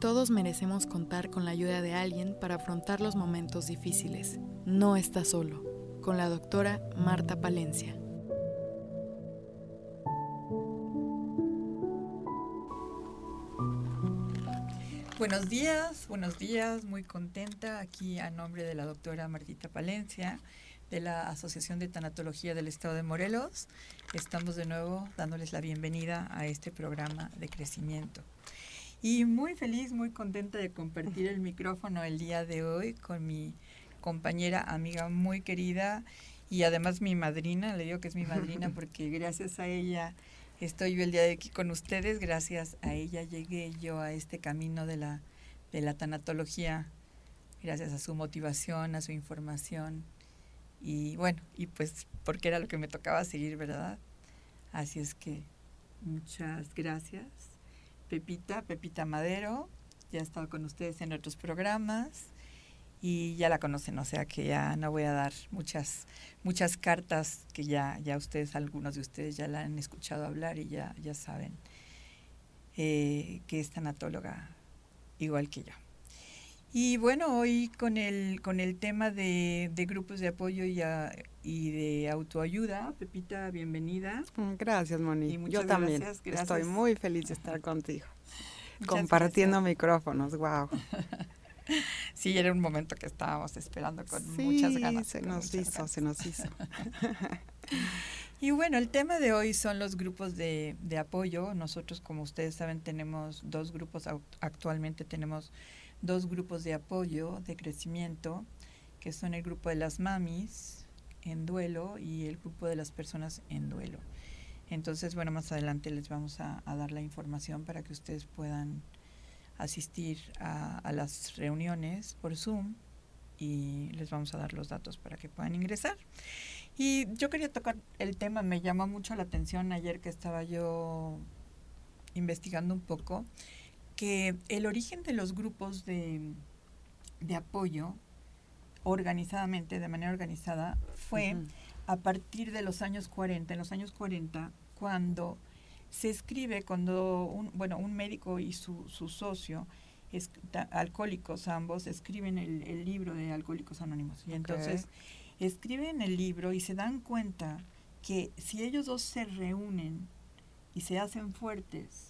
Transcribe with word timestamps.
Todos 0.00 0.30
merecemos 0.30 0.86
contar 0.86 1.28
con 1.28 1.44
la 1.44 1.50
ayuda 1.50 1.82
de 1.82 1.92
alguien 1.92 2.36
para 2.40 2.54
afrontar 2.54 3.00
los 3.00 3.16
momentos 3.16 3.66
difíciles. 3.66 4.38
No 4.64 4.96
está 4.96 5.24
solo. 5.24 5.64
Con 6.02 6.16
la 6.16 6.28
doctora 6.28 6.80
Marta 6.96 7.40
Palencia. 7.40 7.96
Buenos 15.18 15.48
días, 15.48 16.06
buenos 16.06 16.38
días, 16.38 16.84
muy 16.84 17.02
contenta 17.02 17.80
aquí 17.80 18.20
a 18.20 18.30
nombre 18.30 18.62
de 18.62 18.76
la 18.76 18.86
doctora 18.86 19.26
Martita 19.26 19.68
Palencia 19.68 20.38
de 20.90 21.00
la 21.00 21.28
Asociación 21.28 21.80
de 21.80 21.88
Tanatología 21.88 22.54
del 22.54 22.68
Estado 22.68 22.94
de 22.94 23.02
Morelos. 23.02 23.66
Estamos 24.14 24.54
de 24.54 24.64
nuevo 24.64 25.08
dándoles 25.16 25.52
la 25.52 25.60
bienvenida 25.60 26.28
a 26.30 26.46
este 26.46 26.70
programa 26.70 27.32
de 27.36 27.48
crecimiento. 27.48 28.22
Y 29.00 29.24
muy 29.26 29.54
feliz, 29.54 29.92
muy 29.92 30.10
contenta 30.10 30.58
de 30.58 30.72
compartir 30.72 31.28
el 31.28 31.38
micrófono 31.38 32.02
el 32.02 32.18
día 32.18 32.44
de 32.44 32.64
hoy 32.64 32.94
con 32.94 33.24
mi 33.24 33.54
compañera, 34.00 34.60
amiga 34.60 35.08
muy 35.08 35.40
querida 35.40 36.04
y 36.50 36.64
además 36.64 37.00
mi 37.00 37.14
madrina. 37.14 37.76
Le 37.76 37.84
digo 37.84 38.00
que 38.00 38.08
es 38.08 38.16
mi 38.16 38.26
madrina 38.26 38.70
porque 38.74 39.08
gracias 39.10 39.60
a 39.60 39.68
ella 39.68 40.14
estoy 40.60 40.96
yo 40.96 41.04
el 41.04 41.12
día 41.12 41.22
de 41.22 41.30
aquí 41.30 41.48
con 41.48 41.70
ustedes. 41.70 42.18
Gracias 42.18 42.76
a 42.82 42.92
ella 42.92 43.22
llegué 43.22 43.70
yo 43.80 44.00
a 44.00 44.12
este 44.12 44.40
camino 44.40 44.84
de 44.84 44.96
la, 44.96 45.20
de 45.70 45.80
la 45.80 45.94
tanatología. 45.94 46.90
Gracias 47.62 47.92
a 47.92 48.00
su 48.00 48.16
motivación, 48.16 48.96
a 48.96 49.00
su 49.00 49.12
información. 49.12 50.02
Y 50.80 51.14
bueno, 51.14 51.40
y 51.56 51.68
pues 51.68 52.08
porque 52.24 52.48
era 52.48 52.58
lo 52.58 52.66
que 52.66 52.78
me 52.78 52.88
tocaba 52.88 53.24
seguir, 53.24 53.56
¿verdad? 53.56 53.96
Así 54.72 54.98
es 54.98 55.14
que 55.14 55.44
muchas 56.02 56.74
gracias. 56.74 57.57
Pepita, 58.08 58.62
Pepita 58.62 59.04
Madero, 59.04 59.68
ya 60.10 60.20
ha 60.20 60.22
estado 60.22 60.48
con 60.48 60.64
ustedes 60.64 61.00
en 61.00 61.12
otros 61.12 61.36
programas 61.36 62.26
y 63.00 63.36
ya 63.36 63.48
la 63.48 63.58
conocen, 63.58 63.98
o 63.98 64.04
sea 64.04 64.24
que 64.24 64.46
ya 64.46 64.76
no 64.76 64.90
voy 64.90 65.04
a 65.04 65.12
dar 65.12 65.32
muchas 65.50 66.06
muchas 66.42 66.76
cartas 66.76 67.46
que 67.52 67.64
ya 67.64 67.98
ya 68.02 68.16
ustedes 68.16 68.56
algunos 68.56 68.94
de 68.96 69.02
ustedes 69.02 69.36
ya 69.36 69.46
la 69.46 69.60
han 69.60 69.78
escuchado 69.78 70.26
hablar 70.26 70.58
y 70.58 70.66
ya 70.66 70.94
ya 71.00 71.14
saben 71.14 71.56
eh, 72.76 73.40
que 73.46 73.60
es 73.60 73.70
tanatóloga 73.70 74.50
igual 75.18 75.48
que 75.48 75.64
yo. 75.64 75.87
Y 76.72 76.98
bueno, 76.98 77.38
hoy 77.38 77.70
con 77.78 77.96
el 77.96 78.42
con 78.42 78.60
el 78.60 78.76
tema 78.76 79.10
de, 79.10 79.70
grupos 79.88 80.20
de 80.20 80.28
apoyo 80.28 80.64
y, 80.64 80.82
y 81.42 81.70
de 81.70 82.10
autoayuda, 82.10 82.92
Pepita, 82.98 83.50
bienvenida. 83.50 84.22
Mm, 84.36 84.54
gracias, 84.58 85.00
Moni. 85.00 85.38
Yo 85.48 85.64
también 85.64 86.02
estoy 86.02 86.64
muy 86.64 86.94
feliz 86.94 87.28
de 87.28 87.34
estar 87.34 87.60
contigo, 87.62 88.06
compartiendo 88.86 89.62
micrófonos, 89.62 90.36
wow. 90.36 90.68
sí, 92.14 92.36
era 92.36 92.52
un 92.52 92.60
momento 92.60 92.96
que 92.96 93.06
estábamos 93.06 93.56
esperando 93.56 94.04
con 94.04 94.36
muchas 94.36 94.76
ganas. 94.76 95.06
se 95.06 95.22
nos 95.22 95.54
hizo, 95.54 95.88
se 95.88 96.02
nos 96.02 96.26
hizo. 96.26 96.48
y 98.40 98.50
bueno, 98.50 98.76
el 98.76 98.90
tema 98.90 99.20
de 99.20 99.32
hoy 99.32 99.54
son 99.54 99.78
los 99.78 99.96
grupos 99.96 100.36
de, 100.36 100.76
de 100.82 100.98
apoyo. 100.98 101.54
Nosotros, 101.54 102.02
como 102.02 102.20
ustedes 102.22 102.56
saben, 102.56 102.82
tenemos 102.82 103.40
dos 103.42 103.72
grupos, 103.72 104.06
actualmente 104.40 105.06
tenemos 105.06 105.50
dos 106.02 106.28
grupos 106.28 106.64
de 106.64 106.74
apoyo, 106.74 107.40
de 107.44 107.56
crecimiento, 107.56 108.44
que 109.00 109.12
son 109.12 109.34
el 109.34 109.42
grupo 109.42 109.68
de 109.68 109.76
las 109.76 110.00
mamis 110.00 110.86
en 111.22 111.46
duelo 111.46 111.98
y 111.98 112.26
el 112.26 112.36
grupo 112.36 112.66
de 112.66 112.76
las 112.76 112.90
personas 112.90 113.42
en 113.48 113.68
duelo. 113.68 113.98
Entonces, 114.70 115.14
bueno, 115.14 115.30
más 115.30 115.50
adelante 115.52 115.90
les 115.90 116.08
vamos 116.08 116.40
a, 116.40 116.62
dar 116.66 116.92
la 116.92 117.00
información 117.00 117.64
para 117.64 117.82
que 117.82 117.92
ustedes 117.92 118.26
puedan 118.26 118.82
asistir 119.56 120.18
a, 120.40 120.78
a, 120.78 120.92
las 120.92 121.36
reuniones 121.36 122.14
por 122.20 122.36
Zoom 122.36 122.74
y 123.38 123.90
les 123.92 124.10
vamos 124.10 124.34
a 124.34 124.38
dar 124.38 124.52
los 124.52 124.68
datos 124.68 124.98
para 124.98 125.16
que 125.16 125.28
puedan 125.28 125.54
ingresar. 125.54 125.96
Y 126.76 127.12
yo 127.14 127.30
quería 127.30 127.52
tocar 127.52 127.76
el 127.98 128.16
tema, 128.16 128.42
me 128.42 128.60
llamó 128.60 128.86
mucho 128.86 129.14
la 129.14 129.24
atención 129.24 129.72
ayer 129.72 130.00
que 130.00 130.08
estaba 130.08 130.44
yo 130.44 131.18
investigando 132.14 132.74
un 132.74 132.80
poco 132.80 133.24
que 133.98 134.36
el 134.48 134.64
origen 134.66 135.02
de 135.02 135.12
los 135.12 135.34
grupos 135.34 135.84
de, 135.84 136.20
apoyo 137.36 137.96
organizadamente, 138.84 139.80
de 139.80 139.88
manera 139.88 140.12
organizada, 140.12 140.78
fue 140.94 141.36
a 141.88 141.96
partir 141.96 142.52
de 142.52 142.62
los 142.62 142.80
años 142.80 143.08
40, 143.08 143.52
en 143.52 143.58
los 143.58 143.72
años 143.72 143.90
40, 143.90 144.52
cuando 144.78 145.36
se 145.90 146.10
escribe, 146.10 146.62
cuando 146.62 147.24
un, 147.24 147.50
bueno, 147.54 147.76
un 147.76 147.92
médico 147.92 148.38
y 148.38 148.52
su, 148.52 148.88
su 148.88 149.08
socio, 149.08 149.66
es, 150.12 150.30
alcohólicos 150.70 151.48
ambos, 151.48 151.88
escriben 151.88 152.38
el, 152.38 152.84
libro 152.84 153.14
de 153.14 153.32
Alcohólicos 153.32 153.82
Anónimos. 153.82 154.22
Y 154.28 154.34
entonces 154.34 154.86
escriben 155.40 156.02
el 156.02 156.16
libro 156.16 156.52
y 156.52 156.60
se 156.60 156.76
dan 156.76 157.00
cuenta 157.00 157.58
que 158.00 158.30
si 158.36 158.62
ellos 158.62 158.86
dos 158.86 159.02
se 159.02 159.24
reúnen 159.24 160.06
y 160.76 160.82
se 160.82 161.00
hacen 161.00 161.34
fuertes, 161.34 162.07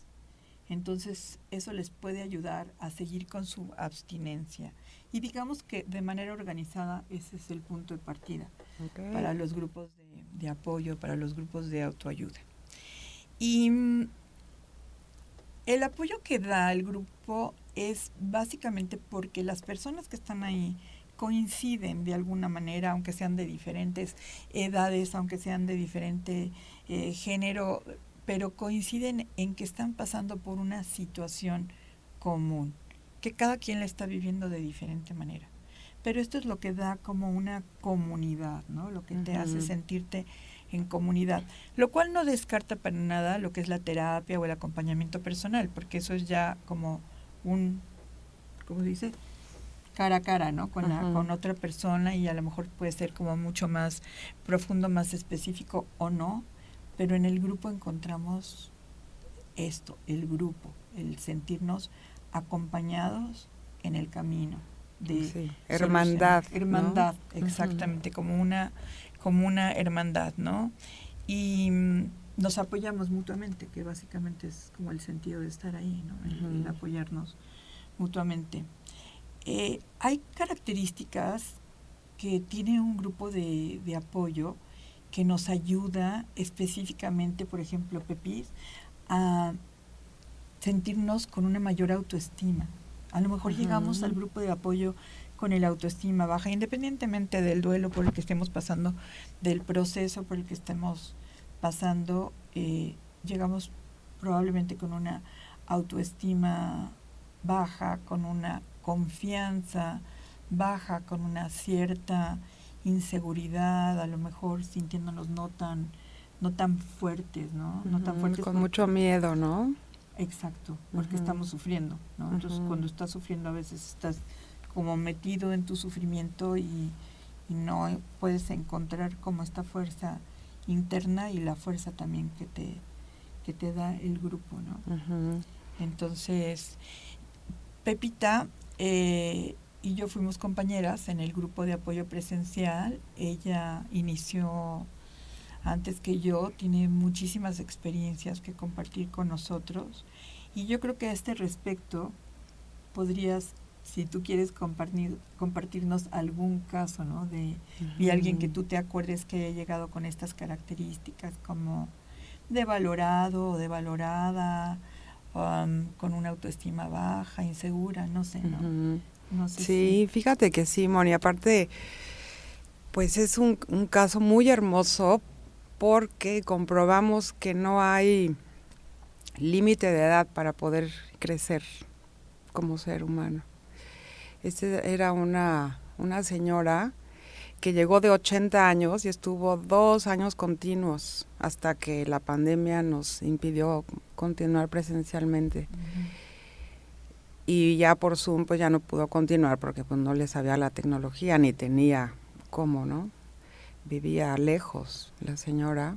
entonces, 0.69 1.39
eso 1.51 1.73
les 1.73 1.91
puede 1.91 2.23
ayudar 2.23 2.73
a 2.79 2.91
seguir 2.91 3.27
con 3.27 3.47
su 3.47 3.73
abstinencia. 3.79 4.73
Y 5.12 5.21
digamos 5.21 5.62
que 5.62 5.84
de 5.84 6.03
manera 6.03 6.33
organizada 6.33 7.05
ese 7.09 7.37
es 7.37 7.51
el 7.51 7.61
punto 7.61 7.95
de 7.95 8.01
partida 8.01 8.51
para 9.12 9.33
los 9.33 9.55
grupos 9.55 9.89
de, 10.33 10.49
apoyo, 10.49 10.99
para 10.99 11.17
los 11.17 11.34
grupos 11.34 11.71
de 11.71 11.83
autoayuda. 11.83 12.39
Y 13.39 13.71
mm, 13.71 14.09
el 15.67 15.83
apoyo 15.83 16.21
que 16.23 16.39
da 16.39 16.71
el 16.73 16.83
grupo 16.83 17.55
es 17.75 18.12
básicamente 18.21 18.99
porque 18.99 19.43
las 19.43 19.62
personas 19.62 20.09
que 20.09 20.17
están 20.17 20.43
ahí 20.43 20.77
coinciden 21.17 22.05
de 22.05 22.15
alguna 22.15 22.49
manera, 22.49 22.93
aunque 22.93 23.12
sean 23.12 23.37
de 23.37 23.45
diferentes 23.45 24.17
edades, 24.53 25.15
aunque 25.15 25.37
sean 25.39 25.67
de 25.67 25.75
diferente 25.75 26.53
eh, 26.89 27.12
género, 27.12 27.83
pero 28.28 28.50
coinciden 28.50 29.27
en 29.39 29.55
que 29.55 29.65
están 29.65 29.94
pasando 29.94 30.37
por 30.37 30.59
una 30.59 30.84
situación 30.84 31.72
común, 32.19 32.75
que 33.22 33.33
cada 33.33 33.56
quien 33.56 33.81
la 33.81 33.87
está 33.87 34.05
viviendo 34.05 34.50
de 34.50 34.59
diferente 34.59 35.15
manera. 35.15 35.49
Pero 36.03 36.21
esto 36.21 36.37
es 36.37 36.44
lo 36.44 36.61
que 36.61 36.75
da 36.75 36.97
como 36.97 37.31
una 37.31 37.62
comunidad, 37.81 38.65
¿no? 38.69 38.91
Lo 38.91 39.00
que 39.00 39.15
te 39.15 39.37
hace 39.37 39.62
sentirte 39.62 40.27
en 40.71 40.84
comunidad, 40.84 41.43
lo 41.75 41.91
cual 41.91 42.12
no 42.12 42.27
descarta 42.27 42.77
para 42.77 42.99
nada 42.99 43.38
lo 43.38 43.50
que 43.50 43.62
es 43.62 43.69
la 43.69 43.78
terapia 43.78 44.38
o 44.38 44.44
el 44.44 44.50
acompañamiento 44.50 45.22
personal, 45.22 45.71
porque 45.71 45.97
eso 45.97 46.12
es 46.12 46.28
ya 46.28 46.59
como 46.67 47.00
un, 47.44 47.81
¿cómo 48.67 48.81
se 48.81 48.88
dice? 48.88 49.12
cara 49.94 50.17
a 50.17 50.21
cara, 50.21 50.53
¿no? 50.53 50.71
Con, 50.71 50.87
la, 50.91 51.00
con 51.00 51.31
otra 51.31 51.55
persona 51.55 52.15
y 52.15 52.28
a 52.28 52.34
lo 52.34 52.43
mejor 52.43 52.69
puede 52.69 52.93
ser 52.93 53.15
como 53.15 53.38
mucho 53.38 53.69
más 53.69 54.03
profundo, 54.44 54.91
más 54.91 55.15
específico 55.15 55.87
o 55.97 56.11
no, 56.11 56.44
pero 56.99 57.15
en 57.15 57.25
el 57.25 57.39
grupo 57.41 57.71
encontramos 57.71 58.73
esto, 59.57 59.97
el 60.09 60.27
grupo, 60.27 60.75
el 60.97 61.17
sentirnos 61.19 61.91
acompañados 62.33 63.49
en 63.85 63.95
el 63.95 64.11
camino 64.11 64.59
de 64.99 65.53
hermandad. 65.69 66.45
Hermandad, 66.53 67.15
exactamente, 67.35 68.11
como 68.11 68.43
una, 68.43 68.73
como 69.23 69.47
una 69.47 69.73
hermandad, 69.73 70.35
¿no? 70.37 70.73
Y 71.29 71.71
mm, 71.71 72.11
nos 72.37 72.59
apoyamos 72.59 73.11
mutuamente, 73.11 73.69
que 73.69 73.85
básicamente 73.85 74.49
es 74.49 74.73
como 74.77 74.91
el 74.91 75.01
sentido 75.01 75.41
de 75.41 75.47
estar 75.47 75.77
ahí, 75.77 76.03
¿no? 76.05 76.49
El, 76.49 76.67
apoyarnos 76.67 77.37
mutuamente. 77.97 78.65
Eh, 79.47 79.79
hay 80.01 80.21
características 80.35 81.55
que 82.17 82.41
tiene 82.41 82.81
un 82.81 82.97
grupo 82.97 83.31
de, 83.31 83.81
de 83.85 83.95
apoyo 83.95 84.57
que 85.11 85.25
nos 85.25 85.49
ayuda 85.49 86.27
específicamente, 86.37 87.47
por 87.47 87.61
ejemplo, 87.61 88.01
Pepis, 88.01 88.49
a 89.09 89.53
sentirnos 90.61 91.27
con 91.27 91.47
una 91.47 91.61
mayor 91.61 91.93
autoestima. 91.93 92.67
A 93.12 93.21
lo 93.21 93.29
mejor 93.29 93.55
llegamos 93.55 94.03
al 94.03 94.12
grupo 94.12 94.41
de 94.41 94.50
apoyo 94.50 94.94
con 95.37 95.53
el 95.53 95.65
autoestima 95.65 96.27
baja, 96.27 96.50
independientemente 96.50 97.41
del 97.41 97.62
duelo 97.62 97.91
por 97.91 98.05
el 98.05 98.12
que 98.12 98.21
estemos 98.21 98.50
pasando, 98.50 98.94
del 99.41 99.62
proceso 99.62 100.25
por 100.25 100.37
el 100.37 100.44
que 100.44 100.55
estemos 100.55 101.15
pasando, 101.61 102.32
eh, 102.55 102.97
llegamos 103.25 103.71
probablemente 104.21 104.77
con 104.77 104.93
una 104.93 105.23
autoestima 105.67 106.91
baja, 107.44 107.99
con 108.05 108.25
una 108.25 108.62
confianza 108.82 110.00
baja, 110.50 111.00
con 111.00 111.23
una 111.23 111.49
cierta 111.50 112.38
inseguridad, 112.85 114.01
a 114.01 114.07
lo 114.07 114.19
mejor 114.19 114.65
sintiéndonos 114.65 115.29
no 115.29 115.49
tan, 115.49 115.89
no 116.41 116.53
tan 116.53 116.79
fuertes, 116.79 117.53
¿no? 117.53 117.83
no 117.85 118.01
tan 118.01 118.17
fuertes. 118.17 118.45
Con 118.45 118.57
mucho 118.57 118.87
miedo, 118.87 119.37
¿no? 119.37 119.75
Exacto, 120.19 120.77
porque 120.93 121.15
estamos 121.15 121.49
sufriendo, 121.49 121.97
¿no? 122.19 122.33
Entonces 122.33 122.61
cuando 122.67 122.87
estás 122.87 123.11
sufriendo 123.11 123.51
a 123.51 123.53
veces 123.53 123.87
estás 123.91 124.21
como 124.75 124.97
metido 124.97 125.53
en 125.53 125.65
tu 125.65 125.77
sufrimiento 125.77 126.57
y, 126.57 126.91
no 127.49 127.89
puedes 128.21 128.51
encontrar 128.51 129.17
como 129.17 129.43
esta 129.43 129.63
fuerza 129.63 130.19
interna 130.67 131.31
y 131.31 131.39
la 131.39 131.57
fuerza 131.57 131.93
también 131.93 132.31
que 132.39 132.45
te, 132.45 132.77
que 133.43 133.55
te 133.55 133.73
da 133.73 133.97
el 133.97 134.19
grupo, 134.19 134.59
¿no? 134.61 135.41
Entonces, 135.81 136.77
Pepita 137.85 138.49
eh, 138.77 139.57
y 139.83 139.95
yo 139.95 140.09
fuimos 140.09 140.39
compañeras 140.39 141.09
en 141.09 141.21
el 141.21 141.33
grupo 141.33 141.65
de 141.65 141.75
apoyo 141.75 142.07
presencial. 142.07 143.01
Ella 143.17 143.85
inició 143.93 144.87
antes 145.65 146.01
que 146.01 146.19
yo, 146.19 146.53
tiene 146.57 146.89
muchísimas 146.89 147.61
experiencias 147.61 148.41
que 148.41 148.53
compartir 148.53 149.09
con 149.11 149.29
nosotros. 149.29 150.05
Y 150.55 150.67
yo 150.67 150.81
creo 150.81 150.99
que 150.99 151.09
a 151.09 151.13
este 151.13 151.35
respecto 151.35 152.11
podrías, 152.93 153.53
si 153.85 154.05
tú 154.05 154.23
quieres 154.23 154.51
compartir, 154.51 155.19
compartirnos 155.39 156.09
algún 156.11 156.61
caso, 156.61 157.05
¿no? 157.05 157.27
De, 157.27 157.57
alguien 158.11 158.39
que 158.39 158.49
tú 158.49 158.65
te 158.65 158.77
acuerdes 158.77 159.25
que 159.25 159.37
haya 159.37 159.55
llegado 159.55 159.89
con 159.89 160.05
estas 160.07 160.35
características, 160.35 161.35
como 161.47 161.89
de 162.49 162.65
valorado 162.65 163.51
o 163.51 163.59
de 163.59 163.69
valorada, 163.69 164.79
um, 165.35 165.87
con 165.99 166.15
una 166.15 166.31
autoestima 166.31 166.89
baja, 166.89 167.45
insegura, 167.45 168.07
no 168.07 168.25
sé, 168.25 168.41
¿no? 168.41 168.99
Sí, 169.47 170.09
fíjate 170.11 170.51
que 170.51 170.67
sí, 170.67 170.89
Moni. 170.89 171.13
Aparte, 171.13 171.69
pues 172.93 173.17
es 173.17 173.39
un, 173.39 173.59
un 173.69 173.87
caso 173.87 174.21
muy 174.21 174.49
hermoso 174.49 175.21
porque 175.79 176.43
comprobamos 176.43 177.33
que 177.33 177.55
no 177.55 177.83
hay 177.83 178.35
límite 179.37 179.91
de 179.91 180.01
edad 180.01 180.27
para 180.27 180.53
poder 180.53 180.91
crecer 181.19 181.63
como 182.53 182.79
ser 182.79 183.05
humano. 183.05 183.43
Esta 184.43 184.67
era 184.81 185.13
una, 185.13 185.81
una 185.97 186.23
señora 186.23 186.93
que 187.61 187.73
llegó 187.73 188.01
de 188.01 188.11
80 188.11 188.69
años 188.69 189.05
y 189.05 189.09
estuvo 189.09 189.57
dos 189.57 190.07
años 190.07 190.35
continuos 190.35 191.27
hasta 191.39 191.75
que 191.75 192.07
la 192.07 192.21
pandemia 192.21 192.83
nos 192.83 193.23
impidió 193.23 193.85
continuar 194.15 194.69
presencialmente 194.69 195.69
y 197.49 197.79
ya 197.79 197.95
por 197.95 198.19
Zoom 198.19 198.45
pues 198.45 198.61
ya 198.61 198.69
no 198.69 198.79
pudo 198.79 199.06
continuar 199.06 199.56
porque 199.56 199.83
pues 199.83 199.99
no 199.99 200.12
le 200.12 200.27
sabía 200.27 200.59
la 200.59 200.69
tecnología 200.69 201.39
ni 201.39 201.55
tenía 201.55 202.12
cómo, 202.50 202.85
¿no? 202.85 203.09
Vivía 203.87 204.37
lejos 204.37 205.15
la 205.21 205.39
señora. 205.39 205.97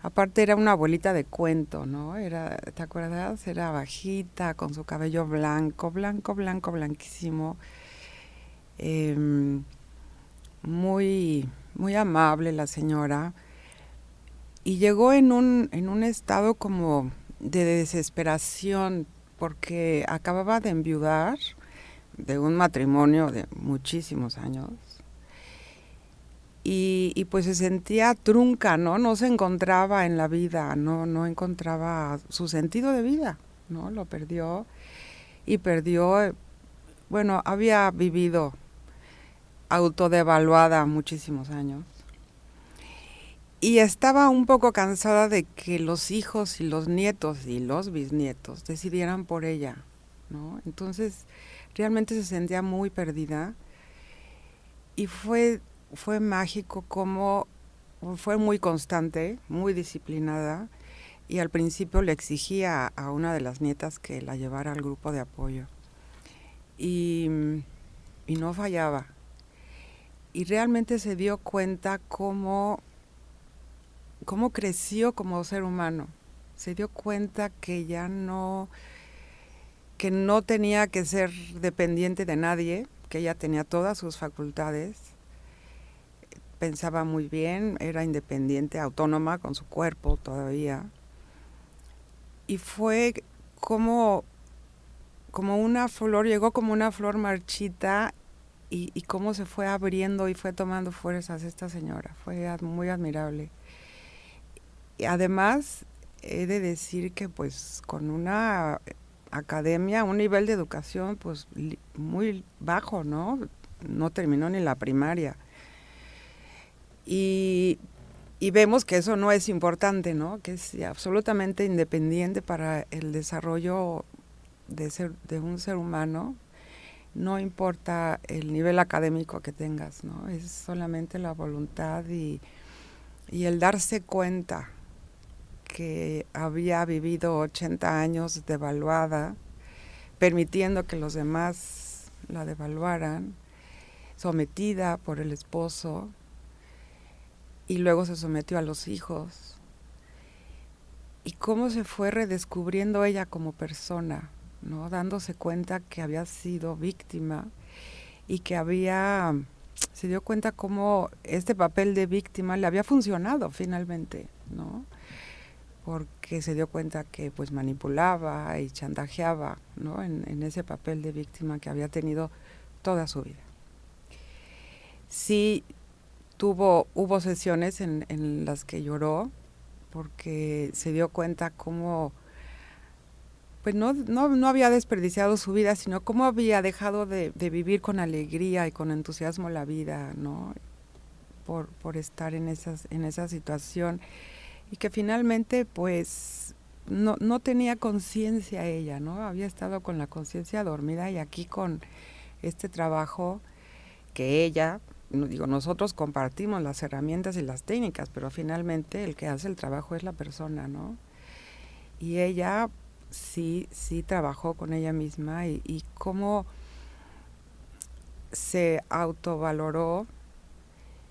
Aparte 0.00 0.42
era 0.42 0.56
una 0.56 0.70
abuelita 0.70 1.12
de 1.12 1.26
cuento, 1.26 1.84
¿no? 1.84 2.16
Era, 2.16 2.56
¿te 2.56 2.82
acuerdas? 2.82 3.46
Era 3.46 3.70
bajita, 3.70 4.54
con 4.54 4.72
su 4.72 4.84
cabello 4.84 5.26
blanco, 5.26 5.90
blanco, 5.90 6.34
blanco, 6.34 6.72
blanquísimo. 6.72 7.58
Em, 8.78 9.64
muy, 10.62 11.46
muy 11.74 11.94
amable 11.94 12.52
la 12.52 12.66
señora. 12.66 13.34
Y 14.64 14.78
llegó 14.78 15.12
en 15.12 15.30
un, 15.30 15.68
en 15.72 15.90
un 15.90 16.04
estado 16.04 16.54
como 16.54 17.10
de 17.38 17.66
desesperación 17.66 19.06
porque 19.40 20.04
acababa 20.06 20.60
de 20.60 20.68
enviudar 20.68 21.38
de 22.18 22.38
un 22.38 22.54
matrimonio 22.54 23.32
de 23.32 23.46
muchísimos 23.56 24.36
años 24.36 24.68
y, 26.62 27.26
pues 27.30 27.46
se 27.46 27.54
sentía 27.54 28.14
trunca, 28.14 28.76
¿no? 28.76 28.98
No 28.98 29.16
se 29.16 29.26
encontraba 29.26 30.04
en 30.04 30.18
la 30.18 30.28
vida, 30.28 30.76
no, 30.76 31.06
no 31.06 31.26
encontraba 31.26 32.20
su 32.28 32.48
sentido 32.48 32.92
de 32.92 33.00
vida, 33.00 33.38
¿no? 33.70 33.90
Lo 33.90 34.04
perdió 34.04 34.66
y 35.46 35.56
perdió, 35.56 36.34
bueno, 37.08 37.40
había 37.46 37.90
vivido 37.90 38.52
autodevaluada 39.70 40.84
muchísimos 40.84 41.48
años 41.48 41.84
y 43.60 43.78
estaba 43.78 44.30
un 44.30 44.46
poco 44.46 44.72
cansada 44.72 45.28
de 45.28 45.44
que 45.44 45.78
los 45.78 46.10
hijos 46.10 46.60
y 46.60 46.64
los 46.64 46.88
nietos 46.88 47.46
y 47.46 47.60
los 47.60 47.92
bisnietos 47.92 48.64
decidieran 48.64 49.26
por 49.26 49.44
ella, 49.44 49.76
¿no? 50.30 50.60
Entonces, 50.64 51.26
realmente 51.74 52.14
se 52.14 52.24
sentía 52.24 52.62
muy 52.62 52.88
perdida 52.88 53.54
y 54.96 55.06
fue, 55.06 55.60
fue 55.92 56.20
mágico 56.20 56.84
como 56.88 57.46
fue 58.16 58.38
muy 58.38 58.58
constante, 58.58 59.38
muy 59.48 59.74
disciplinada 59.74 60.68
y 61.28 61.40
al 61.40 61.50
principio 61.50 62.00
le 62.00 62.12
exigía 62.12 62.86
a 62.86 63.10
una 63.10 63.34
de 63.34 63.42
las 63.42 63.60
nietas 63.60 63.98
que 63.98 64.22
la 64.22 64.36
llevara 64.36 64.72
al 64.72 64.80
grupo 64.80 65.12
de 65.12 65.20
apoyo 65.20 65.66
y, 66.78 67.28
y 68.26 68.36
no 68.36 68.54
fallaba. 68.54 69.06
Y 70.32 70.44
realmente 70.44 70.98
se 70.98 71.14
dio 71.14 71.38
cuenta 71.38 71.98
cómo 72.08 72.80
cómo 74.24 74.50
creció 74.50 75.12
como 75.12 75.42
ser 75.44 75.62
humano. 75.62 76.08
Se 76.56 76.74
dio 76.74 76.88
cuenta 76.88 77.50
que 77.50 77.86
ya 77.86 78.08
no, 78.08 78.68
que 79.96 80.10
no 80.10 80.42
tenía 80.42 80.86
que 80.86 81.04
ser 81.04 81.30
dependiente 81.60 82.26
de 82.26 82.36
nadie, 82.36 82.86
que 83.08 83.18
ella 83.18 83.34
tenía 83.34 83.64
todas 83.64 83.98
sus 83.98 84.18
facultades, 84.18 84.96
pensaba 86.58 87.04
muy 87.04 87.28
bien, 87.28 87.76
era 87.80 88.04
independiente, 88.04 88.78
autónoma 88.78 89.38
con 89.38 89.54
su 89.54 89.64
cuerpo 89.64 90.18
todavía. 90.18 90.84
Y 92.46 92.58
fue 92.58 93.14
como, 93.58 94.24
como 95.30 95.56
una 95.58 95.88
flor, 95.88 96.26
llegó 96.26 96.52
como 96.52 96.72
una 96.72 96.92
flor 96.92 97.16
marchita 97.16 98.12
y, 98.68 98.90
y 98.92 99.02
cómo 99.02 99.32
se 99.32 99.46
fue 99.46 99.66
abriendo 99.66 100.28
y 100.28 100.34
fue 100.34 100.52
tomando 100.52 100.92
fuerzas 100.92 101.42
esta 101.42 101.70
señora. 101.70 102.14
Fue 102.22 102.56
muy 102.60 102.90
admirable 102.90 103.50
además, 105.06 105.84
he 106.22 106.46
de 106.46 106.60
decir 106.60 107.12
que 107.12 107.28
pues 107.28 107.82
con 107.86 108.10
una 108.10 108.80
academia, 109.30 110.04
un 110.04 110.18
nivel 110.18 110.46
de 110.46 110.52
educación 110.52 111.16
pues 111.16 111.46
muy 111.94 112.44
bajo, 112.58 113.04
¿no? 113.04 113.38
No 113.88 114.10
terminó 114.10 114.50
ni 114.50 114.60
la 114.60 114.74
primaria. 114.74 115.36
Y, 117.06 117.78
vemos 118.52 118.84
que 118.84 118.96
eso 118.96 119.16
no 119.16 119.32
es 119.32 119.48
importante, 119.48 120.14
¿no? 120.14 120.40
Que 120.42 120.52
es 120.52 120.76
absolutamente 120.82 121.64
independiente 121.64 122.42
para 122.42 122.86
el 122.90 123.12
desarrollo 123.12 124.04
de, 124.68 124.90
ser, 124.90 125.12
de 125.28 125.40
un 125.40 125.58
ser 125.58 125.76
humano. 125.76 126.34
No 127.14 127.40
importa 127.40 128.20
el 128.28 128.52
nivel 128.52 128.78
académico 128.78 129.40
que 129.40 129.52
tengas, 129.52 130.04
¿no? 130.04 130.28
Es 130.28 130.50
solamente 130.50 131.18
la 131.18 131.32
voluntad 131.32 132.04
y, 132.08 132.40
y 133.30 133.44
el 133.44 133.58
darse 133.58 134.00
cuenta 134.02 134.70
que 135.70 136.26
había 136.32 136.84
vivido 136.84 137.38
80 137.38 138.00
años 138.00 138.44
devaluada, 138.44 139.36
permitiendo 140.18 140.84
que 140.86 140.96
los 140.96 141.14
demás 141.14 142.10
la 142.28 142.44
devaluaran, 142.44 143.34
sometida 144.16 144.96
por 144.96 145.20
el 145.20 145.32
esposo, 145.32 146.08
y 147.68 147.78
luego 147.78 148.04
se 148.04 148.16
sometió 148.16 148.58
a 148.58 148.62
los 148.62 148.88
hijos. 148.88 149.56
Y 151.22 151.32
cómo 151.32 151.70
se 151.70 151.84
fue 151.84 152.10
redescubriendo 152.10 153.04
ella 153.04 153.26
como 153.26 153.52
persona, 153.52 154.30
¿no? 154.62 154.90
dándose 154.90 155.34
cuenta 155.34 155.80
que 155.80 156.02
había 156.02 156.26
sido 156.26 156.76
víctima 156.76 157.46
y 158.26 158.40
que 158.40 158.56
había, 158.56 159.34
se 159.92 160.08
dio 160.08 160.20
cuenta 160.22 160.50
cómo 160.50 161.10
este 161.22 161.54
papel 161.54 161.94
de 161.94 162.06
víctima 162.06 162.56
le 162.56 162.66
había 162.66 162.82
funcionado 162.82 163.50
finalmente, 163.50 164.26
¿no? 164.50 164.84
Porque 165.90 166.40
se 166.40 166.54
dio 166.54 166.68
cuenta 166.68 167.02
que 167.02 167.32
pues 167.32 167.50
manipulaba 167.50 168.56
y 168.60 168.70
chantajeaba 168.70 169.58
¿no? 169.74 170.04
en, 170.04 170.40
ese 170.44 170.62
papel 170.62 171.02
de 171.02 171.10
víctima 171.10 171.58
que 171.58 171.68
había 171.68 171.88
tenido 171.88 172.30
toda 172.82 173.08
su 173.08 173.22
vida. 173.22 173.40
Sí 175.08 175.64
tuvo, 176.36 176.86
hubo 176.94 177.20
sesiones 177.20 177.80
en, 177.80 178.44
las 178.44 178.64
que 178.64 178.84
lloró 178.84 179.32
porque 179.90 180.70
se 180.74 180.92
dio 180.92 181.08
cuenta 181.08 181.50
cómo 181.50 182.12
pues 183.64 183.74
no, 183.74 183.92
no, 183.92 184.28
no, 184.28 184.46
había 184.46 184.70
desperdiciado 184.70 185.36
su 185.36 185.52
vida, 185.52 185.74
sino 185.74 186.02
cómo 186.02 186.24
había 186.24 186.62
dejado 186.62 187.04
de, 187.04 187.32
de, 187.34 187.50
vivir 187.50 187.80
con 187.80 187.98
alegría 187.98 188.68
y 188.68 188.70
con 188.70 188.92
entusiasmo 188.92 189.50
la 189.50 189.64
vida, 189.64 190.12
¿no? 190.16 190.54
Por, 191.46 191.66
por 191.66 191.96
estar 191.96 192.36
en, 192.36 192.46
esas, 192.46 192.86
en 192.90 193.04
esa 193.04 193.26
situación 193.26 194.00
y 194.70 194.76
que 194.76 194.90
finalmente 194.90 195.64
pues 195.64 196.54
no, 196.88 197.16
no 197.20 197.40
tenía 197.40 197.76
conciencia 197.76 198.66
ella, 198.66 199.00
¿no? 199.00 199.22
Había 199.22 199.46
estado 199.46 199.80
con 199.80 199.98
la 199.98 200.06
conciencia 200.06 200.64
dormida 200.64 201.10
y 201.10 201.18
aquí 201.18 201.44
con 201.44 201.80
este 202.42 202.68
trabajo 202.68 203.40
que 204.14 204.44
ella, 204.44 204.80
digo, 205.10 205.46
nosotros 205.46 205.94
compartimos 205.94 206.62
las 206.62 206.82
herramientas 206.82 207.36
y 207.36 207.42
las 207.42 207.62
técnicas, 207.62 208.10
pero 208.10 208.30
finalmente 208.30 209.04
el 209.04 209.14
que 209.14 209.28
hace 209.28 209.48
el 209.48 209.56
trabajo 209.56 209.94
es 209.94 210.02
la 210.02 210.12
persona, 210.12 210.68
¿no? 210.68 210.96
Y 212.00 212.18
ella 212.18 212.68
sí, 213.10 213.68
sí 213.70 214.02
trabajó 214.02 214.54
con 214.54 214.72
ella 214.72 214.92
misma 214.92 215.46
y, 215.46 215.60
y 215.64 215.84
cómo 215.94 216.46
se 218.32 218.82
autovaloró, 218.88 220.06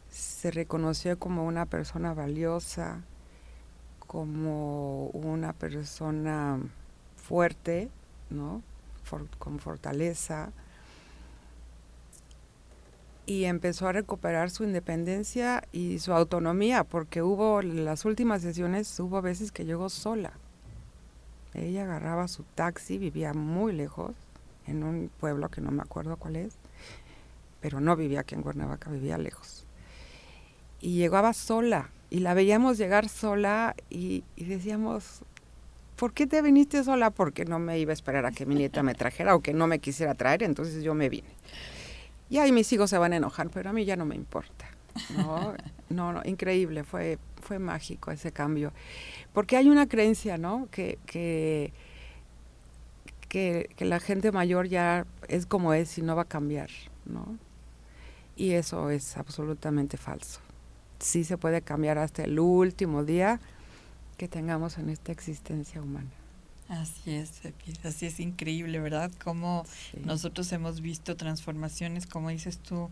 se 0.10 0.51
reconoció 0.51 1.20
como 1.20 1.46
una 1.46 1.66
persona 1.66 2.13
valiosa, 2.13 3.01
como 4.10 5.06
una 5.10 5.54
persona 5.54 6.60
fuerte, 7.16 7.92
¿no? 8.32 8.63
con 9.38 9.60
fortaleza 9.60 10.51
y 13.30 13.46
empezó 13.46 13.88
a 13.88 13.92
recuperar 13.92 14.50
su 14.50 14.63
independencia 14.63 15.63
y 15.72 16.00
su 16.00 16.13
autonomía, 16.13 16.84
porque 16.84 17.22
hubo 17.22 17.62
las 17.62 18.04
últimas 18.06 18.42
sesiones, 18.42 19.00
hubo 19.00 19.22
veces 19.22 19.51
que 19.51 19.66
llegó 19.66 19.89
sola. 19.89 20.34
Ella 21.54 21.84
agarraba 21.84 22.28
su 22.28 22.42
taxi, 22.42 22.98
vivía 22.98 23.36
muy 23.36 23.72
lejos, 23.72 24.16
en 24.66 24.84
un 24.84 25.12
pueblo 25.20 25.50
que 25.50 25.62
no 25.62 25.70
me 25.70 25.84
acuerdo 25.84 26.18
cuál 26.18 26.38
es, 26.38 26.56
pero 27.62 27.80
no 27.80 27.96
vivía 27.96 28.22
aquí 28.22 28.34
en 28.34 28.42
Cuernavaca, 28.42 28.89
vivía 28.89 29.20
lejos. 29.20 29.68
Y 30.82 30.98
llegaba 30.98 31.34
sola, 31.34 31.92
y 32.10 32.20
la 32.20 32.34
veíamos 32.34 32.78
llegar 32.78 33.08
sola 33.10 33.75
y, 33.89 34.24
decíamos, 34.38 35.22
¿por 35.96 36.13
qué 36.13 36.25
te 36.28 36.42
viniste 36.42 36.84
sola? 36.84 37.12
Porque 37.12 37.46
no 37.46 37.60
me 37.60 37.80
iba 37.80 37.92
a 37.92 37.94
esperar 37.94 38.25
a 38.25 38.32
que 38.32 38.46
mi 38.46 38.56
nieta 38.56 38.84
me 38.84 38.96
trajera 38.96 39.36
o 39.36 39.42
que 39.42 39.54
no 39.54 39.68
me 39.68 39.80
quisiera 39.80 40.16
traer, 40.16 40.44
entonces 40.44 40.84
yo 40.84 40.94
me 40.94 41.10
vine. 41.10 41.30
Y 42.30 42.38
ahí 42.38 42.51
mis 42.51 42.72
hijos 42.74 42.89
se 42.89 42.98
van 42.98 43.13
a 43.13 43.18
enojar, 43.18 43.50
pero 43.50 43.70
a 43.70 43.74
mí 43.74 43.86
ya 43.86 43.96
no 43.96 44.06
me 44.06 44.16
importa. 44.16 44.66
No, 45.16 45.54
no, 45.89 46.22
increíble, 46.25 46.84
fue, 46.84 47.20
fue 47.42 47.60
mágico 47.60 48.12
ese 48.12 48.32
cambio. 48.32 48.72
Porque 49.34 49.58
hay 49.58 49.70
una 49.70 49.88
creencia, 49.88 50.38
¿no? 50.38 50.68
Que, 50.72 50.98
que, 51.06 51.74
que, 53.28 53.70
la 53.80 54.00
gente 54.00 54.32
mayor 54.32 54.68
ya 54.68 55.06
es 55.28 55.46
como 55.46 55.74
es 55.74 55.98
y 55.98 56.01
no 56.01 56.16
va 56.16 56.24
a 56.24 56.25
cambiar, 56.25 56.70
¿no? 57.06 57.38
Y 58.36 58.51
eso 58.51 58.89
es 58.89 59.18
absolutamente 59.18 59.98
falso. 59.98 60.39
Sí 61.00 61.24
se 61.24 61.38
puede 61.38 61.62
cambiar 61.62 61.98
hasta 61.98 62.24
el 62.24 62.39
último 62.39 63.03
día 63.03 63.39
que 64.18 64.27
tengamos 64.27 64.77
en 64.77 64.89
esta 64.89 65.12
existencia 65.12 65.82
humana. 65.82 66.10
Así 66.68 67.12
es, 67.12 67.41
así 67.84 68.06
es 68.06 68.20
increíble, 68.20 68.79
¿verdad? 68.79 69.12
Como 69.24 69.65
nosotros 70.06 70.51
hemos 70.51 70.82
visto 70.82 71.15
transformaciones, 71.18 72.06
como 72.06 72.29
dices 72.29 72.60
tú, 72.60 72.89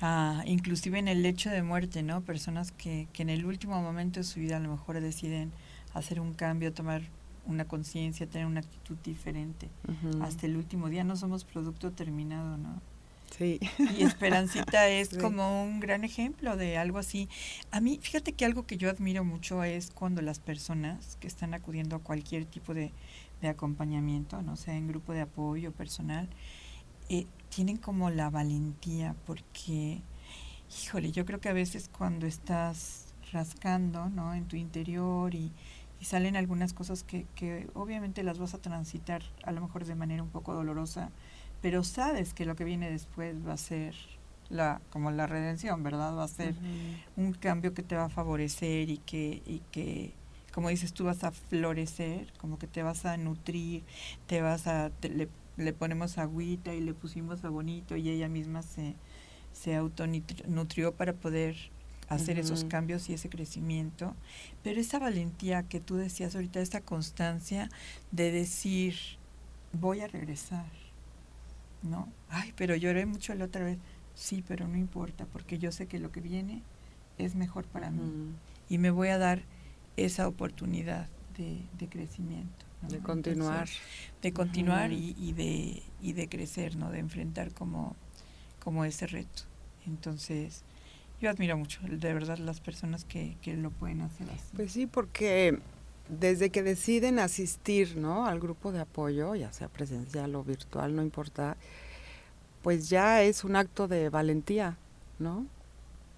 ah, 0.00 0.42
inclusive 0.46 0.98
en 0.98 1.08
el 1.08 1.22
lecho 1.22 1.50
de 1.50 1.62
muerte, 1.62 2.02
¿no? 2.02 2.22
Personas 2.22 2.72
que, 2.72 3.08
que 3.12 3.22
en 3.22 3.28
el 3.28 3.44
último 3.44 3.82
momento 3.82 4.20
de 4.20 4.24
su 4.24 4.40
vida 4.40 4.56
a 4.56 4.60
lo 4.60 4.70
mejor 4.70 5.00
deciden 5.00 5.52
hacer 5.92 6.18
un 6.18 6.32
cambio, 6.32 6.72
tomar 6.72 7.02
una 7.46 7.66
conciencia, 7.66 8.26
tener 8.26 8.46
una 8.46 8.60
actitud 8.60 8.96
diferente. 9.04 9.68
Hasta 10.22 10.46
el 10.46 10.56
último 10.56 10.88
día 10.88 11.04
no 11.04 11.16
somos 11.16 11.44
producto 11.44 11.92
terminado, 11.92 12.56
¿no? 12.56 12.80
Sí. 13.36 13.58
Y 13.98 14.04
Esperancita 14.04 14.88
es 14.88 15.16
como 15.18 15.64
un 15.64 15.80
gran 15.80 16.04
ejemplo 16.04 16.56
de 16.56 16.78
algo 16.78 16.98
así. 16.98 17.28
A 17.70 17.80
mí, 17.80 17.98
fíjate 18.00 18.32
que 18.32 18.44
algo 18.44 18.66
que 18.66 18.76
yo 18.76 18.90
admiro 18.90 19.24
mucho 19.24 19.64
es 19.64 19.90
cuando 19.90 20.22
las 20.22 20.38
personas 20.38 21.16
que 21.20 21.26
están 21.26 21.54
acudiendo 21.54 21.96
a 21.96 21.98
cualquier 21.98 22.44
tipo 22.44 22.74
de, 22.74 22.92
acompañamiento, 23.42 24.40
no 24.40 24.56
sé, 24.56 24.72
en 24.72 24.88
grupo 24.88 25.12
de 25.12 25.20
apoyo 25.20 25.70
personal, 25.70 26.30
eh, 27.10 27.26
tienen 27.50 27.76
como 27.76 28.08
la 28.08 28.30
valentía 28.30 29.14
porque, 29.26 30.00
híjole, 30.82 31.12
yo 31.12 31.26
creo 31.26 31.40
que 31.40 31.50
a 31.50 31.52
veces 31.52 31.90
cuando 31.94 32.26
estás 32.26 33.12
rascando, 33.32 34.08
¿no? 34.08 34.32
En 34.32 34.46
tu 34.46 34.56
interior 34.56 35.34
y, 35.34 35.52
y 36.00 36.06
salen 36.06 36.36
algunas 36.36 36.72
cosas 36.72 37.02
que, 37.02 37.26
que 37.34 37.68
obviamente 37.74 38.22
las 38.22 38.38
vas 38.38 38.54
a 38.54 38.62
transitar 38.62 39.22
a 39.42 39.52
lo 39.52 39.60
mejor 39.60 39.84
de 39.84 39.94
manera 39.94 40.22
un 40.22 40.30
poco 40.30 40.54
dolorosa, 40.54 41.10
pero 41.64 41.82
sabes 41.82 42.34
que 42.34 42.44
lo 42.44 42.56
que 42.56 42.64
viene 42.64 42.90
después 42.90 43.34
va 43.48 43.54
a 43.54 43.56
ser 43.56 43.94
la 44.50 44.82
como 44.90 45.10
la 45.10 45.26
redención, 45.26 45.82
¿verdad? 45.82 46.14
Va 46.14 46.24
a 46.24 46.28
ser 46.28 46.54
un 47.16 47.32
cambio 47.32 47.72
que 47.72 47.82
te 47.82 47.96
va 47.96 48.04
a 48.04 48.08
favorecer 48.10 48.90
y 48.90 48.98
que 48.98 49.40
y 49.46 49.62
que 49.72 50.12
como 50.52 50.68
dices 50.68 50.92
tú 50.92 51.04
vas 51.04 51.24
a 51.24 51.30
florecer, 51.30 52.30
como 52.36 52.58
que 52.58 52.66
te 52.66 52.82
vas 52.82 53.06
a 53.06 53.16
nutrir, 53.16 53.82
te 54.26 54.42
vas 54.42 54.66
a 54.66 54.90
le, 55.00 55.30
le, 55.56 55.72
ponemos 55.72 56.18
agüita 56.18 56.74
y 56.74 56.82
le 56.82 56.92
pusimos 56.92 57.42
a 57.44 57.48
bonito 57.48 57.96
y 57.96 58.10
ella 58.10 58.28
misma 58.28 58.60
se 58.60 58.94
se 59.54 59.74
autonutrió 59.74 60.92
para 60.92 61.14
poder 61.14 61.56
hacer 62.10 62.38
esos 62.38 62.64
cambios 62.64 63.08
y 63.08 63.14
ese 63.14 63.30
crecimiento, 63.30 64.14
pero 64.62 64.82
esa 64.82 64.98
valentía 64.98 65.62
que 65.62 65.80
tú 65.80 65.96
decías 65.96 66.34
ahorita, 66.34 66.60
esa 66.60 66.82
constancia 66.82 67.70
de 68.12 68.32
decir 68.32 68.96
voy 69.72 70.02
a 70.02 70.08
regresar 70.08 70.83
¿no? 71.84 72.08
Ay, 72.28 72.52
pero 72.56 72.74
lloré 72.74 73.06
mucho 73.06 73.34
la 73.34 73.44
otra 73.44 73.64
vez. 73.64 73.78
Sí, 74.14 74.44
pero 74.46 74.66
no 74.68 74.76
importa, 74.76 75.26
porque 75.26 75.58
yo 75.58 75.72
sé 75.72 75.86
que 75.86 75.98
lo 75.98 76.10
que 76.10 76.20
viene 76.20 76.62
es 77.18 77.34
mejor 77.34 77.64
para 77.66 77.90
mí 77.90 78.32
y 78.68 78.78
me 78.78 78.90
voy 78.90 79.08
a 79.08 79.18
dar 79.18 79.42
esa 79.96 80.26
oportunidad 80.26 81.08
de, 81.36 81.60
de 81.78 81.88
crecimiento. 81.88 82.64
De 82.88 82.98
continuar. 82.98 83.68
de 84.20 84.32
continuar 84.32 84.92
y, 84.92 85.16
y, 85.18 85.32
de, 85.32 85.82
y 86.02 86.12
de 86.12 86.28
crecer, 86.28 86.76
¿no? 86.76 86.90
De 86.90 86.98
enfrentar 86.98 87.52
como, 87.54 87.96
como 88.58 88.84
ese 88.84 89.06
reto. 89.06 89.44
Entonces, 89.86 90.64
yo 91.20 91.30
admiro 91.30 91.56
mucho, 91.56 91.80
de 91.82 92.12
verdad, 92.12 92.36
las 92.38 92.60
personas 92.60 93.04
que, 93.04 93.36
que 93.40 93.56
lo 93.56 93.70
pueden 93.70 94.02
hacer 94.02 94.28
así. 94.30 94.54
Pues 94.54 94.72
sí, 94.72 94.86
porque 94.86 95.58
desde 96.08 96.50
que 96.50 96.62
deciden 96.62 97.18
asistir 97.18 97.96
¿no? 97.96 98.26
al 98.26 98.40
grupo 98.40 98.72
de 98.72 98.80
apoyo, 98.80 99.34
ya 99.34 99.52
sea 99.52 99.68
presencial 99.68 100.34
o 100.34 100.44
virtual, 100.44 100.94
no 100.94 101.02
importa, 101.02 101.56
pues 102.62 102.88
ya 102.88 103.22
es 103.22 103.44
un 103.44 103.56
acto 103.56 103.88
de 103.88 104.08
valentía, 104.10 104.76
¿no? 105.18 105.46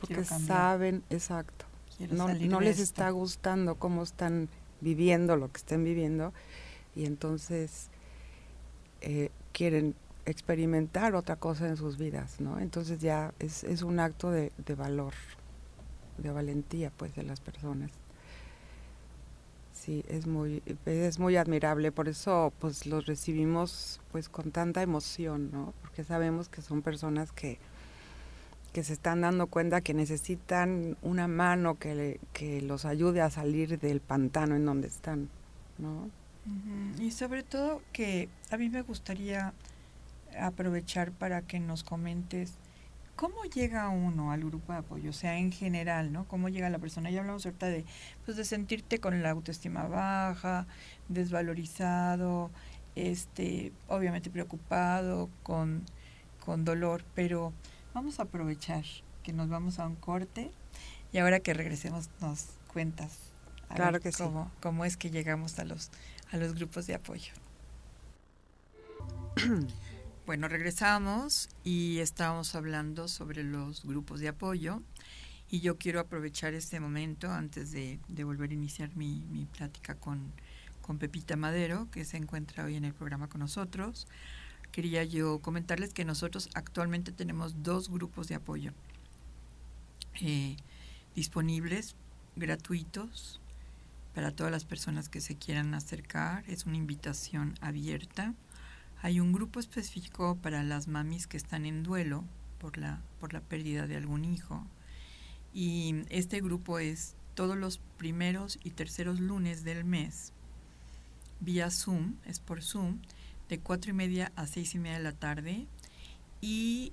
Porque 0.00 0.24
saben, 0.24 1.02
exacto, 1.10 1.64
no, 2.10 2.28
no 2.28 2.60
les 2.60 2.80
está 2.80 3.10
gustando 3.10 3.76
cómo 3.76 4.02
están 4.02 4.48
viviendo 4.80 5.36
lo 5.36 5.50
que 5.50 5.58
estén 5.58 5.84
viviendo 5.84 6.32
y 6.94 7.06
entonces 7.06 7.88
eh, 9.00 9.30
quieren 9.52 9.94
experimentar 10.26 11.14
otra 11.14 11.36
cosa 11.36 11.68
en 11.68 11.76
sus 11.76 11.96
vidas, 11.96 12.40
¿no? 12.40 12.58
Entonces 12.58 13.00
ya 13.00 13.32
es, 13.38 13.64
es 13.64 13.82
un 13.82 14.00
acto 14.00 14.30
de, 14.30 14.52
de 14.58 14.74
valor, 14.74 15.14
de 16.18 16.30
valentía, 16.30 16.90
pues, 16.96 17.14
de 17.14 17.22
las 17.22 17.40
personas 17.40 17.90
sí, 19.86 20.04
es 20.08 20.26
muy, 20.26 20.62
es 20.84 21.18
muy 21.20 21.36
admirable, 21.36 21.92
por 21.92 22.08
eso 22.08 22.52
pues 22.58 22.86
los 22.86 23.06
recibimos 23.06 24.00
pues 24.10 24.28
con 24.28 24.50
tanta 24.50 24.82
emoción, 24.82 25.50
¿no? 25.52 25.72
Porque 25.80 26.02
sabemos 26.02 26.48
que 26.48 26.60
son 26.60 26.82
personas 26.82 27.30
que, 27.30 27.58
que 28.72 28.82
se 28.82 28.92
están 28.92 29.20
dando 29.20 29.46
cuenta 29.46 29.80
que 29.80 29.94
necesitan 29.94 30.96
una 31.02 31.28
mano 31.28 31.76
que, 31.78 32.18
que 32.32 32.60
los 32.62 32.84
ayude 32.84 33.20
a 33.20 33.30
salir 33.30 33.78
del 33.78 34.00
pantano 34.00 34.56
en 34.56 34.66
donde 34.66 34.88
están, 34.88 35.28
¿no? 35.78 36.10
Y 37.00 37.10
sobre 37.12 37.42
todo 37.42 37.82
que 37.92 38.28
a 38.50 38.56
mí 38.56 38.68
me 38.68 38.82
gustaría 38.82 39.52
aprovechar 40.38 41.10
para 41.10 41.42
que 41.42 41.58
nos 41.58 41.82
comentes 41.82 42.54
¿Cómo 43.16 43.44
llega 43.44 43.88
uno 43.88 44.30
al 44.30 44.44
grupo 44.44 44.72
de 44.72 44.78
apoyo? 44.78 45.10
O 45.10 45.14
sea, 45.14 45.38
en 45.38 45.50
general, 45.50 46.12
¿no? 46.12 46.28
¿Cómo 46.28 46.50
llega 46.50 46.68
la 46.68 46.78
persona? 46.78 47.10
Ya 47.10 47.20
hablamos 47.20 47.46
ahorita 47.46 47.66
de, 47.66 47.86
pues, 48.26 48.36
de 48.36 48.44
sentirte 48.44 49.00
con 49.00 49.22
la 49.22 49.30
autoestima 49.30 49.88
baja, 49.88 50.66
desvalorizado, 51.08 52.50
este, 52.94 53.72
obviamente 53.88 54.28
preocupado, 54.28 55.30
con, 55.42 55.82
con 56.44 56.64
dolor, 56.66 57.04
pero 57.14 57.54
vamos 57.94 58.20
a 58.20 58.24
aprovechar 58.24 58.84
que 59.22 59.32
nos 59.32 59.48
vamos 59.48 59.78
a 59.78 59.86
un 59.86 59.96
corte 59.96 60.50
y 61.12 61.18
ahora 61.18 61.40
que 61.40 61.54
regresemos 61.54 62.10
nos 62.20 62.50
cuentas 62.72 63.18
claro 63.74 64.00
que 64.00 64.12
cómo, 64.12 64.44
sí. 64.44 64.50
cómo 64.60 64.84
es 64.84 64.96
que 64.96 65.10
llegamos 65.10 65.58
a 65.58 65.64
los, 65.64 65.90
a 66.30 66.36
los 66.36 66.54
grupos 66.54 66.86
de 66.86 66.94
apoyo. 66.94 67.32
Bueno, 70.26 70.48
regresamos 70.48 71.48
y 71.62 72.00
estábamos 72.00 72.56
hablando 72.56 73.06
sobre 73.06 73.44
los 73.44 73.84
grupos 73.84 74.18
de 74.18 74.26
apoyo 74.26 74.82
y 75.52 75.60
yo 75.60 75.78
quiero 75.78 76.00
aprovechar 76.00 76.52
este 76.52 76.80
momento 76.80 77.30
antes 77.30 77.70
de, 77.70 78.00
volver 78.24 78.50
a 78.50 78.54
iniciar 78.54 78.90
mi, 78.96 79.20
mi 79.30 79.46
plática 79.46 79.94
con, 79.94 80.32
con, 80.82 80.98
Pepita 80.98 81.36
Madero, 81.36 81.86
que 81.92 82.04
se 82.04 82.16
encuentra 82.16 82.64
hoy 82.64 82.74
en 82.74 82.84
el 82.84 82.92
programa 82.92 83.28
con 83.28 83.38
nosotros. 83.38 84.08
Quería 84.72 85.04
yo 85.04 85.38
comentarles 85.38 85.94
que 85.94 86.04
nosotros 86.04 86.50
actualmente 86.54 87.12
tenemos 87.12 87.62
dos 87.62 87.88
grupos 87.88 88.26
de 88.26 88.34
apoyo 88.34 88.72
eh, 90.20 90.56
disponibles, 91.14 91.94
gratuitos, 92.34 93.40
para 94.12 94.32
todas 94.32 94.50
las 94.50 94.64
personas 94.64 95.08
que 95.08 95.20
se 95.20 95.36
quieran 95.36 95.72
acercar. 95.72 96.42
Es 96.48 96.66
una 96.66 96.78
invitación 96.78 97.54
abierta 97.60 98.34
hay 99.02 99.20
un 99.20 99.32
grupo 99.32 99.60
específico 99.60 100.36
para 100.40 100.62
las 100.62 100.88
mamis 100.88 101.26
que 101.26 101.36
están 101.36 101.66
en 101.66 101.82
duelo 101.82 102.24
por 102.58 102.78
la, 102.78 103.02
por 103.20 103.32
la 103.32 103.40
pérdida 103.40 103.86
de 103.86 103.96
algún 103.96 104.24
hijo. 104.24 104.66
Y 105.52 106.02
este 106.08 106.40
grupo 106.40 106.78
es 106.78 107.14
todos 107.34 107.56
los 107.56 107.78
primeros 107.98 108.58
y 108.64 108.70
terceros 108.70 109.20
lunes 109.20 109.64
del 109.64 109.84
mes, 109.84 110.32
vía 111.40 111.70
Zoom, 111.70 112.14
es 112.24 112.40
por 112.40 112.62
Zoom, 112.62 112.98
de 113.48 113.58
cuatro 113.60 113.90
y 113.90 113.94
media 113.94 114.32
a 114.36 114.46
seis 114.46 114.74
y 114.74 114.78
media 114.78 114.98
de 114.98 115.04
la 115.04 115.12
tarde. 115.12 115.66
Y 116.40 116.92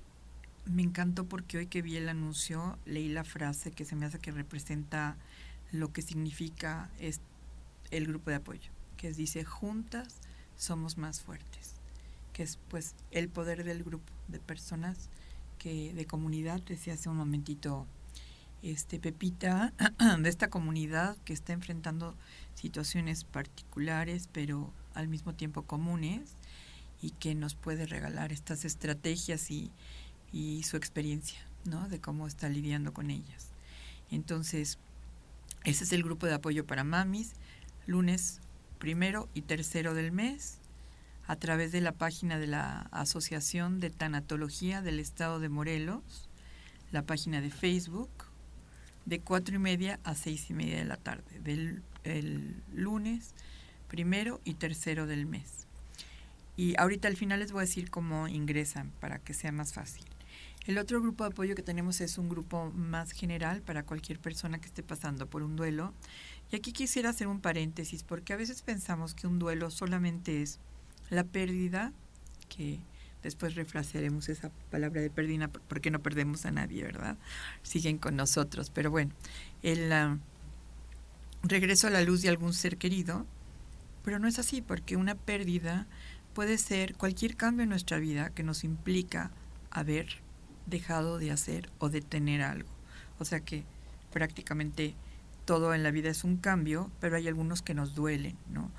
me 0.66 0.82
encantó 0.82 1.26
porque 1.26 1.58
hoy 1.58 1.66
que 1.66 1.82
vi 1.82 1.96
el 1.96 2.08
anuncio 2.08 2.78
leí 2.84 3.08
la 3.08 3.24
frase 3.24 3.70
que 3.70 3.84
se 3.84 3.96
me 3.96 4.06
hace 4.06 4.18
que 4.18 4.30
representa 4.30 5.16
lo 5.72 5.92
que 5.92 6.02
significa 6.02 6.90
es 6.98 7.20
el 7.90 8.06
grupo 8.06 8.30
de 8.30 8.36
apoyo, 8.36 8.70
que 8.96 9.12
dice 9.12 9.44
juntas 9.44 10.20
somos 10.56 10.96
más 10.96 11.20
fuertes. 11.20 11.73
Que 12.34 12.42
es 12.42 12.58
pues 12.68 12.94
el 13.12 13.30
poder 13.30 13.64
del 13.64 13.82
grupo 13.82 14.12
de 14.28 14.40
personas 14.40 15.08
que 15.58 15.94
de 15.94 16.04
comunidad, 16.04 16.60
decía 16.60 16.92
hace 16.92 17.08
un 17.08 17.16
momentito 17.16 17.86
este 18.62 18.98
Pepita, 18.98 19.72
de 20.18 20.28
esta 20.28 20.50
comunidad 20.50 21.16
que 21.24 21.32
está 21.32 21.54
enfrentando 21.54 22.14
situaciones 22.54 23.24
particulares, 23.24 24.28
pero 24.32 24.72
al 24.94 25.08
mismo 25.08 25.34
tiempo 25.34 25.62
comunes, 25.62 26.34
y 27.00 27.10
que 27.10 27.34
nos 27.34 27.54
puede 27.54 27.86
regalar 27.86 28.32
estas 28.32 28.64
estrategias 28.64 29.50
y, 29.50 29.70
y 30.32 30.62
su 30.64 30.76
experiencia, 30.76 31.38
¿no? 31.64 31.88
De 31.88 32.00
cómo 32.00 32.26
está 32.26 32.48
lidiando 32.48 32.94
con 32.94 33.10
ellas. 33.10 33.50
Entonces, 34.10 34.78
ese 35.64 35.84
es 35.84 35.92
el 35.92 36.02
grupo 36.02 36.26
de 36.26 36.34
apoyo 36.34 36.66
para 36.66 36.84
mamis, 36.84 37.32
lunes 37.86 38.40
primero 38.78 39.28
y 39.34 39.42
tercero 39.42 39.94
del 39.94 40.12
mes, 40.12 40.58
a 41.26 41.36
través 41.36 41.72
de 41.72 41.80
la 41.80 41.92
página 41.92 42.38
de 42.38 42.46
la 42.46 42.88
Asociación 42.90 43.80
de 43.80 43.90
Tanatología 43.90 44.82
del 44.82 45.00
Estado 45.00 45.40
de 45.40 45.48
Morelos, 45.48 46.28
la 46.92 47.02
página 47.02 47.40
de 47.40 47.50
Facebook, 47.50 48.10
de 49.06 49.20
cuatro 49.20 49.56
y 49.56 49.58
media 49.58 50.00
a 50.04 50.14
seis 50.14 50.50
y 50.50 50.54
media 50.54 50.78
de 50.78 50.84
la 50.84 50.96
tarde, 50.96 51.40
del 51.40 51.82
el 52.04 52.62
lunes 52.72 53.34
primero 53.88 54.40
y 54.44 54.54
tercero 54.54 55.06
del 55.06 55.26
mes. 55.26 55.66
Y 56.56 56.78
ahorita 56.78 57.08
al 57.08 57.16
final 57.16 57.40
les 57.40 57.52
voy 57.52 57.60
a 57.60 57.66
decir 57.66 57.90
cómo 57.90 58.28
ingresan 58.28 58.92
para 59.00 59.18
que 59.18 59.34
sea 59.34 59.50
más 59.50 59.72
fácil. 59.72 60.04
El 60.66 60.78
otro 60.78 61.00
grupo 61.02 61.24
de 61.24 61.30
apoyo 61.30 61.54
que 61.54 61.62
tenemos 61.62 62.00
es 62.00 62.16
un 62.16 62.28
grupo 62.28 62.70
más 62.70 63.12
general 63.12 63.60
para 63.60 63.82
cualquier 63.82 64.18
persona 64.18 64.58
que 64.58 64.66
esté 64.66 64.82
pasando 64.82 65.26
por 65.26 65.42
un 65.42 65.56
duelo. 65.56 65.92
Y 66.50 66.56
aquí 66.56 66.72
quisiera 66.72 67.10
hacer 67.10 67.26
un 67.26 67.40
paréntesis 67.40 68.02
porque 68.02 68.32
a 68.32 68.36
veces 68.36 68.62
pensamos 68.62 69.14
que 69.14 69.26
un 69.26 69.38
duelo 69.38 69.70
solamente 69.70 70.42
es 70.42 70.58
la 71.14 71.24
pérdida, 71.24 71.92
que 72.48 72.80
después 73.22 73.54
refrasearemos 73.54 74.28
esa 74.28 74.50
palabra 74.70 75.00
de 75.00 75.10
pérdida 75.10 75.48
porque 75.48 75.90
no 75.90 76.00
perdemos 76.00 76.44
a 76.44 76.50
nadie, 76.50 76.84
¿verdad? 76.84 77.16
Siguen 77.62 77.98
con 77.98 78.16
nosotros. 78.16 78.70
Pero 78.70 78.90
bueno, 78.90 79.12
el 79.62 79.90
ah, 79.92 80.18
regreso 81.42 81.86
a 81.86 81.90
la 81.90 82.02
luz 82.02 82.22
de 82.22 82.28
algún 82.28 82.52
ser 82.52 82.76
querido, 82.76 83.26
pero 84.04 84.18
no 84.18 84.28
es 84.28 84.38
así 84.38 84.60
porque 84.60 84.96
una 84.96 85.14
pérdida 85.14 85.86
puede 86.34 86.58
ser 86.58 86.94
cualquier 86.96 87.36
cambio 87.36 87.62
en 87.62 87.70
nuestra 87.70 87.98
vida 87.98 88.30
que 88.30 88.42
nos 88.42 88.64
implica 88.64 89.30
haber 89.70 90.06
dejado 90.66 91.18
de 91.18 91.30
hacer 91.30 91.70
o 91.78 91.88
de 91.88 92.02
tener 92.02 92.42
algo. 92.42 92.68
O 93.18 93.24
sea 93.24 93.40
que 93.40 93.64
prácticamente 94.12 94.94
todo 95.44 95.74
en 95.74 95.82
la 95.82 95.90
vida 95.90 96.10
es 96.10 96.24
un 96.24 96.36
cambio, 96.36 96.90
pero 97.00 97.16
hay 97.16 97.28
algunos 97.28 97.62
que 97.62 97.74
nos 97.74 97.94
duelen, 97.94 98.36
¿no? 98.50 98.70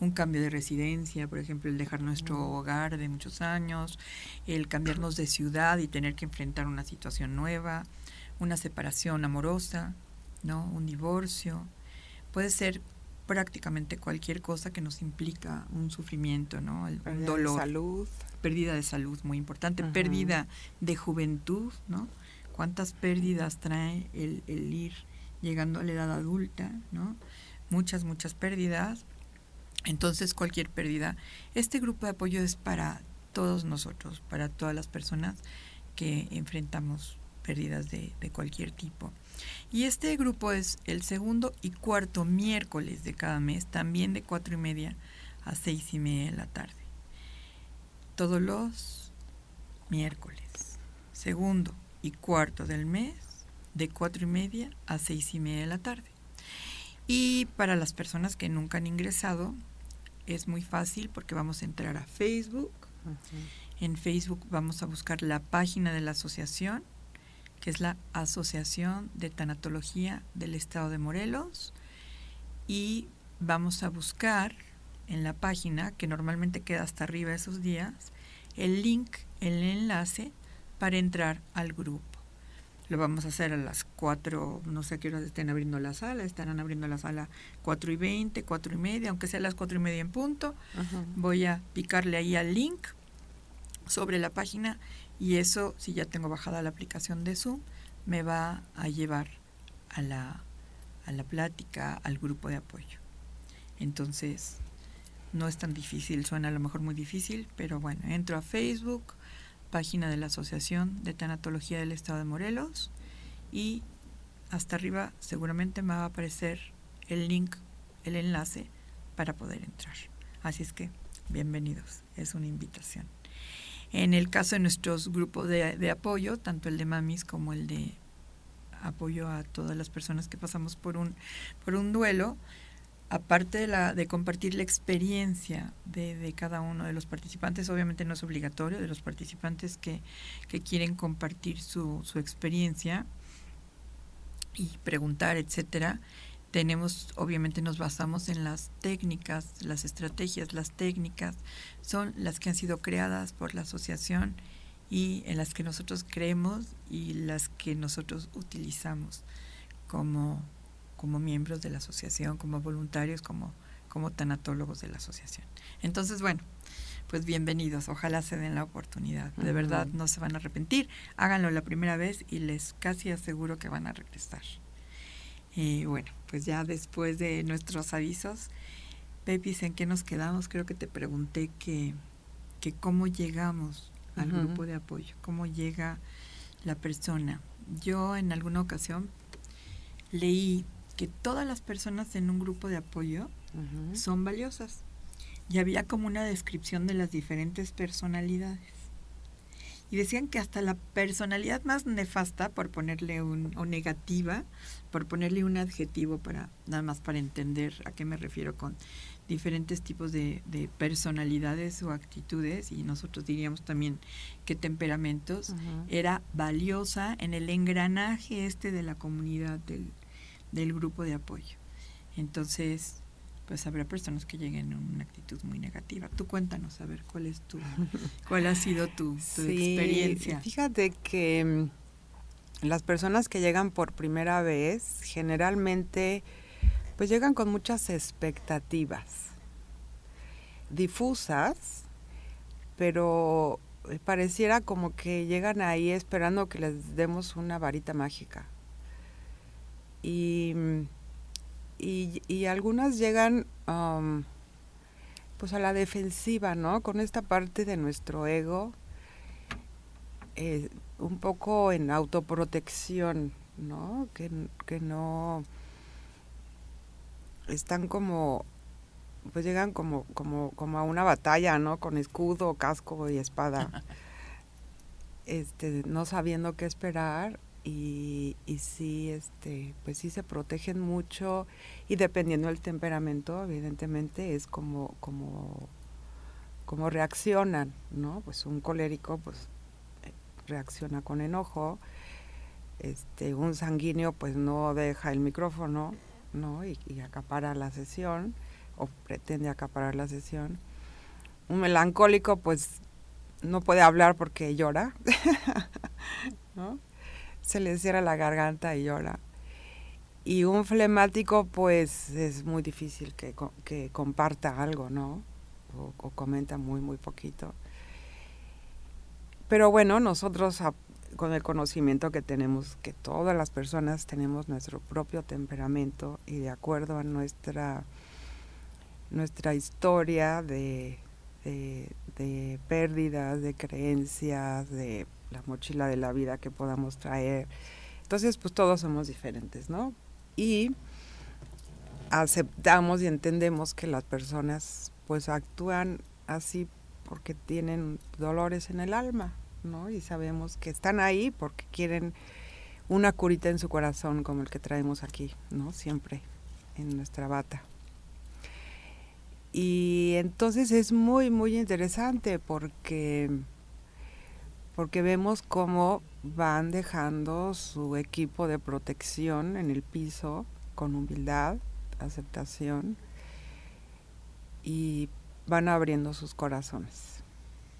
Un 0.00 0.10
cambio 0.10 0.42
de 0.42 0.50
residencia, 0.50 1.28
por 1.28 1.38
ejemplo, 1.38 1.70
el 1.70 1.78
dejar 1.78 2.02
nuestro 2.02 2.50
hogar 2.50 2.96
de 2.98 3.08
muchos 3.08 3.40
años, 3.40 3.98
el 4.46 4.68
cambiarnos 4.68 5.16
de 5.16 5.26
ciudad 5.26 5.78
y 5.78 5.88
tener 5.88 6.14
que 6.14 6.24
enfrentar 6.24 6.66
una 6.66 6.84
situación 6.84 7.36
nueva, 7.36 7.84
una 8.38 8.56
separación 8.56 9.24
amorosa, 9.24 9.94
¿no? 10.42 10.64
Un 10.66 10.86
divorcio. 10.86 11.66
Puede 12.32 12.50
ser 12.50 12.80
prácticamente 13.26 13.96
cualquier 13.96 14.42
cosa 14.42 14.72
que 14.72 14.80
nos 14.80 15.00
implica 15.02 15.66
un 15.72 15.90
sufrimiento, 15.90 16.60
¿no? 16.60 16.88
El, 16.88 17.00
un 17.06 17.24
dolor. 17.24 17.58
salud. 17.58 18.08
Pérdida 18.42 18.74
de 18.74 18.82
salud, 18.82 19.18
muy 19.22 19.38
importante. 19.38 19.82
Pérdida 19.84 20.46
de 20.80 20.96
juventud, 20.96 21.72
¿no? 21.88 22.08
¿Cuántas 22.52 22.92
pérdidas 22.92 23.58
trae 23.58 24.08
el, 24.12 24.42
el, 24.46 24.72
ir 24.72 24.92
llegando 25.40 25.80
a 25.80 25.82
la 25.82 25.92
edad 25.92 26.12
adulta, 26.12 26.70
¿no? 26.92 27.16
Muchas, 27.70 28.04
muchas 28.04 28.34
pérdidas. 28.34 29.06
Entonces, 29.84 30.34
cualquier 30.34 30.68
pérdida. 30.70 31.16
Este 31.54 31.78
grupo 31.78 32.06
de 32.06 32.12
apoyo 32.12 32.40
es 32.40 32.56
para 32.56 33.02
todos 33.32 33.64
nosotros, 33.64 34.22
para 34.30 34.48
todas 34.48 34.74
las 34.74 34.88
personas 34.88 35.36
que 35.96 36.28
enfrentamos 36.30 37.18
pérdidas 37.42 37.90
de, 37.90 38.12
cualquier 38.32 38.72
tipo. 38.72 39.12
Y 39.70 39.84
este 39.84 40.16
grupo 40.16 40.52
es 40.52 40.78
el 40.86 41.02
segundo 41.02 41.52
y 41.60 41.70
cuarto 41.70 42.24
miércoles 42.24 43.04
de 43.04 43.14
cada 43.14 43.38
mes, 43.40 43.66
también 43.66 44.14
de 44.14 44.22
cuatro 44.22 44.54
y 44.54 44.56
media 44.56 44.96
a 45.44 45.54
seis 45.54 45.92
y 45.92 45.98
media 45.98 46.30
de 46.30 46.36
la 46.36 46.46
tarde. 46.46 46.74
Todos 48.16 48.40
los 48.40 49.12
miércoles, 49.90 50.78
segundo 51.12 51.74
y 52.00 52.12
cuarto 52.12 52.66
del 52.66 52.86
mes, 52.86 53.14
de 53.74 53.88
cuatro 53.88 54.22
y 54.22 54.26
media 54.26 54.70
a 54.86 54.98
seis 54.98 55.34
y 55.34 55.40
media 55.40 55.60
de 55.60 55.66
la 55.66 55.78
tarde. 55.78 56.08
Y 57.06 57.46
para 57.56 57.76
las 57.76 57.92
personas 57.92 58.36
que 58.36 58.48
nunca 58.48 58.78
han 58.78 58.86
ingresado, 58.86 59.54
es 60.26 60.48
muy 60.48 60.62
fácil 60.62 61.08
porque 61.08 61.34
vamos 61.34 61.62
a 61.62 61.64
entrar 61.64 61.96
a 61.96 62.04
Facebook. 62.04 62.72
En 63.80 63.96
Facebook 63.96 64.46
vamos 64.50 64.82
a 64.82 64.86
buscar 64.86 65.22
la 65.22 65.40
página 65.40 65.92
de 65.92 66.00
la 66.00 66.12
asociación 66.12 66.84
que 67.64 67.70
es 67.70 67.80
la 67.80 67.96
Asociación 68.12 69.10
de 69.14 69.30
Tanatología 69.30 70.22
del 70.34 70.54
Estado 70.54 70.90
de 70.90 70.98
Morelos, 70.98 71.72
y 72.68 73.08
vamos 73.40 73.82
a 73.82 73.88
buscar 73.88 74.54
en 75.08 75.24
la 75.24 75.32
página, 75.32 75.92
que 75.92 76.06
normalmente 76.06 76.60
queda 76.60 76.82
hasta 76.82 77.04
arriba 77.04 77.32
esos 77.32 77.62
días, 77.62 78.12
el 78.58 78.82
link, 78.82 79.16
el 79.40 79.62
enlace 79.62 80.30
para 80.78 80.98
entrar 80.98 81.40
al 81.54 81.72
grupo. 81.72 82.13
Lo 82.88 82.98
vamos 82.98 83.24
a 83.24 83.28
hacer 83.28 83.52
a 83.52 83.56
las 83.56 83.84
4, 83.96 84.62
no 84.66 84.82
sé 84.82 84.96
a 84.96 84.98
qué 84.98 85.08
horas 85.08 85.22
estén 85.22 85.48
abriendo 85.48 85.80
la 85.80 85.94
sala, 85.94 86.24
estarán 86.24 86.60
abriendo 86.60 86.86
la 86.86 86.98
sala 86.98 87.28
4 87.62 87.92
y 87.92 87.96
20, 87.96 88.42
4 88.44 88.74
y 88.74 88.76
media, 88.76 89.10
aunque 89.10 89.26
sea 89.26 89.38
a 89.38 89.42
las 89.42 89.54
4 89.54 89.78
y 89.78 89.80
media 89.80 90.00
en 90.00 90.10
punto. 90.10 90.54
Voy 91.16 91.46
a 91.46 91.62
picarle 91.72 92.18
ahí 92.18 92.36
al 92.36 92.52
link 92.52 92.88
sobre 93.86 94.18
la 94.18 94.30
página 94.30 94.78
y 95.18 95.36
eso, 95.36 95.74
si 95.78 95.94
ya 95.94 96.04
tengo 96.04 96.28
bajada 96.28 96.60
la 96.62 96.70
aplicación 96.70 97.24
de 97.24 97.36
Zoom, 97.36 97.60
me 98.06 98.22
va 98.22 98.62
a 98.76 98.88
llevar 98.88 99.28
a 99.88 100.02
la, 100.02 100.42
a 101.06 101.12
la 101.12 101.24
plática, 101.24 102.00
al 102.02 102.18
grupo 102.18 102.48
de 102.48 102.56
apoyo. 102.56 102.98
Entonces, 103.78 104.58
no 105.32 105.48
es 105.48 105.56
tan 105.56 105.74
difícil, 105.74 106.24
suena 106.26 106.48
a 106.48 106.50
lo 106.50 106.60
mejor 106.60 106.80
muy 106.80 106.94
difícil, 106.94 107.48
pero 107.56 107.80
bueno, 107.80 108.00
entro 108.08 108.36
a 108.36 108.42
Facebook, 108.42 109.14
página 109.74 110.08
de 110.08 110.16
la 110.16 110.26
Asociación 110.26 111.02
de 111.02 111.14
Tanatología 111.14 111.80
del 111.80 111.90
Estado 111.90 112.20
de 112.20 112.24
Morelos 112.24 112.92
y 113.50 113.82
hasta 114.52 114.76
arriba 114.76 115.12
seguramente 115.18 115.82
me 115.82 115.94
va 115.94 116.02
a 116.02 116.04
aparecer 116.04 116.60
el 117.08 117.26
link, 117.26 117.56
el 118.04 118.14
enlace 118.14 118.68
para 119.16 119.32
poder 119.32 119.64
entrar. 119.64 119.96
Así 120.44 120.62
es 120.62 120.72
que, 120.72 120.90
bienvenidos, 121.28 122.04
es 122.14 122.36
una 122.36 122.46
invitación. 122.46 123.08
En 123.90 124.14
el 124.14 124.30
caso 124.30 124.54
de 124.54 124.60
nuestros 124.60 125.10
grupos 125.10 125.48
de, 125.48 125.90
apoyo, 125.90 126.36
tanto 126.36 126.68
el 126.68 126.78
de 126.78 126.84
mamis 126.84 127.24
como 127.24 127.52
el 127.52 127.66
de 127.66 127.94
apoyo 128.80 129.28
a 129.28 129.42
todas 129.42 129.76
las 129.76 129.90
personas 129.90 130.28
que 130.28 130.36
pasamos 130.36 130.76
por 130.76 130.96
un, 130.96 131.16
por 131.64 131.74
un 131.74 131.92
duelo, 131.92 132.36
aparte 133.10 133.58
de, 133.58 133.66
la, 133.66 133.94
de 133.94 134.06
compartir 134.06 134.54
la 134.54 134.62
experiencia 134.62 135.72
de, 135.84 136.16
de, 136.16 136.32
cada 136.32 136.60
uno 136.60 136.84
de 136.84 136.92
los 136.92 137.06
participantes, 137.06 137.68
obviamente 137.68 138.04
no 138.04 138.14
es 138.14 138.22
obligatorio, 138.22 138.80
de 138.80 138.88
los 138.88 139.02
participantes 139.02 139.76
que, 139.76 140.02
que 140.48 140.60
quieren 140.60 140.94
compartir 140.94 141.60
su, 141.60 142.00
su 142.04 142.18
experiencia 142.18 143.06
y 144.54 144.78
preguntar, 144.84 145.36
etcétera, 145.36 146.00
tenemos, 146.54 147.08
obviamente 147.16 147.62
nos 147.62 147.78
basamos 147.78 148.28
en 148.28 148.44
las 148.44 148.70
técnicas, 148.80 149.64
las 149.64 149.84
estrategias, 149.84 150.52
las 150.52 150.70
técnicas 150.70 151.34
son 151.82 152.14
las 152.16 152.38
que 152.38 152.50
han 152.50 152.54
sido 152.54 152.80
creadas 152.80 153.32
por 153.32 153.54
la 153.54 153.62
asociación 153.62 154.36
y 154.88 155.24
en 155.26 155.36
las 155.36 155.52
que 155.52 155.64
nosotros 155.64 156.04
creemos 156.08 156.66
y 156.88 157.14
las 157.14 157.48
que 157.48 157.74
nosotros 157.74 158.28
utilizamos 158.34 159.24
como, 159.88 160.42
como 160.96 161.18
miembros 161.18 161.60
de 161.60 161.70
la 161.70 161.78
asociación, 161.78 162.36
como 162.36 162.60
voluntarios, 162.60 163.22
como, 163.22 163.52
como 163.88 164.10
tanatólogos 164.10 164.80
de 164.80 164.88
la 164.88 164.96
asociación. 164.96 165.46
Entonces, 165.82 166.20
bueno, 166.20 166.40
pues 167.06 167.24
bienvenidos, 167.24 167.88
ojalá 167.88 168.22
se 168.22 168.36
den 168.36 168.54
la 168.54 168.64
oportunidad, 168.64 169.32
de 169.34 169.52
verdad 169.52 169.86
no 169.92 170.08
se 170.08 170.20
van 170.20 170.34
a 170.34 170.38
arrepentir, 170.38 170.88
háganlo 171.16 171.50
la 171.50 171.62
primera 171.62 171.96
vez 171.96 172.24
y 172.28 172.38
les 172.38 172.74
casi 172.78 173.10
aseguro 173.10 173.58
que 173.58 173.68
van 173.68 173.86
a 173.86 173.92
regresar. 173.92 174.42
Y 175.54 175.84
bueno, 175.84 176.10
pues 176.28 176.44
ya 176.44 176.64
después 176.64 177.18
de 177.18 177.44
nuestros 177.44 177.94
avisos, 177.94 178.50
Pepis, 179.24 179.62
¿en 179.62 179.74
qué 179.74 179.86
nos 179.86 180.02
quedamos? 180.02 180.48
Creo 180.48 180.66
que 180.66 180.74
te 180.74 180.88
pregunté 180.88 181.50
que, 181.58 181.94
que 182.60 182.72
cómo 182.72 183.06
llegamos 183.06 183.92
al 184.16 184.30
grupo 184.30 184.66
de 184.66 184.74
apoyo, 184.74 185.14
cómo 185.22 185.46
llega 185.46 185.98
la 186.64 186.74
persona. 186.74 187.40
Yo 187.80 188.16
en 188.16 188.32
alguna 188.32 188.60
ocasión 188.60 189.08
leí 190.10 190.64
que 190.96 191.08
todas 191.08 191.46
las 191.46 191.60
personas 191.60 192.14
en 192.16 192.30
un 192.30 192.38
grupo 192.38 192.68
de 192.68 192.76
apoyo 192.76 193.28
son 193.94 194.24
valiosas. 194.24 194.82
Y 195.50 195.58
había 195.58 195.84
como 195.86 196.06
una 196.06 196.24
descripción 196.24 196.86
de 196.86 196.94
las 196.94 197.10
diferentes 197.10 197.72
personalidades. 197.72 198.74
Y 199.90 199.96
decían 199.96 200.26
que 200.26 200.38
hasta 200.38 200.62
la 200.62 200.74
personalidad 200.74 201.62
más 201.62 201.86
nefasta, 201.86 202.48
por 202.48 202.70
ponerle 202.70 203.22
un, 203.22 203.52
o 203.56 203.66
negativa, 203.66 204.44
por 204.90 205.06
ponerle 205.06 205.44
un 205.44 205.56
adjetivo 205.56 206.18
para 206.18 206.48
nada 206.66 206.82
más 206.82 207.00
para 207.00 207.18
entender 207.18 207.74
a 207.84 207.92
qué 207.92 208.04
me 208.04 208.16
refiero 208.16 208.56
con 208.56 208.74
diferentes 209.28 209.82
tipos 209.82 210.10
de, 210.10 210.42
personalidades 210.78 211.82
o 211.82 211.92
actitudes, 211.92 212.72
y 212.72 212.82
nosotros 212.82 213.24
diríamos 213.24 213.62
también 213.62 213.98
que 214.44 214.54
temperamentos, 214.54 215.54
era 215.88 216.22
valiosa 216.32 217.14
en 217.18 217.34
el 217.34 217.48
engranaje 217.48 218.46
este 218.46 218.72
de 218.72 218.82
la 218.82 218.96
comunidad 218.96 219.58
del, 219.60 219.92
del 220.54 220.72
grupo 220.72 221.02
de 221.04 221.14
apoyo. 221.14 221.56
Entonces, 222.16 223.02
pues 223.46 223.66
habrá 223.66 223.84
personas 223.84 224.24
que 224.24 224.38
lleguen 224.38 224.72
en 224.72 224.94
una 224.94 225.04
actitud 225.04 225.42
muy 225.42 225.58
negativa. 225.58 226.08
Tú 226.08 226.26
cuéntanos, 226.26 226.80
a 226.80 226.86
ver, 226.86 227.04
¿cuál 227.04 227.26
es 227.26 227.40
tu, 227.42 227.58
cuál 228.28 228.46
ha 228.46 228.54
sido 228.54 228.88
tu, 228.88 229.14
experiencia? 229.14 230.40
Fíjate 230.40 230.90
que 230.90 231.70
mm, 232.62 232.66
las 232.66 232.82
personas 232.82 233.28
que 233.28 233.40
llegan 233.40 233.70
por 233.70 233.92
primera 233.92 234.42
vez 234.42 235.00
generalmente 235.02 236.22
pues 236.96 237.10
llegan 237.10 237.34
con 237.34 237.48
muchas 237.48 237.90
expectativas 237.90 239.34
difusas, 240.70 241.84
pero 242.76 243.58
eh, 243.90 243.98
pareciera 244.04 244.60
como 244.60 244.94
que 244.94 245.26
llegan 245.26 245.60
ahí 245.60 245.90
esperando 245.90 246.48
que 246.48 246.58
les 246.58 246.96
demos 246.96 247.36
una 247.36 247.58
varita 247.58 247.94
mágica. 247.94 248.46
Y 250.04 250.52
mm, 250.54 250.82
y, 251.78 252.46
algunas 252.46 252.98
llegan 252.98 253.46
pues 255.36 255.52
a 255.52 255.58
la 255.58 255.72
defensiva, 255.72 256.54
¿no? 256.54 256.80
Con 256.80 257.00
esta 257.00 257.22
parte 257.22 257.64
de 257.64 257.76
nuestro 257.76 258.26
ego, 258.26 258.72
eh, 260.36 260.70
un 260.98 261.18
poco 261.18 261.72
en 261.72 261.90
autoprotección, 261.90 263.32
¿no? 263.58 264.08
Que, 264.14 264.30
que 264.66 264.80
no 264.80 265.44
están 267.48 267.88
como 267.88 268.44
pues 269.32 269.44
llegan 269.44 269.72
como, 269.72 270.04
como, 270.14 270.50
como 270.50 270.78
a 270.78 270.82
una 270.82 271.02
batalla, 271.02 271.58
¿no? 271.58 271.78
Con 271.78 271.96
escudo, 271.96 272.54
casco 272.54 273.08
y 273.08 273.18
espada. 273.18 273.82
este, 275.26 275.82
no 275.86 276.04
sabiendo 276.04 276.54
qué 276.56 276.66
esperar 276.66 277.40
y, 277.64 278.36
y 278.44 278.58
sí, 278.58 279.10
este, 279.10 279.74
pues 279.84 279.96
sí 279.96 280.10
se 280.10 280.22
protegen 280.22 280.78
mucho 280.78 281.46
y 281.88 281.96
dependiendo 281.96 282.48
del 282.48 282.60
temperamento, 282.60 283.42
evidentemente 283.44 284.34
es 284.34 284.46
como, 284.46 284.94
como, 285.00 285.68
como 286.66 286.90
reaccionan, 286.90 287.72
¿no? 287.90 288.20
Pues 288.24 288.44
un 288.44 288.60
colérico, 288.60 289.16
pues 289.16 289.48
eh, 290.02 290.12
reacciona 290.46 291.00
con 291.00 291.22
enojo, 291.22 291.78
este, 292.80 293.34
un 293.34 293.54
sanguíneo, 293.54 294.12
pues 294.12 294.36
no 294.36 294.74
deja 294.74 295.10
el 295.10 295.20
micrófono, 295.20 295.94
¿no? 296.34 296.66
Y, 296.66 296.78
y 296.86 297.00
acapara 297.00 297.54
la 297.54 297.70
sesión 297.70 298.34
o 298.76 298.88
pretende 299.06 299.48
acaparar 299.48 299.94
la 299.94 300.06
sesión. 300.06 300.58
Un 301.48 301.60
melancólico, 301.60 302.36
pues 302.36 302.82
no 303.40 303.62
puede 303.62 303.80
hablar 303.80 304.16
porque 304.16 304.54
llora, 304.54 304.94
¿no? 306.56 306.78
Se 307.44 307.60
le 307.60 307.78
cierra 307.78 308.00
la 308.00 308.16
garganta 308.16 308.74
y 308.74 308.84
llora. 308.84 309.18
Y 310.24 310.44
un 310.44 310.64
flemático, 310.64 311.44
pues 311.44 312.10
es 312.10 312.44
muy 312.44 312.62
difícil 312.62 313.14
que, 313.14 313.34
que 313.64 313.90
comparta 313.92 314.62
algo, 314.62 314.88
¿no? 314.88 315.22
O, 315.76 316.10
comenta 316.10 316.56
muy, 316.56 316.80
muy 316.80 316.96
poquito. 316.96 317.54
Pero 319.48 319.70
bueno, 319.70 320.00
nosotros 320.00 320.62
con 321.16 321.34
el 321.34 321.42
conocimiento 321.42 322.10
que 322.10 322.22
tenemos, 322.22 322.76
que 322.80 322.94
todas 322.94 323.36
las 323.36 323.50
personas 323.50 324.06
tenemos 324.06 324.48
nuestro 324.48 324.80
propio 324.80 325.22
temperamento 325.22 326.18
y 326.26 326.38
de 326.38 326.48
acuerdo 326.48 326.96
a 326.96 327.04
nuestra, 327.04 327.84
nuestra 329.10 329.54
historia 329.54 330.42
de, 330.42 330.98
de, 331.44 331.90
de 332.16 332.58
pérdidas, 332.68 333.42
de 333.42 333.52
creencias, 333.52 334.70
de 334.70 335.06
la 335.30 335.42
mochila 335.46 335.86
de 335.86 335.96
la 335.96 336.12
vida 336.12 336.38
que 336.38 336.50
podamos 336.50 336.98
traer. 336.98 337.48
Entonces, 338.02 338.36
pues 338.36 338.52
todos 338.52 338.80
somos 338.80 339.06
diferentes, 339.06 339.70
¿no? 339.70 339.92
Y 340.36 340.74
aceptamos 342.10 343.02
y 343.02 343.06
entendemos 343.06 343.74
que 343.74 343.86
las 343.86 344.04
personas 344.04 344.92
pues 345.06 345.28
actúan 345.28 346.00
así 346.26 346.68
porque 347.04 347.34
tienen 347.34 347.98
dolores 348.18 348.70
en 348.70 348.80
el 348.80 348.94
alma, 348.94 349.34
¿no? 349.62 349.90
Y 349.90 350.00
sabemos 350.00 350.56
que 350.56 350.70
están 350.70 351.00
ahí 351.00 351.30
porque 351.30 351.66
quieren 351.70 352.14
una 352.88 353.12
curita 353.12 353.48
en 353.48 353.58
su 353.58 353.68
corazón 353.68 354.22
como 354.22 354.42
el 354.42 354.50
que 354.50 354.58
traemos 354.58 355.02
aquí, 355.02 355.32
¿no? 355.50 355.72
Siempre 355.72 356.22
en 356.76 356.96
nuestra 356.96 357.28
bata. 357.28 357.62
Y 359.52 360.14
entonces 360.16 360.72
es 360.72 360.92
muy, 360.92 361.30
muy 361.30 361.56
interesante 361.56 362.38
porque 362.38 363.30
porque 364.74 365.02
vemos 365.02 365.42
cómo 365.42 366.02
van 366.22 366.70
dejando 366.70 367.54
su 367.54 367.96
equipo 367.96 368.48
de 368.48 368.58
protección 368.58 369.56
en 369.56 369.70
el 369.70 369.82
piso 369.82 370.46
con 370.74 370.94
humildad, 370.94 371.58
aceptación 371.98 372.96
y 374.62 375.08
van 375.46 375.68
abriendo 375.68 376.14
sus 376.14 376.34
corazones. 376.34 377.22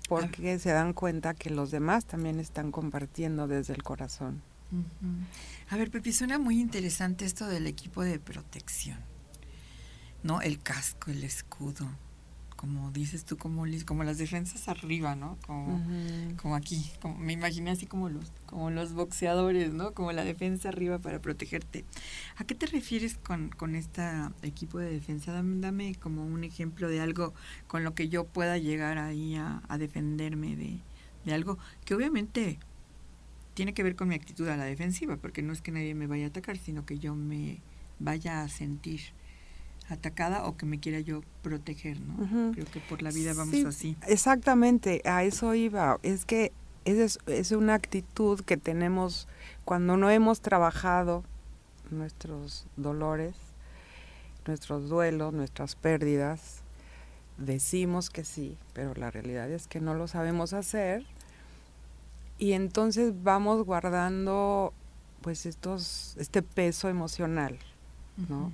Porque 0.08 0.58
se 0.58 0.70
dan 0.70 0.92
cuenta 0.92 1.34
que 1.34 1.50
los 1.50 1.70
demás 1.70 2.04
también 2.04 2.38
están 2.38 2.70
compartiendo 2.70 3.48
desde 3.48 3.72
el 3.72 3.82
corazón. 3.82 4.42
A 5.70 5.76
ver, 5.76 5.90
Pepi, 5.90 6.12
suena 6.12 6.38
muy 6.38 6.60
interesante 6.60 7.24
esto 7.24 7.46
del 7.46 7.66
equipo 7.66 8.02
de 8.02 8.18
protección, 8.18 8.98
¿no? 10.22 10.42
El 10.42 10.58
casco, 10.58 11.10
el 11.10 11.24
escudo, 11.24 11.88
como 12.64 12.90
dices 12.92 13.26
tú, 13.26 13.36
como, 13.36 13.66
como 13.84 14.04
las 14.04 14.16
defensas 14.16 14.68
arriba, 14.68 15.14
¿no? 15.14 15.36
Como, 15.46 15.82
como 16.40 16.56
aquí, 16.56 16.90
como, 17.02 17.18
me 17.18 17.34
imaginé 17.34 17.70
así 17.70 17.84
como 17.84 18.08
los, 18.08 18.32
como 18.46 18.70
los 18.70 18.94
boxeadores, 18.94 19.74
¿no? 19.74 19.92
Como 19.92 20.12
la 20.12 20.24
defensa 20.24 20.70
arriba 20.70 20.98
para 20.98 21.20
protegerte. 21.20 21.84
¿A 22.38 22.44
qué 22.44 22.54
te 22.54 22.64
refieres 22.64 23.18
con, 23.18 23.50
con 23.50 23.74
este 23.74 24.02
equipo 24.40 24.78
de 24.78 24.90
defensa? 24.90 25.30
Dame, 25.34 25.94
como 25.96 26.24
un 26.24 26.42
ejemplo 26.42 26.88
de 26.88 27.02
algo 27.02 27.34
con 27.66 27.84
lo 27.84 27.94
que 27.94 28.08
yo 28.08 28.24
pueda 28.24 28.56
llegar 28.56 28.96
ahí 28.96 29.34
a, 29.34 29.60
a 29.68 29.76
defenderme 29.76 30.56
de, 30.56 30.80
de 31.26 31.34
algo 31.34 31.58
que 31.84 31.94
obviamente 31.94 32.58
tiene 33.52 33.74
que 33.74 33.82
ver 33.82 33.94
con 33.94 34.08
mi 34.08 34.14
actitud 34.14 34.48
a 34.48 34.56
la 34.56 34.64
defensiva, 34.64 35.18
porque 35.18 35.42
no 35.42 35.52
es 35.52 35.60
que 35.60 35.70
nadie 35.70 35.94
me 35.94 36.06
vaya 36.06 36.24
a 36.24 36.28
atacar, 36.28 36.56
sino 36.56 36.86
que 36.86 36.98
yo 36.98 37.14
me 37.14 37.60
vaya 37.98 38.40
a 38.40 38.48
sentir 38.48 39.02
atacada 39.88 40.44
o 40.46 40.56
que 40.56 40.66
me 40.66 40.80
quiera 40.80 41.00
yo 41.00 41.22
proteger, 41.42 42.00
¿no? 42.00 42.52
Creo 42.52 42.66
que 42.66 42.80
por 42.80 43.02
la 43.02 43.10
vida 43.10 43.34
vamos 43.34 43.64
así. 43.64 43.96
Exactamente, 44.06 45.02
a 45.04 45.24
eso 45.24 45.54
iba. 45.54 45.98
Es 46.02 46.24
que 46.24 46.52
es, 46.84 47.18
es 47.26 47.52
una 47.52 47.74
actitud 47.74 48.40
que 48.40 48.56
tenemos 48.56 49.28
cuando 49.64 49.96
no 49.96 50.10
hemos 50.10 50.40
trabajado 50.40 51.24
nuestros 51.90 52.66
dolores, 52.76 53.34
nuestros 54.46 54.88
duelos, 54.88 55.32
nuestras 55.32 55.74
pérdidas. 55.76 56.62
Decimos 57.36 58.10
que 58.10 58.24
sí, 58.24 58.56
pero 58.72 58.94
la 58.94 59.10
realidad 59.10 59.50
es 59.50 59.66
que 59.66 59.80
no 59.80 59.94
lo 59.94 60.08
sabemos 60.08 60.52
hacer. 60.52 61.04
Y 62.38 62.52
entonces 62.52 63.12
vamos 63.22 63.64
guardando 63.64 64.72
pues 65.20 65.46
estos 65.46 66.16
este 66.18 66.42
peso 66.42 66.88
emocional, 66.88 67.58
¿no? 68.28 68.52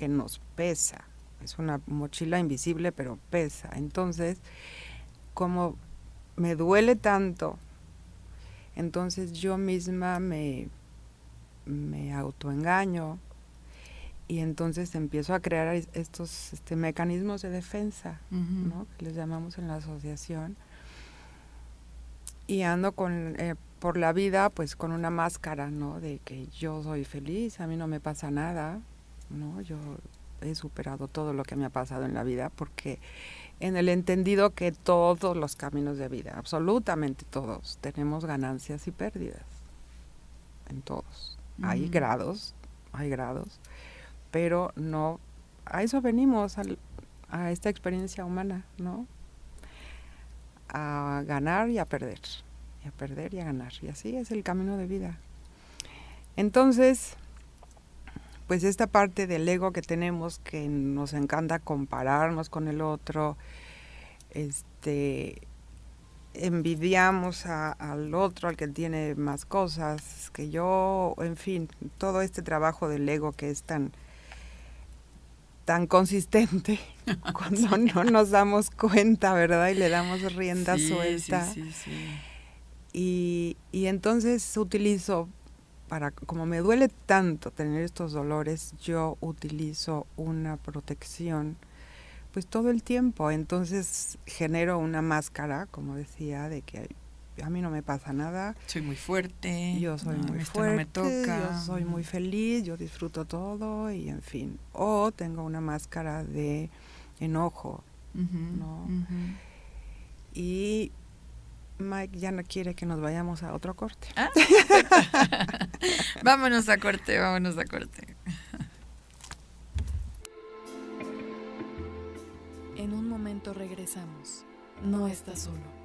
Que 0.00 0.08
nos 0.08 0.40
pesa. 0.56 1.04
Es 1.44 1.58
una 1.58 1.78
mochila 1.86 2.38
invisible, 2.38 2.90
pero 2.90 3.18
pesa. 3.28 3.68
Entonces, 3.74 4.38
como 5.34 5.76
me 6.36 6.56
duele 6.56 6.96
tanto, 6.96 7.58
entonces 8.76 9.32
yo 9.32 9.58
misma 9.58 10.18
me, 10.18 10.68
me 11.66 12.14
autoengaño 12.14 13.18
y 14.26 14.38
entonces 14.38 14.94
empiezo 14.94 15.34
a 15.34 15.40
crear 15.40 15.74
estos 15.92 16.54
este, 16.54 16.76
mecanismos 16.76 17.42
de 17.42 17.50
defensa, 17.50 18.22
¿no? 18.30 18.86
que 18.96 19.04
les 19.04 19.14
llamamos 19.14 19.58
en 19.58 19.68
la 19.68 19.74
asociación. 19.74 20.56
Y 22.46 22.62
ando 22.62 22.92
con, 22.92 23.38
eh, 23.38 23.54
por 23.80 23.98
la 23.98 24.14
vida 24.14 24.48
pues 24.48 24.76
con 24.76 24.92
una 24.92 25.10
máscara, 25.10 25.70
¿no? 25.70 26.00
De 26.00 26.20
que 26.24 26.46
yo 26.46 26.82
soy 26.82 27.04
feliz, 27.04 27.60
a 27.60 27.66
mí 27.66 27.76
no 27.76 27.86
me 27.86 28.00
pasa 28.00 28.30
nada, 28.30 28.80
¿no? 29.30 29.60
Yo 29.60 29.76
he 30.40 30.54
superado 30.54 31.08
todo 31.08 31.32
lo 31.32 31.42
que 31.42 31.56
me 31.56 31.64
ha 31.64 31.70
pasado 31.70 32.04
en 32.04 32.14
la 32.14 32.24
vida 32.24 32.50
porque 32.50 32.98
en 33.60 33.76
el 33.76 33.88
entendido 33.88 34.50
que 34.50 34.72
todos 34.72 35.36
los 35.36 35.56
caminos 35.56 35.98
de 35.98 36.08
vida, 36.08 36.34
absolutamente 36.36 37.24
todos, 37.28 37.78
tenemos 37.80 38.24
ganancias 38.24 38.86
y 38.86 38.90
pérdidas. 38.90 39.44
En 40.68 40.82
todos. 40.82 41.36
Hay 41.62 41.88
grados, 41.88 42.54
hay 42.92 43.10
grados, 43.10 43.60
pero 44.30 44.72
no, 44.76 45.20
a 45.66 45.82
eso 45.82 46.00
venimos, 46.00 46.56
a 47.28 47.50
esta 47.50 47.68
experiencia 47.68 48.24
humana, 48.24 48.64
¿no? 48.78 49.06
A 50.68 51.22
ganar 51.26 51.68
y 51.68 51.78
a 51.78 51.84
perder, 51.84 52.20
y 52.84 52.88
a 52.88 52.92
perder 52.92 53.34
y 53.34 53.40
a 53.40 53.44
ganar, 53.44 53.72
y 53.82 53.88
así 53.88 54.16
es 54.16 54.30
el 54.30 54.42
camino 54.42 54.76
de 54.78 54.86
vida. 54.86 55.18
Entonces, 56.36 57.16
pues 58.50 58.64
esta 58.64 58.88
parte 58.88 59.28
del 59.28 59.48
ego 59.48 59.72
que 59.72 59.80
tenemos 59.80 60.40
que 60.40 60.66
nos 60.68 61.12
encanta 61.12 61.60
compararnos 61.60 62.48
con 62.48 62.66
el 62.66 62.80
otro, 62.80 63.36
este 64.32 65.40
envidiamos 66.34 67.46
al 67.46 68.12
otro, 68.12 68.48
al 68.48 68.56
que 68.56 68.66
tiene 68.66 69.14
más 69.14 69.44
cosas 69.44 70.30
que 70.32 70.50
yo, 70.50 71.14
en 71.18 71.36
fin, 71.36 71.68
todo 71.96 72.22
este 72.22 72.42
trabajo 72.42 72.88
del 72.88 73.08
ego 73.08 73.30
que 73.30 73.50
es 73.50 73.62
tan 73.62 73.92
tan 75.64 75.86
consistente 75.86 76.80
cuando 77.32 77.78
no 77.78 78.02
nos 78.02 78.30
damos 78.30 78.70
cuenta, 78.70 79.32
¿verdad? 79.32 79.68
Y 79.68 79.74
le 79.74 79.90
damos 79.90 80.34
rienda 80.34 80.76
suelta. 80.76 81.46
Sí, 81.46 81.70
sí, 81.70 81.92
y, 82.92 83.56
y 83.70 83.86
entonces 83.86 84.56
utilizo 84.56 85.28
para, 85.90 86.12
como 86.12 86.46
me 86.46 86.58
duele 86.58 86.88
tanto 86.88 87.50
tener 87.50 87.82
estos 87.82 88.12
dolores, 88.12 88.74
yo 88.80 89.18
utilizo 89.20 90.06
una 90.16 90.56
protección 90.56 91.56
pues 92.32 92.46
todo 92.46 92.70
el 92.70 92.84
tiempo. 92.84 93.32
Entonces 93.32 94.16
genero 94.24 94.78
una 94.78 95.02
máscara, 95.02 95.66
como 95.66 95.96
decía, 95.96 96.48
de 96.48 96.62
que 96.62 96.88
a 97.42 97.50
mí 97.50 97.60
no 97.60 97.70
me 97.70 97.82
pasa 97.82 98.12
nada. 98.12 98.54
Soy 98.66 98.82
muy 98.82 98.94
fuerte. 98.94 99.80
Yo 99.80 99.98
soy 99.98 100.16
muy 100.18 100.44
fuerte. 100.44 100.76
me 100.76 100.86
toca. 100.86 101.50
Yo 101.50 101.60
soy 101.60 101.84
muy 101.84 102.04
feliz, 102.04 102.62
yo 102.62 102.76
disfruto 102.76 103.24
todo 103.24 103.90
y 103.90 104.08
en 104.08 104.22
fin. 104.22 104.60
O 104.72 105.10
tengo 105.10 105.42
una 105.42 105.60
máscara 105.60 106.22
de 106.22 106.70
enojo, 107.18 107.82
¿no? 108.14 108.86
Y 110.34 110.92
Mike 111.80 112.18
ya 112.18 112.30
no 112.30 112.42
quiere 112.42 112.74
que 112.74 112.86
nos 112.86 113.00
vayamos 113.00 113.42
a 113.42 113.54
otro 113.54 113.74
corte. 113.74 114.08
Ah, 114.16 114.30
vámonos 116.22 116.68
a 116.68 116.78
corte, 116.78 117.18
vámonos 117.18 117.58
a 117.58 117.64
corte. 117.64 118.16
En 122.76 122.94
un 122.94 123.08
momento 123.08 123.52
regresamos. 123.52 124.44
No 124.82 125.06
estás 125.06 125.40
solo. 125.40 125.80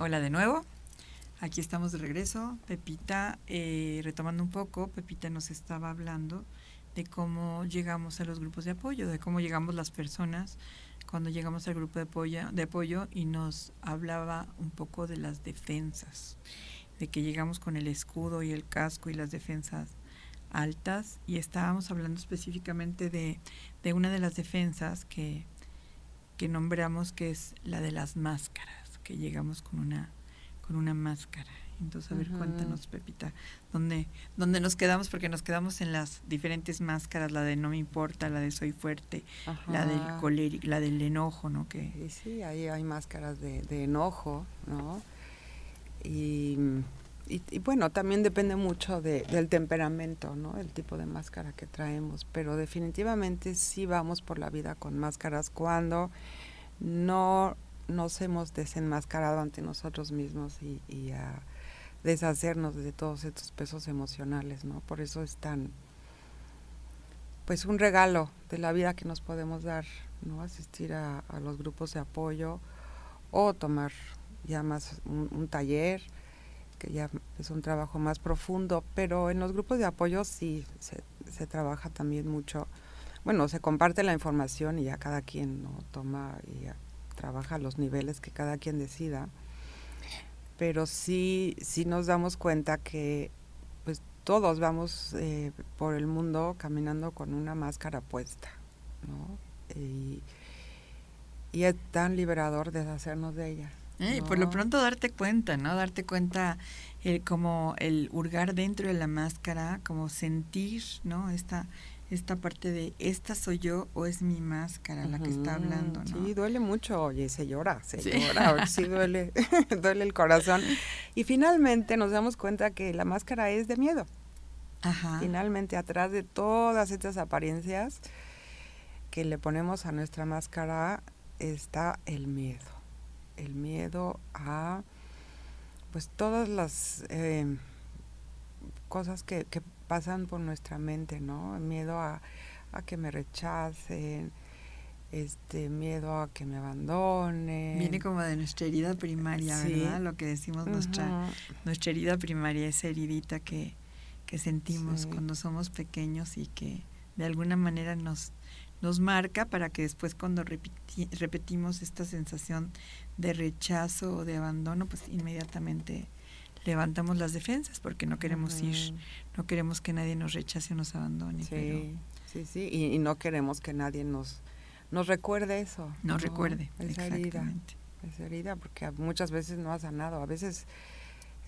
Hola 0.00 0.20
de 0.20 0.30
nuevo. 0.30 0.64
Aquí 1.40 1.60
estamos 1.60 1.92
de 1.92 1.98
regreso. 1.98 2.58
Pepita, 2.66 3.38
eh, 3.46 4.00
retomando 4.02 4.42
un 4.42 4.50
poco, 4.50 4.88
Pepita 4.88 5.30
nos 5.30 5.52
estaba 5.52 5.88
hablando 5.88 6.44
de 6.96 7.04
cómo 7.04 7.64
llegamos 7.64 8.20
a 8.20 8.24
los 8.24 8.40
grupos 8.40 8.64
de 8.64 8.72
apoyo, 8.72 9.06
de 9.06 9.20
cómo 9.20 9.38
llegamos 9.38 9.76
las 9.76 9.92
personas 9.92 10.58
cuando 11.08 11.30
llegamos 11.30 11.68
al 11.68 11.74
grupo 11.74 12.00
de 12.00 12.06
apoyo, 12.06 12.50
de 12.50 12.62
apoyo 12.62 13.06
y 13.12 13.24
nos 13.24 13.72
hablaba 13.82 14.48
un 14.58 14.70
poco 14.70 15.06
de 15.06 15.16
las 15.16 15.44
defensas, 15.44 16.38
de 16.98 17.06
que 17.06 17.22
llegamos 17.22 17.60
con 17.60 17.76
el 17.76 17.86
escudo 17.86 18.42
y 18.42 18.50
el 18.50 18.66
casco 18.66 19.08
y 19.08 19.14
las 19.14 19.30
defensas 19.30 19.90
altas 20.50 21.20
y 21.28 21.36
estábamos 21.36 21.92
hablando 21.92 22.18
específicamente 22.18 23.10
de, 23.10 23.38
de 23.84 23.92
una 23.92 24.10
de 24.10 24.18
las 24.18 24.34
defensas 24.34 25.04
que, 25.04 25.46
que 26.36 26.48
nombramos 26.48 27.12
que 27.12 27.30
es 27.30 27.54
la 27.62 27.80
de 27.80 27.92
las 27.92 28.16
máscaras, 28.16 28.98
que 29.04 29.16
llegamos 29.16 29.62
con 29.62 29.78
una 29.78 30.10
con 30.68 30.76
una 30.76 30.94
máscara. 30.94 31.50
Entonces, 31.80 32.10
a 32.10 32.14
ver, 32.16 32.28
cuéntanos, 32.28 32.86
Pepita, 32.88 33.32
¿dónde, 33.72 34.06
¿dónde 34.36 34.60
nos 34.60 34.74
quedamos? 34.74 35.08
Porque 35.08 35.28
nos 35.28 35.42
quedamos 35.42 35.80
en 35.80 35.92
las 35.92 36.22
diferentes 36.28 36.80
máscaras, 36.80 37.30
la 37.30 37.42
de 37.42 37.56
no 37.56 37.68
me 37.68 37.78
importa, 37.78 38.28
la 38.28 38.40
de 38.40 38.50
soy 38.50 38.72
fuerte, 38.72 39.24
la 39.68 39.86
del 39.86 40.00
colérico, 40.20 40.66
la 40.66 40.80
del 40.80 41.00
enojo, 41.00 41.48
¿no? 41.50 41.68
Que... 41.68 41.92
Sí, 41.92 42.10
sí, 42.10 42.42
ahí 42.42 42.66
hay 42.66 42.82
máscaras 42.82 43.40
de, 43.40 43.62
enojo, 43.84 44.44
¿no? 44.66 45.00
Y, 46.02 46.58
y, 47.28 47.58
bueno, 47.60 47.90
también 47.90 48.24
depende 48.24 48.56
mucho 48.56 49.00
de, 49.00 49.22
del 49.30 49.48
temperamento, 49.48 50.34
¿no? 50.34 50.58
El 50.58 50.72
tipo 50.72 50.98
de 50.98 51.06
máscara 51.06 51.52
que 51.52 51.66
traemos, 51.66 52.26
pero 52.32 52.56
definitivamente 52.56 53.54
sí 53.54 53.86
vamos 53.86 54.20
por 54.20 54.40
la 54.40 54.50
vida 54.50 54.74
con 54.74 54.98
máscaras 54.98 55.48
cuando 55.48 56.10
no 56.80 57.56
nos 57.88 58.20
hemos 58.20 58.52
desenmascarado 58.52 59.40
ante 59.40 59.62
nosotros 59.62 60.12
mismos 60.12 60.58
y, 60.62 61.10
a 61.12 61.40
deshacernos 62.04 62.76
de 62.76 62.92
todos 62.92 63.24
estos 63.24 63.50
pesos 63.50 63.88
emocionales, 63.88 64.64
¿no? 64.64 64.80
Por 64.80 65.00
eso 65.00 65.22
es 65.22 65.36
tan, 65.36 65.70
pues 67.44 67.64
un 67.64 67.78
regalo 67.78 68.30
de 68.50 68.58
la 68.58 68.70
vida 68.72 68.94
que 68.94 69.04
nos 69.04 69.20
podemos 69.20 69.64
dar, 69.64 69.84
¿no? 70.22 70.42
Asistir 70.42 70.92
a, 70.92 71.24
los 71.42 71.58
grupos 71.58 71.94
de 71.94 72.00
apoyo 72.00 72.60
o 73.32 73.52
tomar 73.52 73.90
ya 74.44 74.62
más 74.62 75.00
un, 75.06 75.48
taller, 75.48 76.02
que 76.78 76.92
ya 76.92 77.10
es 77.38 77.50
un 77.50 77.62
trabajo 77.62 77.98
más 77.98 78.20
profundo, 78.20 78.84
pero 78.94 79.30
en 79.30 79.40
los 79.40 79.52
grupos 79.52 79.78
de 79.78 79.86
apoyo 79.86 80.24
sí 80.24 80.64
se, 80.78 81.46
trabaja 81.46 81.90
también 81.90 82.28
mucho, 82.28 82.68
bueno, 83.24 83.48
se 83.48 83.58
comparte 83.58 84.04
la 84.04 84.12
información 84.12 84.78
y 84.78 84.84
ya 84.84 84.98
cada 84.98 85.20
quien 85.20 85.64
¿no? 85.64 85.70
toma 85.90 86.38
y 86.46 86.68
trabaja 87.18 87.56
a 87.56 87.58
los 87.58 87.78
niveles 87.78 88.20
que 88.20 88.30
cada 88.30 88.58
quien 88.58 88.78
decida, 88.78 89.28
pero 90.56 90.86
sí, 90.86 91.56
sí 91.60 91.84
nos 91.84 92.06
damos 92.06 92.36
cuenta 92.36 92.78
que 92.78 93.30
pues 93.84 94.00
todos 94.22 94.60
vamos 94.60 95.14
eh, 95.14 95.52
por 95.76 95.94
el 95.94 96.06
mundo 96.06 96.54
caminando 96.58 97.10
con 97.10 97.34
una 97.34 97.54
máscara 97.54 98.00
puesta, 98.00 98.48
¿no? 99.06 99.36
Y, 99.80 100.22
es 101.52 101.74
tan 101.90 102.14
liberador 102.14 102.70
deshacernos 102.70 103.34
de 103.34 103.50
ella. 103.50 103.70
Eh, 103.98 104.22
por 104.22 104.38
lo 104.38 104.48
pronto 104.48 104.80
darte 104.80 105.10
cuenta, 105.10 105.56
¿no? 105.56 105.74
Darte 105.74 106.04
cuenta 106.04 106.56
el, 107.02 107.24
como 107.24 107.74
el 107.78 108.08
hurgar 108.12 108.54
dentro 108.54 108.86
de 108.86 108.94
la 108.94 109.08
máscara, 109.08 109.80
como 109.84 110.08
sentir, 110.08 110.84
¿no? 111.02 111.30
Esta, 111.30 111.66
esta 112.10 112.36
parte 112.36 112.70
de 112.70 112.94
esta 112.98 113.34
soy 113.34 113.58
yo 113.58 113.88
o 113.92 114.06
es 114.06 114.22
mi 114.22 114.40
máscara 114.40 115.06
la 115.06 115.18
que 115.18 115.28
está 115.28 115.54
hablando, 115.54 116.02
¿no? 116.04 116.26
Sí, 116.26 116.32
duele 116.32 116.58
mucho, 116.58 117.02
oye, 117.02 117.28
se 117.28 117.46
llora, 117.46 117.82
se 117.84 118.00
llora, 118.00 118.66
sí 118.66 118.84
duele, 118.84 119.32
duele 119.82 120.04
el 120.04 120.14
corazón. 120.14 120.62
Y 121.14 121.24
finalmente 121.24 121.96
nos 121.96 122.10
damos 122.10 122.36
cuenta 122.36 122.70
que 122.70 122.94
la 122.94 123.04
máscara 123.04 123.50
es 123.50 123.68
de 123.68 123.76
miedo. 123.76 124.06
Ajá. 124.80 125.18
Finalmente 125.20 125.76
atrás 125.76 126.10
de 126.10 126.22
todas 126.22 126.90
estas 126.90 127.18
apariencias 127.18 128.00
que 129.10 129.24
le 129.24 129.36
ponemos 129.36 129.84
a 129.84 129.92
nuestra 129.92 130.24
máscara 130.24 131.02
está 131.38 131.98
el 132.06 132.26
miedo. 132.26 132.64
El 133.36 133.54
miedo 133.54 134.18
a 134.32 134.82
pues 135.92 136.08
todas 136.08 136.48
las 136.48 137.04
eh, 137.08 137.56
cosas 138.88 139.22
que, 139.22 139.44
que 139.44 139.62
pasan 139.86 140.26
por 140.26 140.40
nuestra 140.40 140.78
mente, 140.78 141.20
¿no? 141.20 141.58
Miedo 141.58 141.98
a, 141.98 142.20
que 142.86 142.96
me 142.96 143.10
rechacen, 143.10 144.30
este 145.10 145.68
miedo 145.68 146.20
a 146.20 146.28
que 146.28 146.44
me 146.44 146.58
abandonen. 146.58 147.78
Viene 147.78 147.98
como 147.98 148.20
de 148.20 148.36
nuestra 148.36 148.66
herida 148.66 148.94
primaria, 148.94 149.56
¿verdad? 149.64 150.00
Lo 150.00 150.16
que 150.16 150.26
decimos 150.26 150.66
nuestra 150.66 151.28
nuestra 151.64 151.90
herida 151.90 152.16
primaria, 152.18 152.68
esa 152.68 152.88
heridita 152.88 153.40
que, 153.40 153.74
que 154.26 154.38
sentimos 154.38 155.06
cuando 155.06 155.34
somos 155.34 155.70
pequeños 155.70 156.36
y 156.36 156.46
que 156.46 156.82
de 157.16 157.24
alguna 157.24 157.56
manera 157.56 157.96
nos 157.96 158.32
nos 158.80 159.00
marca 159.00 159.44
para 159.44 159.70
que 159.70 159.82
después 159.82 160.14
cuando 160.14 160.44
repetimos 160.44 161.82
esta 161.82 162.04
sensación 162.04 162.70
de 163.16 163.32
rechazo 163.32 164.18
o 164.18 164.24
de 164.24 164.36
abandono, 164.36 164.86
pues 164.86 165.08
inmediatamente 165.08 166.06
levantamos 166.64 167.16
las 167.16 167.32
defensas 167.32 167.80
porque 167.80 168.06
no 168.06 168.18
queremos 168.18 168.60
ir, 168.60 168.94
no 169.36 169.46
queremos 169.46 169.80
que 169.80 169.92
nadie 169.92 170.16
nos 170.16 170.32
rechace 170.32 170.74
o 170.74 170.76
nos 170.76 170.94
abandone. 170.94 171.44
Sí, 171.44 171.94
sí, 172.26 172.44
sí, 172.44 172.68
y, 172.70 172.98
no 172.98 173.16
queremos 173.18 173.60
que 173.60 173.72
nadie 173.72 174.04
nos, 174.04 174.40
nos 174.90 175.06
recuerde 175.06 175.60
eso. 175.60 175.92
Nos 176.02 176.22
recuerde, 176.22 176.70
esa 176.78 177.06
herida. 177.06 177.52
Esa 178.06 178.26
herida, 178.26 178.56
porque 178.56 178.90
muchas 178.92 179.30
veces 179.30 179.58
no 179.58 179.72
ha 179.72 179.78
sanado, 179.78 180.22
a 180.22 180.26
veces 180.26 180.66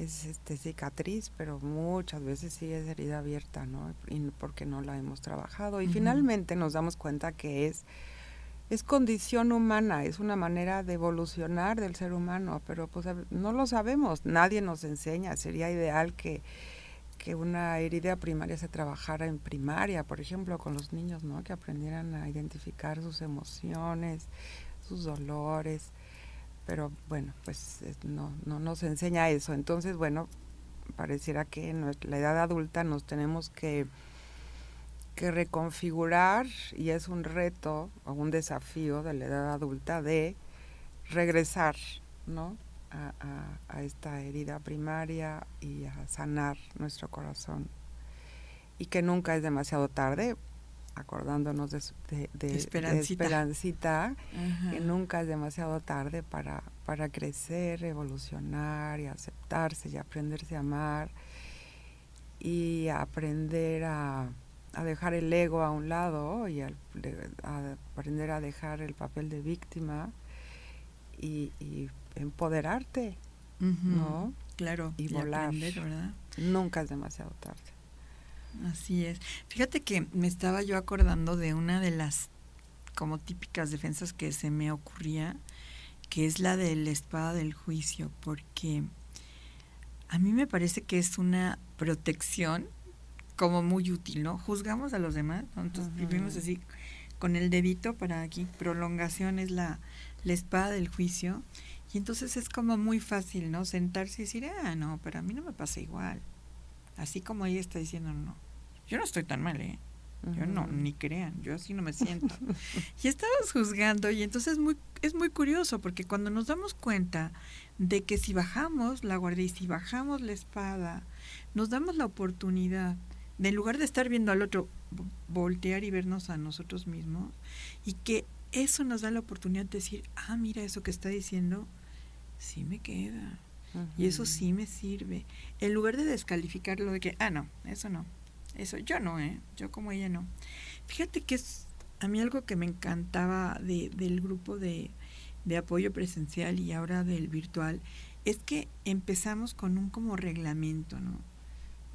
es 0.00 0.24
este, 0.24 0.56
cicatriz, 0.56 1.30
pero 1.36 1.58
muchas 1.60 2.24
veces 2.24 2.54
sí 2.54 2.72
es 2.72 2.88
herida 2.88 3.18
abierta, 3.18 3.66
¿no? 3.66 3.94
Y 4.08 4.18
porque 4.38 4.64
no 4.64 4.80
la 4.80 4.96
hemos 4.96 5.20
trabajado. 5.20 5.82
Y 5.82 5.88
finalmente 5.88 6.56
nos 6.56 6.72
damos 6.72 6.96
cuenta 6.96 7.32
que 7.32 7.66
es 7.66 7.84
es 8.70 8.84
condición 8.84 9.50
humana, 9.50 10.04
es 10.04 10.20
una 10.20 10.36
manera 10.36 10.84
de 10.84 10.92
evolucionar 10.92 11.80
del 11.80 11.96
ser 11.96 12.12
humano, 12.12 12.62
pero 12.68 12.86
pues 12.86 13.06
no 13.30 13.52
lo 13.52 13.66
sabemos, 13.66 14.24
nadie 14.24 14.62
nos 14.62 14.84
enseña, 14.84 15.36
sería 15.36 15.72
ideal 15.72 16.14
que, 16.14 16.40
que 17.18 17.34
una 17.34 17.80
herida 17.80 18.14
primaria 18.14 18.56
se 18.56 18.68
trabajara 18.68 19.26
en 19.26 19.38
primaria, 19.38 20.04
por 20.04 20.20
ejemplo, 20.20 20.56
con 20.58 20.74
los 20.74 20.92
niños, 20.92 21.24
¿no? 21.24 21.42
Que 21.42 21.52
aprendieran 21.52 22.14
a 22.14 22.28
identificar 22.28 23.02
sus 23.02 23.22
emociones, 23.22 24.28
sus 24.86 25.02
dolores, 25.02 25.90
pero 26.64 26.92
bueno, 27.08 27.34
pues 27.44 27.80
no, 28.04 28.32
no 28.44 28.60
nos 28.60 28.84
enseña 28.84 29.30
eso, 29.30 29.52
entonces 29.52 29.96
bueno, 29.96 30.28
pareciera 30.94 31.44
que 31.44 31.70
en 31.70 31.90
la 32.02 32.18
edad 32.18 32.40
adulta 32.40 32.84
nos 32.84 33.02
tenemos 33.02 33.50
que 33.50 33.88
que 35.20 35.30
reconfigurar 35.30 36.46
y 36.74 36.90
es 36.90 37.08
un 37.08 37.24
reto 37.24 37.90
o 38.06 38.12
un 38.14 38.30
desafío 38.30 39.02
de 39.02 39.12
la 39.12 39.26
edad 39.26 39.52
adulta 39.52 40.00
de 40.00 40.34
regresar, 41.10 41.76
¿no? 42.26 42.56
A, 42.90 43.82
esta 43.82 44.22
herida 44.22 44.60
primaria 44.60 45.46
y 45.60 45.84
a 45.84 46.08
sanar 46.08 46.56
nuestro 46.78 47.08
corazón. 47.08 47.68
Y 48.78 48.86
que 48.86 49.02
nunca 49.02 49.36
es 49.36 49.42
demasiado 49.42 49.88
tarde, 49.88 50.36
acordándonos 50.94 51.70
de, 51.70 52.30
de, 52.32 52.56
Esperancita, 52.56 54.16
que 54.70 54.80
nunca 54.80 55.20
es 55.20 55.26
demasiado 55.26 55.80
tarde 55.80 56.22
para, 56.22 56.62
para 56.86 57.10
crecer, 57.10 57.84
evolucionar 57.84 59.00
y 59.00 59.06
aceptarse 59.06 59.90
y 59.90 59.98
aprenderse 59.98 60.56
a 60.56 60.60
amar 60.60 61.10
y 62.38 62.88
aprender 62.88 63.84
a, 63.84 64.30
dejar 64.72 65.14
el 65.14 65.32
ego 65.32 65.62
a 65.62 65.70
un 65.70 65.88
lado 65.88 66.48
y 66.48 66.62
a, 66.62 66.70
aprender 67.96 68.30
a 68.30 68.40
dejar 68.40 68.80
el 68.80 68.94
papel 68.94 69.28
de 69.28 69.40
víctima 69.40 70.10
y, 71.18 71.52
empoderarte, 72.16 73.16
¿no? 73.58 74.32
Claro, 74.56 74.94
y, 74.96 75.08
volar. 75.08 75.54
¿verdad? 75.54 76.10
Nunca 76.36 76.82
es 76.82 76.88
demasiado 76.88 77.30
tarde. 77.40 77.60
Así 78.70 79.04
es. 79.06 79.20
Fíjate 79.48 79.82
que 79.82 80.06
me 80.12 80.26
estaba 80.26 80.62
yo 80.62 80.76
acordando 80.76 81.36
de 81.36 81.54
una 81.54 81.80
de 81.80 81.90
las 81.90 82.30
como 82.94 83.18
típicas 83.18 83.70
defensas 83.70 84.12
que 84.12 84.32
se 84.32 84.50
me 84.50 84.72
ocurría, 84.72 85.36
que 86.08 86.26
es 86.26 86.40
la 86.40 86.56
de 86.56 86.74
la 86.74 86.90
espada 86.90 87.32
del 87.32 87.54
juicio, 87.54 88.10
porque 88.20 88.82
a 90.08 90.18
mí 90.18 90.32
me 90.32 90.46
parece 90.46 90.82
que 90.82 90.98
es 90.98 91.18
una 91.18 91.58
protección 91.76 92.66
como 93.40 93.62
muy 93.62 93.90
útil, 93.90 94.22
¿no? 94.22 94.36
Juzgamos 94.36 94.92
a 94.92 94.98
los 94.98 95.14
demás, 95.14 95.46
entonces 95.56 95.94
vivimos 95.94 96.36
así 96.36 96.60
con 97.18 97.36
el 97.36 97.48
dedito 97.48 97.94
para 97.94 98.20
aquí, 98.20 98.46
prolongación 98.58 99.38
es 99.38 99.50
la, 99.50 99.78
la 100.24 100.34
espada 100.34 100.72
del 100.72 100.88
juicio, 100.88 101.42
y 101.90 101.96
entonces 101.96 102.36
es 102.36 102.50
como 102.50 102.76
muy 102.76 103.00
fácil, 103.00 103.50
¿no? 103.50 103.64
Sentarse 103.64 104.20
y 104.20 104.24
decir, 104.26 104.44
ah, 104.62 104.74
no, 104.74 105.00
pero 105.02 105.20
a 105.20 105.22
mí 105.22 105.32
no 105.32 105.40
me 105.40 105.54
pasa 105.54 105.80
igual. 105.80 106.20
Así 106.98 107.22
como 107.22 107.46
ella 107.46 107.60
está 107.60 107.78
diciendo, 107.78 108.12
no, 108.12 108.36
yo 108.86 108.98
no 108.98 109.04
estoy 109.04 109.22
tan 109.22 109.40
mal, 109.40 109.58
¿eh? 109.58 109.78
Yo 110.36 110.44
no, 110.44 110.66
ni 110.66 110.92
crean, 110.92 111.40
yo 111.40 111.54
así 111.54 111.72
no 111.72 111.80
me 111.80 111.94
siento. 111.94 112.34
y 113.02 113.08
estamos 113.08 113.52
juzgando 113.54 114.10
y 114.10 114.22
entonces 114.22 114.58
muy, 114.58 114.76
es 115.00 115.14
muy 115.14 115.30
curioso 115.30 115.80
porque 115.80 116.04
cuando 116.04 116.28
nos 116.28 116.46
damos 116.46 116.74
cuenta 116.74 117.32
de 117.78 118.02
que 118.02 118.18
si 118.18 118.34
bajamos 118.34 119.02
la 119.02 119.16
guardia 119.16 119.46
y 119.46 119.48
si 119.48 119.66
bajamos 119.66 120.20
la 120.20 120.32
espada, 120.32 121.04
nos 121.54 121.70
damos 121.70 121.96
la 121.96 122.04
oportunidad 122.04 122.98
en 123.48 123.54
lugar 123.54 123.78
de 123.78 123.84
estar 123.84 124.08
viendo 124.08 124.32
al 124.32 124.42
otro, 124.42 124.68
voltear 125.28 125.84
y 125.84 125.90
vernos 125.90 126.30
a 126.30 126.36
nosotros 126.36 126.86
mismos 126.86 127.32
y 127.84 127.94
que 127.94 128.24
eso 128.52 128.84
nos 128.84 129.00
da 129.00 129.10
la 129.10 129.20
oportunidad 129.20 129.64
de 129.64 129.78
decir, 129.78 130.02
ah, 130.16 130.36
mira 130.36 130.62
eso 130.62 130.82
que 130.82 130.90
está 130.90 131.08
diciendo, 131.08 131.66
sí 132.38 132.64
me 132.64 132.78
queda. 132.78 133.38
Y 133.96 134.06
eso 134.06 134.26
sí 134.26 134.52
me 134.52 134.66
sirve. 134.66 135.24
En 135.60 135.74
lugar 135.74 135.96
de 135.96 136.04
descalificarlo 136.04 136.90
de 136.90 136.98
que, 136.98 137.16
ah, 137.20 137.30
no, 137.30 137.46
eso 137.64 137.88
no, 137.88 138.04
eso 138.56 138.78
yo 138.78 138.98
no, 138.98 139.20
¿eh? 139.20 139.38
Yo 139.56 139.70
como 139.70 139.92
ella 139.92 140.08
no. 140.08 140.26
Fíjate 140.86 141.20
que 141.20 141.36
es 141.36 141.68
a 142.00 142.08
mí 142.08 142.20
algo 142.20 142.44
que 142.44 142.56
me 142.56 142.66
encantaba 142.66 143.60
de, 143.62 143.90
del 143.90 144.20
grupo 144.20 144.58
de, 144.58 144.90
de 145.44 145.56
apoyo 145.56 145.92
presencial 145.92 146.58
y 146.58 146.72
ahora 146.72 147.04
del 147.04 147.28
virtual 147.28 147.80
es 148.24 148.38
que 148.38 148.68
empezamos 148.84 149.54
con 149.54 149.78
un 149.78 149.88
como 149.88 150.16
reglamento, 150.16 150.98
¿no? 150.98 151.29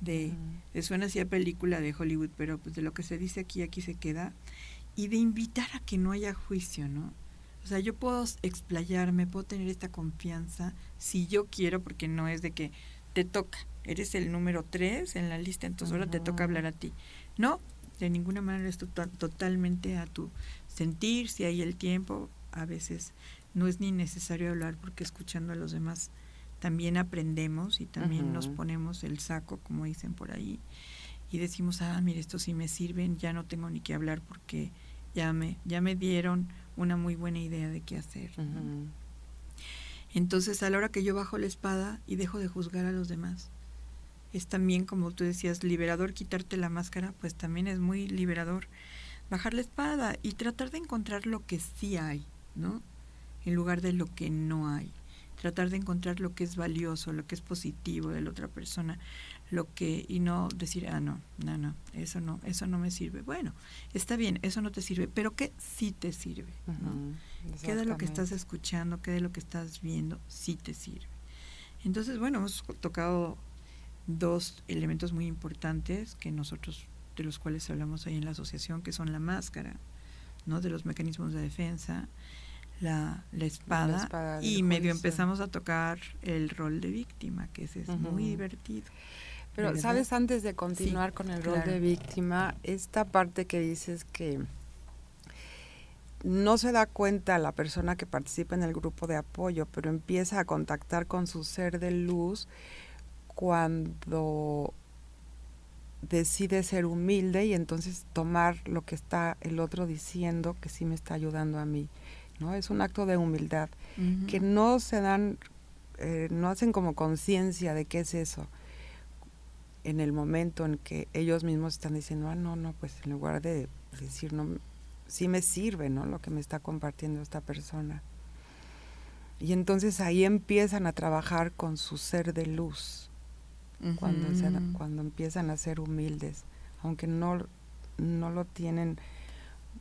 De, 0.06 0.34
suena 0.82 1.08
así 1.08 1.20
a 1.20 1.26
película 1.26 1.82
de 1.82 1.94
Hollywood, 1.98 2.30
pero 2.38 2.60
pues 2.60 2.76
de 2.76 2.82
lo 2.82 2.94
que 2.94 3.04
se 3.04 3.18
dice 3.18 3.41
aquí, 3.41 3.63
aquí 3.63 3.82
se 3.82 3.96
queda, 3.96 4.34
y 4.96 5.08
de 5.08 5.18
invitar 5.18 5.68
a 5.74 5.80
que 5.80 5.98
no 5.98 6.12
haya 6.12 6.34
juicio, 6.34 6.88
¿no? 6.88 7.12
O 7.63 7.68
sea, 7.68 7.80
yo 7.80 7.96
puedo 7.96 8.24
explayarme, 8.44 9.26
puedo 9.26 9.44
tener 9.44 9.68
esta 9.68 9.91
confianza 9.91 10.74
si 11.00 11.26
yo 11.26 11.48
quiero, 11.48 11.82
porque 11.82 12.08
no 12.08 12.28
es 12.28 12.44
de 12.44 12.52
que 12.52 12.72
te 13.13 13.26
toca, 13.26 13.58
eres 13.84 14.13
el 14.13 14.32
número 14.32 14.63
tres 14.63 15.15
en 15.15 15.30
la 15.30 15.39
lista, 15.39 15.65
entonces 15.65 15.94
ahora 15.94 16.10
te 16.10 16.20
toca 16.20 16.44
hablar 16.44 16.68
a 16.68 16.72
ti. 16.72 16.94
No, 17.38 17.60
de 18.00 18.10
ninguna 18.10 18.41
manera 18.41 18.70
es 18.70 18.78
totalmente 18.78 19.98
a 19.98 20.06
tu 20.06 20.30
sentir, 20.68 21.30
si 21.30 21.44
hay 21.46 21.62
el 21.62 21.76
tiempo, 21.76 22.30
a 22.52 22.65
veces 22.65 23.13
no 23.56 23.68
es 23.68 23.80
ni 23.80 23.91
necesario 23.91 24.52
hablar 24.52 24.76
porque 24.76 25.04
escuchando 25.04 25.54
a 25.54 25.56
los 25.56 25.72
demás 25.72 26.12
también 26.60 26.98
aprendemos 26.98 27.82
y 27.82 27.86
también 27.86 28.34
nos 28.34 28.48
ponemos 28.48 29.04
el 29.04 29.20
saco, 29.20 29.58
como 29.58 29.86
dicen 29.86 30.13
por 30.13 30.32
ahí, 30.32 30.60
y 31.32 31.38
decimos, 31.38 31.82
ah, 31.82 32.00
mire, 32.02 32.20
esto 32.20 32.39
sí 32.39 32.54
me 32.54 32.68
sirven, 32.68 33.18
ya 33.18 33.34
no 33.34 33.46
tengo 33.46 33.70
ni 33.70 33.82
que 33.82 33.94
hablar 33.94 34.22
porque 34.22 34.72
ya 35.13 35.34
me, 35.34 35.58
ya 35.65 35.82
me 35.82 35.96
dieron 35.96 36.48
una 36.78 36.98
muy 36.98 37.15
buena 37.15 37.39
idea 37.39 37.70
de 37.70 37.82
qué 37.82 37.98
hacer. 37.98 38.32
Entonces, 40.13 40.63
a 40.63 40.70
la 40.70 40.78
hora 40.78 40.89
que 40.89 41.04
yo 41.04 41.13
bajo 41.13 41.38
la 41.38 41.46
espada 41.46 42.00
y 42.08 42.15
dejo 42.15 42.39
de 42.39 42.48
juzgar 42.48 42.86
a 42.86 42.91
los 42.91 43.08
demás, 43.08 43.50
es 44.34 44.48
también, 44.48 44.86
como 44.86 45.12
tú 45.12 45.24
decías, 45.24 45.63
liberador 45.63 46.13
quitarte 46.13 46.58
la 46.58 46.70
máscara, 46.70 47.13
pues 47.20 47.36
también 47.36 47.68
es 47.68 47.80
muy 47.80 48.08
liberador 48.08 48.68
bajar 49.30 49.54
la 49.54 49.62
espada 49.62 50.18
y 50.22 50.34
tratar 50.34 50.72
de 50.72 50.78
encontrar 50.78 51.26
lo 51.26 51.46
que 51.46 51.60
sí 51.60 51.98
hay, 51.98 52.26
¿no? 52.56 52.82
En 53.46 53.56
lugar 53.56 53.82
de 53.82 53.94
lo 53.94 54.13
que 54.13 54.30
no 54.30 54.70
hay. 54.70 54.91
Tratar 55.39 55.69
de 55.69 55.78
encontrar 55.78 56.19
lo 56.19 56.34
que 56.34 56.43
es 56.43 56.56
valioso, 56.56 57.13
lo 57.13 57.28
que 57.28 57.36
es 57.36 57.41
positivo 57.41 58.10
de 58.10 58.21
la 58.21 58.30
otra 58.30 58.48
persona, 58.48 58.98
lo 59.52 59.71
que 59.74 60.06
y 60.08 60.19
no 60.19 60.50
decir, 60.56 60.88
ah, 60.88 61.00
no, 61.00 61.19
no, 61.43 61.58
no, 61.58 61.76
eso 61.93 62.19
no, 62.21 62.39
eso 62.45 62.67
no 62.67 62.80
me 62.80 62.91
sirve. 62.91 63.21
Bueno, 63.21 63.54
está 63.93 64.15
bien, 64.15 64.39
eso 64.41 64.62
no 64.62 64.71
te 64.71 64.82
sirve, 64.82 65.08
pero 65.08 65.36
que 65.36 65.52
sí 65.58 65.91
te 65.91 66.13
sirve, 66.13 66.54
¿no? 66.67 67.13
¿Qué 67.62 67.76
de 67.76 67.86
lo 67.86 67.98
que 67.98 68.06
estás 68.06 68.32
escuchando, 68.32 69.02
qué 69.02 69.12
de 69.12 69.21
lo 69.21 69.32
que 69.32 69.39
estás 69.39 69.82
viendo 69.82 70.19
sí 70.28 70.56
te 70.56 70.74
sirve? 70.74 71.08
Entonces, 71.84 72.17
bueno, 72.17 72.39
hemos 72.39 72.63
tocado 72.80 73.38
dos 74.08 74.63
elementos 74.67 75.13
muy 75.13 75.28
importantes 75.28 76.15
que 76.15 76.32
nosotros, 76.32 76.88
de 77.15 77.24
los 77.24 77.38
cuales 77.39 77.69
hablamos 77.69 78.08
ahí 78.08 78.15
en 78.15 78.26
la 78.26 78.32
asociación, 78.32 78.82
que 78.82 78.91
son 78.91 79.12
la 79.12 79.19
máscara, 79.19 79.76
¿no? 80.45 80.62
De 80.62 80.69
los 80.69 80.86
mecanismos 80.86 81.34
de 81.34 81.41
defensa, 81.41 82.08
la, 82.82 83.24
la 83.32 83.46
espada, 83.46 84.40
y 84.42 84.64
medio 84.64 84.92
empezamos 84.92 85.40
a 85.40 85.48
tocar 85.48 86.00
el 86.22 86.50
rol 86.50 86.82
de 86.82 86.90
víctima, 86.90 87.48
que 87.54 87.66
ese 87.66 87.82
es 87.82 87.90
muy 87.90 88.26
divertido. 88.26 88.88
Pero, 89.56 89.78
¿sabes? 89.78 90.12
Antes 90.12 90.44
de 90.44 90.54
continuar 90.54 91.14
con 91.14 91.30
el 91.30 91.42
rol 91.42 91.64
de 91.66 91.80
víctima, 91.80 92.56
esta 92.64 93.06
parte 93.06 93.46
que 93.46 93.60
dices 93.62 94.04
que 94.04 94.42
no 96.26 96.58
se 96.58 96.72
da 96.72 96.88
cuenta 96.88 97.38
la 97.38 97.52
persona 97.54 97.96
que 97.96 98.06
participa 98.06 98.56
en 98.56 98.64
el 98.64 98.74
grupo 98.74 99.08
de 99.08 99.16
apoyo, 99.16 99.66
pero 99.68 99.90
empieza 99.90 100.40
a 100.40 100.46
contactar 100.46 101.06
con 101.06 101.28
su 101.28 101.44
ser 101.44 101.80
de 101.80 101.92
luz 101.92 102.48
cuando 103.28 104.74
decide 106.02 106.64
ser 106.64 106.86
humilde 106.86 107.46
y 107.46 107.54
entonces 107.54 108.06
tomar 108.14 108.58
lo 108.68 108.82
que 108.82 108.96
está 108.96 109.38
el 109.42 109.60
otro 109.60 109.88
diciendo 109.88 110.56
que 110.60 110.70
sí 110.70 110.84
me 110.84 110.96
está 110.96 111.14
ayudando 111.14 111.60
a 111.60 111.66
mí. 111.66 111.88
¿No? 112.39 112.54
Es 112.54 112.69
un 112.69 112.82
acto 112.82 113.06
de 113.06 113.17
humildad 113.17 113.69
que 114.28 114.39
no 114.39 114.80
se 114.80 115.00
dan, 115.00 115.38
eh, 116.00 116.28
no 116.32 116.50
hacen 116.50 116.71
como 116.71 116.93
conciencia 116.93 117.74
de 117.74 117.86
qué 117.86 118.00
es 118.00 118.13
eso 118.13 118.48
en 119.86 120.00
el 120.00 120.12
momento 120.12 120.65
en 120.65 120.78
que 120.80 121.08
ellos 121.13 121.43
mismos 121.43 121.74
están 121.76 121.93
diciendo, 121.93 122.28
ah, 122.28 122.36
no, 122.36 122.56
no, 122.56 122.74
pues 122.74 122.93
en 123.06 123.12
lugar 123.12 123.41
de 123.41 123.69
decir, 124.02 124.34
no, 124.34 124.58
sí 125.08 125.28
me 125.28 125.41
sirve, 125.43 125.89
¿no? 125.89 126.06
Lo 126.06 126.19
que 126.19 126.32
me 126.32 126.41
está 126.41 126.60
compartiendo 126.60 127.21
esta 127.21 127.39
persona. 127.39 128.02
Y 129.39 129.54
entonces 129.54 130.02
ahí 130.02 130.26
empiezan 130.26 130.88
a 130.88 130.93
trabajar 130.93 131.52
con 131.52 131.78
su 131.78 131.98
ser 131.98 132.34
de 132.34 132.48
luz, 132.48 133.10
cuando, 133.98 134.28
cuando 134.76 135.02
empiezan 135.02 135.52
a 135.52 135.58
ser 135.58 135.80
humildes, 135.80 136.45
aunque 136.82 137.06
no, 137.06 137.45
no 137.98 138.32
lo 138.32 138.45
tienen 138.45 138.98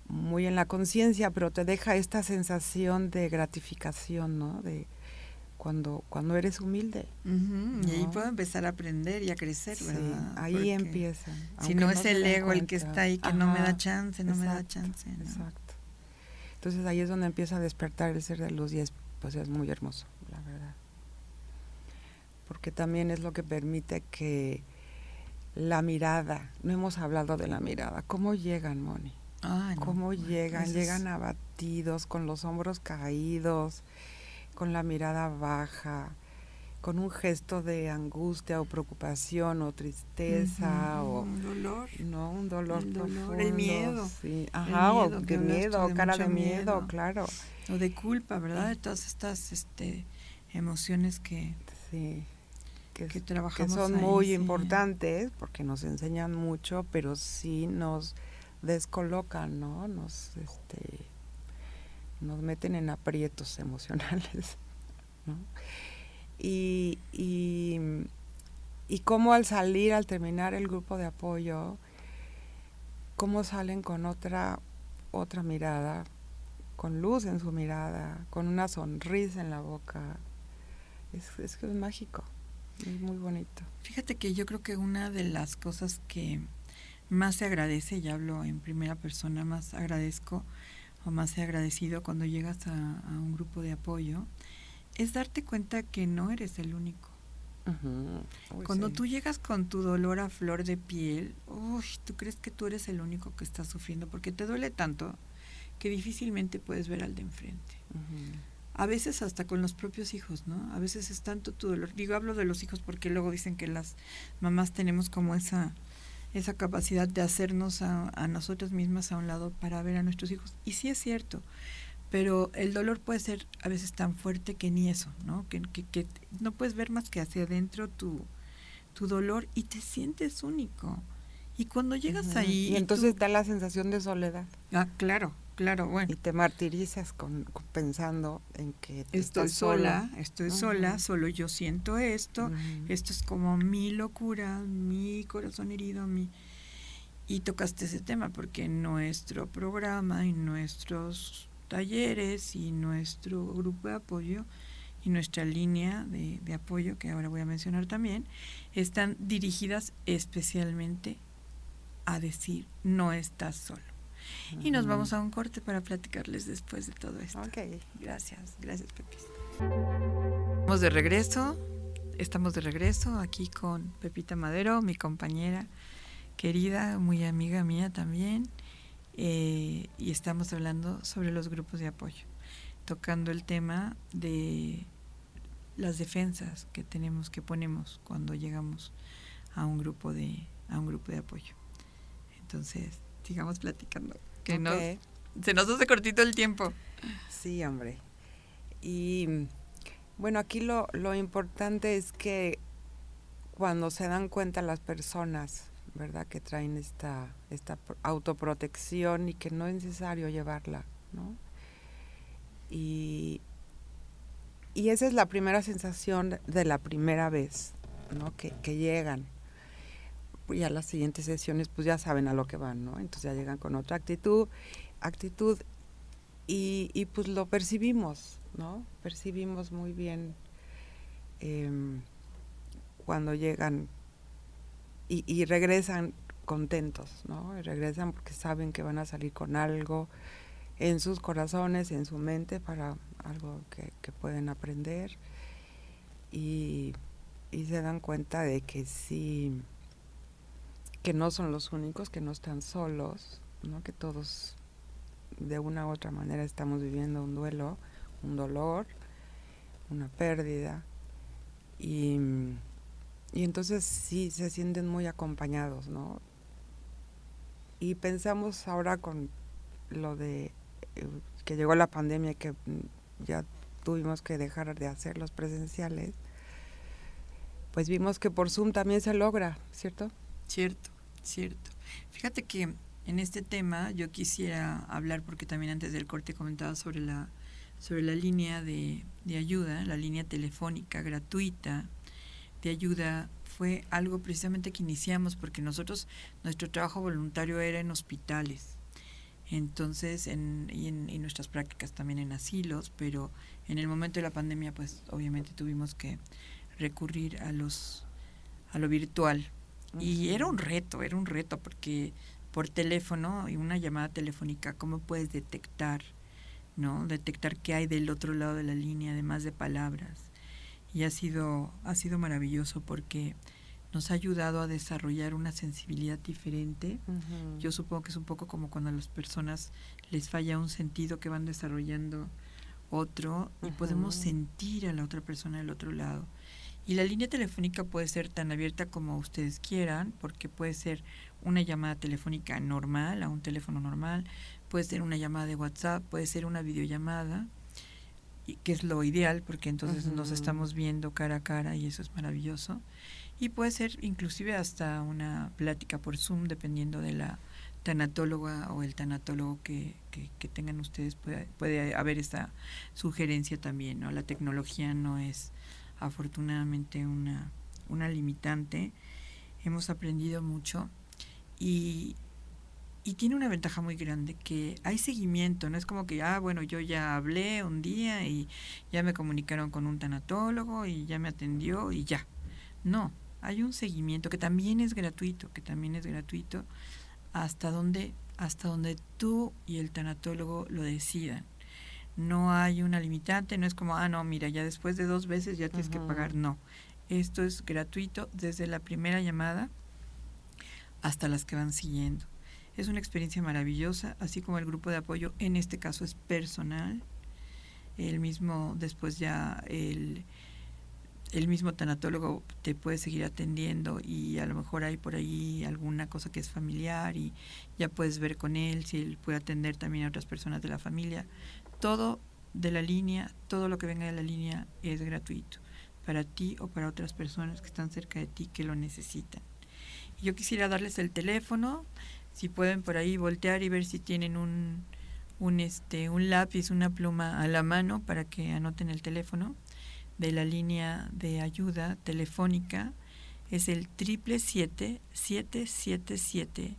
muy 0.08 0.46
en 0.46 0.54
la 0.54 0.66
conciencia, 0.66 1.30
pero 1.30 1.50
te 1.50 1.64
deja 1.64 1.96
esta 1.96 2.22
sensación 2.22 3.10
de 3.10 3.28
gratificación, 3.28 4.38
¿no? 4.38 4.62
De 4.62 4.86
cuando, 5.56 6.04
cuando 6.10 6.36
eres 6.36 6.60
humilde. 6.60 7.06
Y 7.24 7.90
ahí 7.90 8.06
puedo 8.12 8.28
empezar 8.28 8.66
a 8.66 8.70
aprender 8.70 9.22
y 9.22 9.30
a 9.30 9.34
crecer, 9.34 9.78
¿verdad? 9.82 10.34
Ahí 10.36 10.70
empieza. 10.70 11.32
Si 11.62 11.74
no, 11.74 11.90
es 11.90 12.04
el 12.04 12.24
ego 12.24 12.52
el 12.52 12.66
que 12.66 12.76
está 12.76 13.02
ahí, 13.02 13.18
que 13.18 13.32
no 13.32 13.52
me 13.52 13.60
da 13.60 13.76
chance, 13.76 14.22
no 14.24 14.36
me 14.36 14.46
da 14.46 14.66
chance. 14.66 15.08
Exacto. 15.10 15.74
Entonces 16.56 16.84
ahí 16.86 17.00
es 17.00 17.08
donde 17.08 17.26
empieza 17.26 17.56
a 17.56 17.60
despertar 17.60 18.10
el 18.10 18.22
ser 18.22 18.38
de 18.38 18.50
luz 18.50 18.72
y 18.72 18.80
es, 18.80 18.92
pues 19.20 19.34
es 19.34 19.48
muy 19.48 19.70
hermoso, 19.70 20.06
la 20.30 20.40
verdad. 20.42 20.74
Porque 22.48 22.70
también 22.70 23.10
es 23.10 23.20
lo 23.20 23.32
que 23.32 23.42
permite 23.42 24.02
que 24.10 24.62
la 25.54 25.82
mirada, 25.82 26.50
no 26.62 26.72
hemos 26.72 26.98
hablado 26.98 27.36
de 27.36 27.48
la 27.48 27.60
mirada, 27.60 28.02
¿cómo 28.06 28.34
llegan, 28.34 28.82
Moni? 28.82 29.12
¿Cómo 29.76 30.12
llegan? 30.12 30.72
Llegan 30.72 31.06
abatidos, 31.06 32.06
con 32.06 32.26
los 32.26 32.44
hombros 32.44 32.80
caídos, 32.80 33.82
con 34.54 34.72
la 34.72 34.82
mirada 34.82 35.28
baja, 35.28 36.10
con 36.84 36.98
un 36.98 37.10
gesto 37.10 37.62
de 37.62 37.88
angustia 37.88 38.60
o 38.60 38.66
preocupación 38.66 39.62
o 39.62 39.72
tristeza 39.72 41.02
o 41.02 41.22
un 41.22 41.40
dolor 41.40 41.88
no 41.98 42.30
un 42.30 42.50
dolor 42.50 42.82
el, 42.82 42.92
dolor, 42.92 43.08
profundo, 43.08 43.42
el 43.42 43.54
miedo 43.54 44.06
sí. 44.20 44.46
ajá 44.52 44.90
el 44.90 45.14
o 45.14 45.20
de 45.22 45.38
miedo 45.38 45.88
de 45.88 45.94
cara 45.94 46.18
de 46.18 46.28
miedo, 46.28 46.74
miedo, 46.74 46.86
claro 46.86 47.24
o 47.70 47.78
de 47.78 47.94
culpa 47.94 48.38
verdad 48.38 48.68
de 48.68 48.76
todas 48.76 49.06
estas 49.06 49.50
este 49.50 50.04
emociones 50.52 51.20
que 51.20 51.54
sí 51.90 52.22
que, 52.92 53.06
que 53.06 53.20
trabajamos 53.22 53.72
que 53.72 53.80
son 53.80 53.94
ahí, 53.94 54.02
muy 54.02 54.26
sí. 54.26 54.32
importantes 54.34 55.32
porque 55.38 55.64
nos 55.64 55.84
enseñan 55.84 56.34
mucho 56.34 56.84
pero 56.92 57.16
sí 57.16 57.66
nos 57.66 58.14
descolocan 58.64 59.60
no 59.60 59.88
nos 59.88 60.36
este 60.36 61.06
nos 62.20 62.40
meten 62.40 62.74
en 62.74 62.90
aprietos 62.90 63.58
emocionales 63.58 64.56
¿no? 65.26 65.36
y, 66.38 66.98
y, 67.12 67.78
y 68.88 68.98
cómo 69.00 69.32
al 69.32 69.44
salir, 69.44 69.92
al 69.92 70.06
terminar 70.06 70.54
el 70.54 70.68
grupo 70.68 70.96
de 70.96 71.06
apoyo, 71.06 71.76
cómo 73.16 73.44
salen 73.44 73.82
con 73.82 74.06
otra, 74.06 74.58
otra 75.12 75.42
mirada, 75.42 76.04
con 76.76 77.00
luz 77.00 77.24
en 77.24 77.40
su 77.40 77.52
mirada, 77.52 78.26
con 78.30 78.46
una 78.48 78.68
sonrisa 78.68 79.40
en 79.40 79.50
la 79.50 79.60
boca. 79.60 80.16
Es, 81.12 81.38
es 81.38 81.62
es 81.62 81.74
mágico, 81.74 82.24
es 82.80 83.00
muy 83.00 83.16
bonito. 83.16 83.62
Fíjate 83.82 84.16
que 84.16 84.34
yo 84.34 84.46
creo 84.46 84.62
que 84.62 84.76
una 84.76 85.10
de 85.10 85.24
las 85.24 85.56
cosas 85.56 86.00
que 86.08 86.40
más 87.08 87.36
se 87.36 87.44
agradece, 87.44 87.98
y 87.98 88.08
hablo 88.08 88.44
en 88.44 88.60
primera 88.60 88.94
persona, 88.94 89.44
más 89.44 89.74
agradezco 89.74 90.44
o 91.04 91.10
más 91.10 91.36
he 91.36 91.42
agradecido 91.42 92.02
cuando 92.02 92.24
llegas 92.24 92.66
a, 92.66 93.00
a 93.00 93.10
un 93.10 93.34
grupo 93.34 93.60
de 93.62 93.72
apoyo, 93.72 94.26
es 94.96 95.12
darte 95.12 95.44
cuenta 95.44 95.82
que 95.82 96.06
no 96.06 96.30
eres 96.30 96.58
el 96.58 96.74
único. 96.74 97.10
Uy, 98.50 98.64
Cuando 98.64 98.88
sí. 98.88 98.92
tú 98.92 99.06
llegas 99.06 99.38
con 99.38 99.66
tu 99.66 99.80
dolor 99.80 100.20
a 100.20 100.28
flor 100.28 100.64
de 100.64 100.76
piel, 100.76 101.34
uy, 101.46 101.84
tú 102.04 102.14
crees 102.14 102.36
que 102.36 102.50
tú 102.50 102.66
eres 102.66 102.88
el 102.88 103.00
único 103.00 103.34
que 103.36 103.44
está 103.44 103.64
sufriendo 103.64 104.06
porque 104.06 104.32
te 104.32 104.46
duele 104.46 104.70
tanto 104.70 105.14
que 105.78 105.88
difícilmente 105.88 106.58
puedes 106.58 106.88
ver 106.88 107.02
al 107.02 107.14
de 107.14 107.22
enfrente. 107.22 107.74
A 108.74 108.86
veces 108.86 109.22
hasta 109.22 109.46
con 109.46 109.62
los 109.62 109.72
propios 109.72 110.14
hijos, 110.14 110.46
¿no? 110.46 110.74
A 110.74 110.78
veces 110.78 111.10
es 111.10 111.22
tanto 111.22 111.52
tu 111.52 111.68
dolor. 111.68 111.94
Digo, 111.94 112.14
hablo 112.14 112.34
de 112.34 112.44
los 112.44 112.62
hijos 112.62 112.80
porque 112.80 113.08
luego 113.08 113.30
dicen 113.30 113.56
que 113.56 113.66
las 113.66 113.96
mamás 114.40 114.72
tenemos 114.72 115.08
como 115.08 115.34
esa 115.34 115.74
esa 116.34 116.54
capacidad 116.54 117.08
de 117.08 117.22
hacernos 117.22 117.80
a, 117.82 118.10
a 118.14 118.28
nosotras 118.28 118.70
mismas 118.72 119.12
a 119.12 119.16
un 119.16 119.26
lado 119.26 119.50
para 119.60 119.82
ver 119.82 119.96
a 119.96 120.02
nuestros 120.02 120.30
hijos. 120.30 120.54
Y 120.64 120.72
sí 120.72 120.88
es 120.88 120.98
cierto, 120.98 121.42
pero 122.10 122.50
el 122.54 122.74
dolor 122.74 123.00
puede 123.00 123.20
ser 123.20 123.46
a 123.62 123.68
veces 123.68 123.92
tan 123.92 124.14
fuerte 124.14 124.54
que 124.54 124.70
ni 124.70 124.88
eso, 124.90 125.10
¿no? 125.24 125.46
Que, 125.48 125.62
que, 125.62 125.84
que 125.84 126.06
no 126.40 126.52
puedes 126.52 126.74
ver 126.74 126.90
más 126.90 127.08
que 127.10 127.20
hacia 127.20 127.44
adentro 127.44 127.88
tu, 127.88 128.20
tu 128.94 129.06
dolor 129.06 129.48
y 129.54 129.64
te 129.64 129.80
sientes 129.80 130.42
único. 130.42 131.02
Y 131.56 131.66
cuando 131.66 131.94
llegas 131.96 132.36
ahí... 132.36 132.66
Y 132.66 132.70
tú- 132.72 132.76
entonces 132.78 133.16
da 133.16 133.28
la 133.28 133.44
sensación 133.44 133.90
de 133.90 134.00
soledad. 134.00 134.44
ah, 134.72 134.88
claro, 134.96 135.32
claro, 135.54 135.88
bueno. 135.88 136.12
Y 136.12 136.16
te 136.16 136.32
martirizas 136.32 137.12
con, 137.12 137.44
con- 137.44 137.64
pensando 137.72 138.42
en 138.54 138.72
que 138.74 139.04
te 139.04 139.18
Estoy 139.18 139.46
estás 139.46 139.52
solo. 139.52 139.78
sola, 139.78 140.10
estoy 140.16 140.50
sola, 140.50 140.98
solo 140.98 141.28
yo 141.28 141.48
siento 141.48 141.98
esto, 141.98 142.50
esto 142.88 143.12
es 143.12 143.22
como 143.22 143.56
mi 143.56 143.90
locura, 143.90 144.60
mi 144.60 145.24
corazón 145.24 145.72
herido, 145.72 146.06
mi... 146.06 146.28
Y 147.26 147.40
tocaste 147.40 147.86
ese 147.86 148.00
tema 148.00 148.28
porque 148.28 148.68
nuestro 148.68 149.46
programa 149.46 150.26
y 150.26 150.32
nuestros 150.34 151.48
talleres 151.68 152.54
y 152.54 152.70
nuestro 152.70 153.46
grupo 153.46 153.88
de 153.88 153.94
apoyo 153.94 154.44
y 155.02 155.08
nuestra 155.10 155.44
línea 155.44 156.04
de, 156.04 156.38
de 156.42 156.54
apoyo, 156.54 156.98
que 156.98 157.10
ahora 157.10 157.28
voy 157.28 157.40
a 157.40 157.46
mencionar 157.46 157.86
también, 157.86 158.26
están 158.74 159.16
dirigidas 159.18 159.92
especialmente 160.06 161.16
a 162.04 162.20
decir 162.20 162.66
no 162.82 163.12
estás 163.14 163.56
solo. 163.56 163.82
Y 164.62 164.70
nos 164.70 164.86
vamos 164.86 165.12
a 165.12 165.20
un 165.20 165.30
corte 165.30 165.60
para 165.60 165.80
platicarles 165.80 166.46
después 166.46 166.86
de 166.86 166.92
todo 166.92 167.20
esto. 167.20 167.40
Ok. 167.40 167.58
Gracias, 168.00 168.56
gracias 168.60 168.92
Pepis. 168.92 169.26
Estamos 170.60 170.80
de 170.80 170.90
regreso, 170.90 171.58
estamos 172.18 172.54
de 172.54 172.60
regreso 172.60 173.18
aquí 173.18 173.48
con 173.48 173.92
Pepita 174.00 174.36
Madero, 174.36 174.82
mi 174.82 174.94
compañera 174.94 175.66
querida, 176.36 176.98
muy 176.98 177.24
amiga 177.24 177.64
mía 177.64 177.90
también, 177.90 178.48
eh, 179.16 179.88
y 179.98 180.10
estamos 180.10 180.52
hablando 180.52 181.04
sobre 181.04 181.30
los 181.30 181.48
grupos 181.48 181.80
de 181.80 181.86
apoyo, 181.86 182.24
tocando 182.84 183.30
el 183.30 183.44
tema 183.44 183.96
de 184.12 184.84
las 185.76 185.98
defensas 185.98 186.66
que 186.72 186.82
tenemos, 186.82 187.30
que 187.30 187.42
ponemos 187.42 188.00
cuando 188.04 188.34
llegamos 188.34 188.92
a 189.54 189.66
un 189.66 189.78
grupo 189.78 190.12
de, 190.12 190.46
a 190.68 190.78
un 190.78 190.86
grupo 190.86 191.12
de 191.12 191.18
apoyo. 191.18 191.54
Entonces, 192.40 192.98
sigamos 193.24 193.58
platicando, 193.58 194.14
que 194.44 194.58
no, 194.58 194.70
Ok. 194.72 194.98
se 195.42 195.54
nos 195.54 195.68
hace 195.68 195.86
cortito 195.86 196.22
el 196.22 196.34
tiempo. 196.34 196.72
Sí, 197.28 197.64
hombre. 197.64 197.98
Y 198.80 199.46
bueno, 200.18 200.38
aquí 200.38 200.60
lo, 200.60 200.86
lo 200.92 201.14
importante 201.14 201.96
es 201.96 202.12
que 202.12 202.58
cuando 203.52 203.90
se 203.90 204.06
dan 204.08 204.28
cuenta 204.28 204.62
las 204.62 204.80
personas, 204.80 205.64
¿verdad? 205.94 206.26
Que 206.26 206.40
traen 206.40 206.76
esta, 206.76 207.34
esta 207.50 207.76
pro- 207.76 207.96
autoprotección 208.02 209.28
y 209.28 209.34
que 209.34 209.50
no 209.50 209.66
es 209.66 209.74
necesario 209.74 210.28
llevarla, 210.28 210.84
¿no? 211.12 211.34
Y, 212.70 213.40
y 214.74 214.88
esa 214.88 215.06
es 215.06 215.12
la 215.12 215.26
primera 215.26 215.62
sensación 215.62 216.40
de 216.46 216.64
la 216.64 216.78
primera 216.78 217.30
vez, 217.30 217.74
¿no? 218.16 218.36
Que, 218.36 218.52
que 218.62 218.76
llegan. 218.76 219.26
Y 220.48 220.62
a 220.62 220.70
las 220.70 220.84
siguientes 220.84 221.24
sesiones, 221.24 221.68
pues 221.68 221.86
ya 221.86 221.98
saben 221.98 222.28
a 222.28 222.34
lo 222.34 222.44
que 222.46 222.56
van, 222.56 222.84
¿no? 222.84 222.98
Entonces 222.98 223.22
ya 223.22 223.32
llegan 223.32 223.58
con 223.58 223.74
otra 223.74 223.96
actitud, 223.96 224.48
actitud 225.00 225.58
y, 226.46 226.90
y 226.92 227.06
pues 227.06 227.28
lo 227.28 227.46
percibimos, 227.46 228.38
¿no? 228.56 228.84
Percibimos 229.02 229.72
muy 229.72 229.92
bien 229.92 230.34
em, 231.40 232.02
cuando 233.06 233.34
llegan 233.34 233.88
y, 235.08 235.24
y 235.26 235.44
regresan 235.46 236.12
contentos, 236.44 237.22
¿no? 237.26 237.58
Y 237.58 237.62
regresan 237.62 238.12
porque 238.12 238.32
saben 238.32 238.72
que 238.72 238.82
van 238.82 238.98
a 238.98 239.06
salir 239.06 239.32
con 239.32 239.56
algo 239.56 240.08
en 240.78 241.00
sus 241.00 241.20
corazones, 241.20 241.90
en 241.92 242.04
su 242.04 242.18
mente, 242.18 242.60
para 242.60 242.96
algo 243.24 243.60
que, 243.70 243.92
que 244.02 244.12
pueden 244.12 244.48
aprender 244.48 245.16
y, 246.32 246.94
y 247.50 247.64
se 247.66 247.80
dan 247.80 248.00
cuenta 248.00 248.42
de 248.42 248.60
que 248.60 248.84
sí, 248.84 249.62
que 251.04 251.12
no 251.12 251.30
son 251.30 251.52
los 251.52 251.70
únicos, 251.70 252.08
que 252.08 252.22
no 252.22 252.32
están 252.32 252.62
solos, 252.62 253.38
¿no? 253.62 253.82
Que 253.82 253.92
todos 253.92 254.56
de 255.38 255.58
una 255.58 255.86
u 255.86 255.90
otra 255.90 256.10
manera 256.10 256.42
estamos 256.42 256.82
viviendo 256.82 257.22
un 257.22 257.34
duelo, 257.34 257.76
un 258.22 258.36
dolor, 258.36 258.86
una 259.90 260.08
pérdida. 260.08 260.82
Y, 261.78 262.18
y 263.34 263.44
entonces 263.44 263.84
sí 263.84 264.30
se 264.30 264.48
sienten 264.48 264.88
muy 264.88 265.06
acompañados, 265.06 265.88
¿no? 265.88 266.22
Y 267.80 267.96
pensamos 267.96 268.66
ahora 268.66 268.96
con 268.96 269.28
lo 269.90 270.16
de 270.16 270.52
eh, 270.96 271.06
que 271.44 271.56
llegó 271.56 271.74
la 271.74 271.86
pandemia 271.86 272.30
y 272.30 272.34
que 272.34 272.52
mm, 272.52 273.26
ya 273.26 273.44
tuvimos 273.82 274.22
que 274.22 274.38
dejar 274.38 274.74
de 274.74 274.86
hacer 274.86 275.18
los 275.18 275.32
presenciales, 275.32 276.14
pues 277.72 277.90
vimos 277.90 278.18
que 278.18 278.30
por 278.30 278.48
Zoom 278.48 278.72
también 278.72 279.02
se 279.02 279.12
logra, 279.12 279.58
¿cierto? 279.70 280.10
Cierto, 280.46 280.93
cierto. 281.28 281.70
Fíjate 282.10 282.42
que 282.42 282.74
en 283.06 283.18
este 283.18 283.42
tema 283.42 283.90
yo 283.90 284.10
quisiera 284.10 284.78
hablar, 284.84 285.22
porque 285.22 285.46
también 285.46 285.72
antes 285.72 285.92
del 285.92 286.06
corte 286.06 286.34
comentaba 286.34 286.74
sobre 286.74 287.00
la, 287.00 287.28
sobre 287.78 288.02
la 288.02 288.14
línea 288.14 288.62
de, 288.62 289.04
de 289.24 289.36
ayuda, 289.36 289.84
la 289.84 289.96
línea 289.96 290.24
telefónica 290.24 291.02
gratuita 291.02 291.86
de 292.62 292.70
ayuda. 292.70 293.28
Fue 293.44 293.84
algo 293.90 294.18
precisamente 294.18 294.72
que 294.72 294.82
iniciamos 294.82 295.36
porque 295.36 295.62
nosotros, 295.62 296.08
nuestro 296.42 296.70
trabajo 296.70 297.00
voluntario 297.00 297.60
era 297.60 297.78
en 297.78 297.90
hospitales. 297.90 298.76
Entonces, 299.50 300.26
en, 300.26 300.70
y 300.72 300.88
en 300.88 301.10
y 301.10 301.18
nuestras 301.18 301.48
prácticas 301.48 301.92
también 301.92 302.18
en 302.18 302.32
asilos, 302.32 302.90
pero 302.96 303.30
en 303.68 303.78
el 303.78 303.86
momento 303.86 304.18
de 304.18 304.22
la 304.22 304.30
pandemia, 304.30 304.72
pues 304.72 305.02
obviamente 305.10 305.52
tuvimos 305.54 305.94
que 305.94 306.18
recurrir 306.78 307.40
a 307.42 307.52
los 307.52 308.04
a 308.72 308.78
lo 308.78 308.88
virtual 308.88 309.46
y 310.00 310.30
era 310.30 310.46
un 310.46 310.58
reto, 310.58 311.02
era 311.02 311.16
un 311.16 311.26
reto 311.26 311.58
porque 311.58 312.12
por 312.52 312.68
teléfono 312.68 313.48
y 313.48 313.56
una 313.56 313.78
llamada 313.78 314.08
telefónica, 314.08 314.74
¿cómo 314.74 315.00
puedes 315.00 315.32
detectar, 315.32 316.02
no? 316.76 317.06
Detectar 317.06 317.56
qué 317.56 317.74
hay 317.74 317.86
del 317.86 318.08
otro 318.10 318.32
lado 318.32 318.54
de 318.54 318.62
la 318.62 318.74
línea, 318.74 319.12
además 319.12 319.42
de 319.42 319.52
palabras. 319.52 320.30
Y 320.92 321.02
ha 321.02 321.10
sido, 321.10 321.72
ha 321.82 321.96
sido 321.96 322.18
maravilloso 322.18 322.80
porque 322.80 323.34
nos 323.92 324.10
ha 324.10 324.14
ayudado 324.14 324.60
a 324.60 324.66
desarrollar 324.66 325.34
una 325.34 325.52
sensibilidad 325.52 326.18
diferente. 326.18 326.98
Yo 327.58 327.72
supongo 327.72 328.02
que 328.02 328.10
es 328.10 328.16
un 328.16 328.24
poco 328.24 328.46
como 328.46 328.70
cuando 328.70 328.90
a 328.90 328.92
las 328.92 329.08
personas 329.08 329.72
les 330.10 330.28
falla 330.28 330.58
un 330.58 330.68
sentido 330.68 331.18
que 331.18 331.28
van 331.28 331.44
desarrollando 331.44 332.28
otro 332.90 333.50
y 333.62 333.70
podemos 333.72 334.14
sentir 334.14 334.88
a 334.88 334.92
la 334.92 335.04
otra 335.04 335.20
persona 335.20 335.58
del 335.58 335.70
otro 335.70 335.90
lado. 335.90 336.26
Y 336.86 336.94
la 336.94 337.04
línea 337.04 337.28
telefónica 337.28 337.84
puede 337.84 338.08
ser 338.08 338.28
tan 338.28 338.52
abierta 338.52 338.86
como 338.86 339.16
ustedes 339.16 339.58
quieran, 339.58 340.12
porque 340.20 340.48
puede 340.48 340.74
ser 340.74 341.02
una 341.42 341.62
llamada 341.62 341.94
telefónica 341.94 342.60
normal, 342.60 343.22
a 343.22 343.28
un 343.28 343.40
teléfono 343.40 343.80
normal, 343.80 344.24
puede 344.68 344.84
ser 344.84 345.02
una 345.02 345.16
llamada 345.16 345.46
de 345.46 345.56
WhatsApp, 345.56 346.02
puede 346.04 346.26
ser 346.26 346.44
una 346.46 346.62
videollamada, 346.62 347.46
y, 348.46 348.56
que 348.56 348.72
es 348.72 348.84
lo 348.84 349.02
ideal, 349.02 349.42
porque 349.42 349.70
entonces 349.70 350.06
nos 350.06 350.30
estamos 350.30 350.74
viendo 350.74 351.12
cara 351.12 351.36
a 351.36 351.40
cara 351.40 351.76
y 351.76 351.86
eso 351.86 352.02
es 352.02 352.14
maravilloso. 352.14 352.80
Y 353.40 353.48
puede 353.48 353.70
ser 353.70 354.02
inclusive 354.02 354.54
hasta 354.54 355.00
una 355.02 355.50
plática 355.56 355.98
por 355.98 356.16
Zoom, 356.18 356.44
dependiendo 356.44 357.00
de 357.00 357.12
la 357.12 357.38
tanatóloga 357.82 358.72
o 358.72 358.82
el 358.82 358.94
tanatólogo 358.94 359.58
que, 359.62 359.94
que, 360.10 360.48
tengan 360.48 360.80
ustedes. 360.80 361.14
Puede, 361.14 361.48
puede 361.58 361.94
haber 361.94 362.18
esa 362.18 362.50
sugerencia 362.94 363.58
también, 363.58 364.00
¿no? 364.00 364.10
La 364.10 364.22
tecnología 364.22 364.94
no 364.94 365.18
es 365.18 365.52
afortunadamente 366.00 367.06
una, 367.06 367.50
una 367.88 368.08
limitante. 368.08 368.92
Hemos 369.64 369.90
aprendido 369.90 370.42
mucho 370.42 370.90
y, 371.58 372.16
y 373.04 373.14
tiene 373.14 373.36
una 373.36 373.48
ventaja 373.48 373.80
muy 373.80 373.96
grande 373.96 374.34
que 374.34 374.76
hay 374.82 374.98
seguimiento, 374.98 375.70
no 375.70 375.78
es 375.78 375.86
como 375.86 376.06
que, 376.06 376.22
ah, 376.22 376.38
bueno, 376.38 376.62
yo 376.62 376.80
ya 376.80 377.16
hablé 377.16 377.64
un 377.64 377.82
día 377.82 378.26
y 378.26 378.48
ya 378.92 379.02
me 379.02 379.14
comunicaron 379.14 379.70
con 379.70 379.86
un 379.86 379.98
tanatólogo 379.98 380.86
y 380.86 381.06
ya 381.06 381.18
me 381.18 381.28
atendió 381.28 381.92
y 381.92 382.04
ya. 382.04 382.26
No, 382.82 383.12
hay 383.40 383.62
un 383.62 383.72
seguimiento 383.72 384.30
que 384.30 384.38
también 384.38 384.80
es 384.80 384.94
gratuito, 384.94 385.52
que 385.52 385.60
también 385.60 385.94
es 385.94 386.06
gratuito 386.06 386.64
hasta 387.32 387.70
donde 387.70 388.14
hasta 388.36 388.68
donde 388.68 388.96
tú 389.16 389.52
y 389.64 389.78
el 389.78 389.92
tanatólogo 389.92 390.66
lo 390.68 390.82
decidan 390.82 391.44
no 392.16 392.52
hay 392.52 392.82
una 392.82 393.00
limitante, 393.00 393.58
no 393.58 393.66
es 393.66 393.74
como, 393.74 393.96
ah, 393.96 394.08
no, 394.08 394.22
mira, 394.24 394.48
ya 394.48 394.64
después 394.64 394.96
de 394.96 395.04
dos 395.04 395.26
veces 395.26 395.58
ya 395.58 395.68
tienes 395.68 395.88
que 395.88 396.00
pagar, 396.00 396.34
no. 396.34 396.58
Esto 397.08 397.42
es 397.42 397.64
gratuito 397.64 398.28
desde 398.32 398.66
la 398.66 398.78
primera 398.78 399.20
llamada 399.20 399.68
hasta 401.02 401.28
las 401.28 401.44
que 401.44 401.56
van 401.56 401.72
siguiendo. 401.72 402.24
Es 402.76 402.88
una 402.88 402.98
experiencia 402.98 403.42
maravillosa, 403.42 404.16
así 404.20 404.40
como 404.40 404.58
el 404.58 404.64
grupo 404.64 404.90
de 404.90 404.96
apoyo, 404.96 405.32
en 405.38 405.56
este 405.56 405.78
caso 405.78 406.04
es 406.04 406.14
personal. 406.14 407.02
El 407.98 408.18
mismo, 408.20 408.74
después 408.78 409.18
ya 409.18 409.62
el, 409.68 410.24
el 411.34 411.48
mismo 411.48 411.74
tanatólogo 411.74 412.44
te 412.62 412.76
puede 412.76 412.96
seguir 412.96 413.24
atendiendo 413.24 414.00
y 414.00 414.38
a 414.38 414.46
lo 414.46 414.54
mejor 414.54 414.84
hay 414.84 414.96
por 414.96 415.16
ahí 415.16 415.64
alguna 415.64 416.08
cosa 416.08 416.30
que 416.30 416.38
es 416.38 416.48
familiar 416.48 417.16
y 417.16 417.32
ya 417.76 417.88
puedes 417.88 418.20
ver 418.20 418.36
con 418.36 418.54
él 418.54 418.84
si 418.84 419.02
él 419.02 419.18
puede 419.20 419.38
atender 419.38 419.76
también 419.76 420.04
a 420.04 420.08
otras 420.08 420.26
personas 420.26 420.62
de 420.62 420.68
la 420.68 420.78
familia 420.78 421.26
todo 421.80 422.20
de 422.52 422.70
la 422.70 422.82
línea, 422.82 423.32
todo 423.48 423.68
lo 423.68 423.78
que 423.78 423.86
venga 423.86 424.06
de 424.06 424.12
la 424.12 424.22
línea 424.22 424.68
es 424.84 425.02
gratuito 425.02 425.58
para 426.06 426.22
ti 426.22 426.54
o 426.60 426.68
para 426.68 426.86
otras 426.86 427.12
personas 427.12 427.60
que 427.60 427.66
están 427.66 427.90
cerca 427.90 428.20
de 428.20 428.28
ti 428.28 428.46
que 428.46 428.62
lo 428.62 428.76
necesitan. 428.76 429.42
Yo 430.22 430.36
quisiera 430.36 430.68
darles 430.68 431.00
el 431.00 431.10
teléfono, 431.10 431.84
si 432.32 432.48
pueden 432.48 432.82
por 432.82 432.96
ahí 432.96 433.16
voltear 433.16 433.64
y 433.64 433.68
ver 433.68 433.84
si 433.84 433.98
tienen 433.98 434.36
un, 434.36 434.84
un, 435.40 435.58
este, 435.58 436.10
un 436.10 436.30
lápiz, 436.30 436.70
una 436.70 436.90
pluma 436.90 437.40
a 437.40 437.48
la 437.48 437.64
mano 437.64 438.00
para 438.02 438.24
que 438.24 438.52
anoten 438.52 438.88
el 438.88 439.02
teléfono 439.02 439.56
de 440.18 440.32
la 440.32 440.44
línea 440.44 441.08
de 441.12 441.40
ayuda 441.40 441.96
telefónica. 442.04 442.92
Es 443.50 443.68
el 443.68 443.88
triple 443.88 444.38
siete 444.38 445.00
siete 445.12 445.66
siete 445.66 446.18
siete 446.18 446.76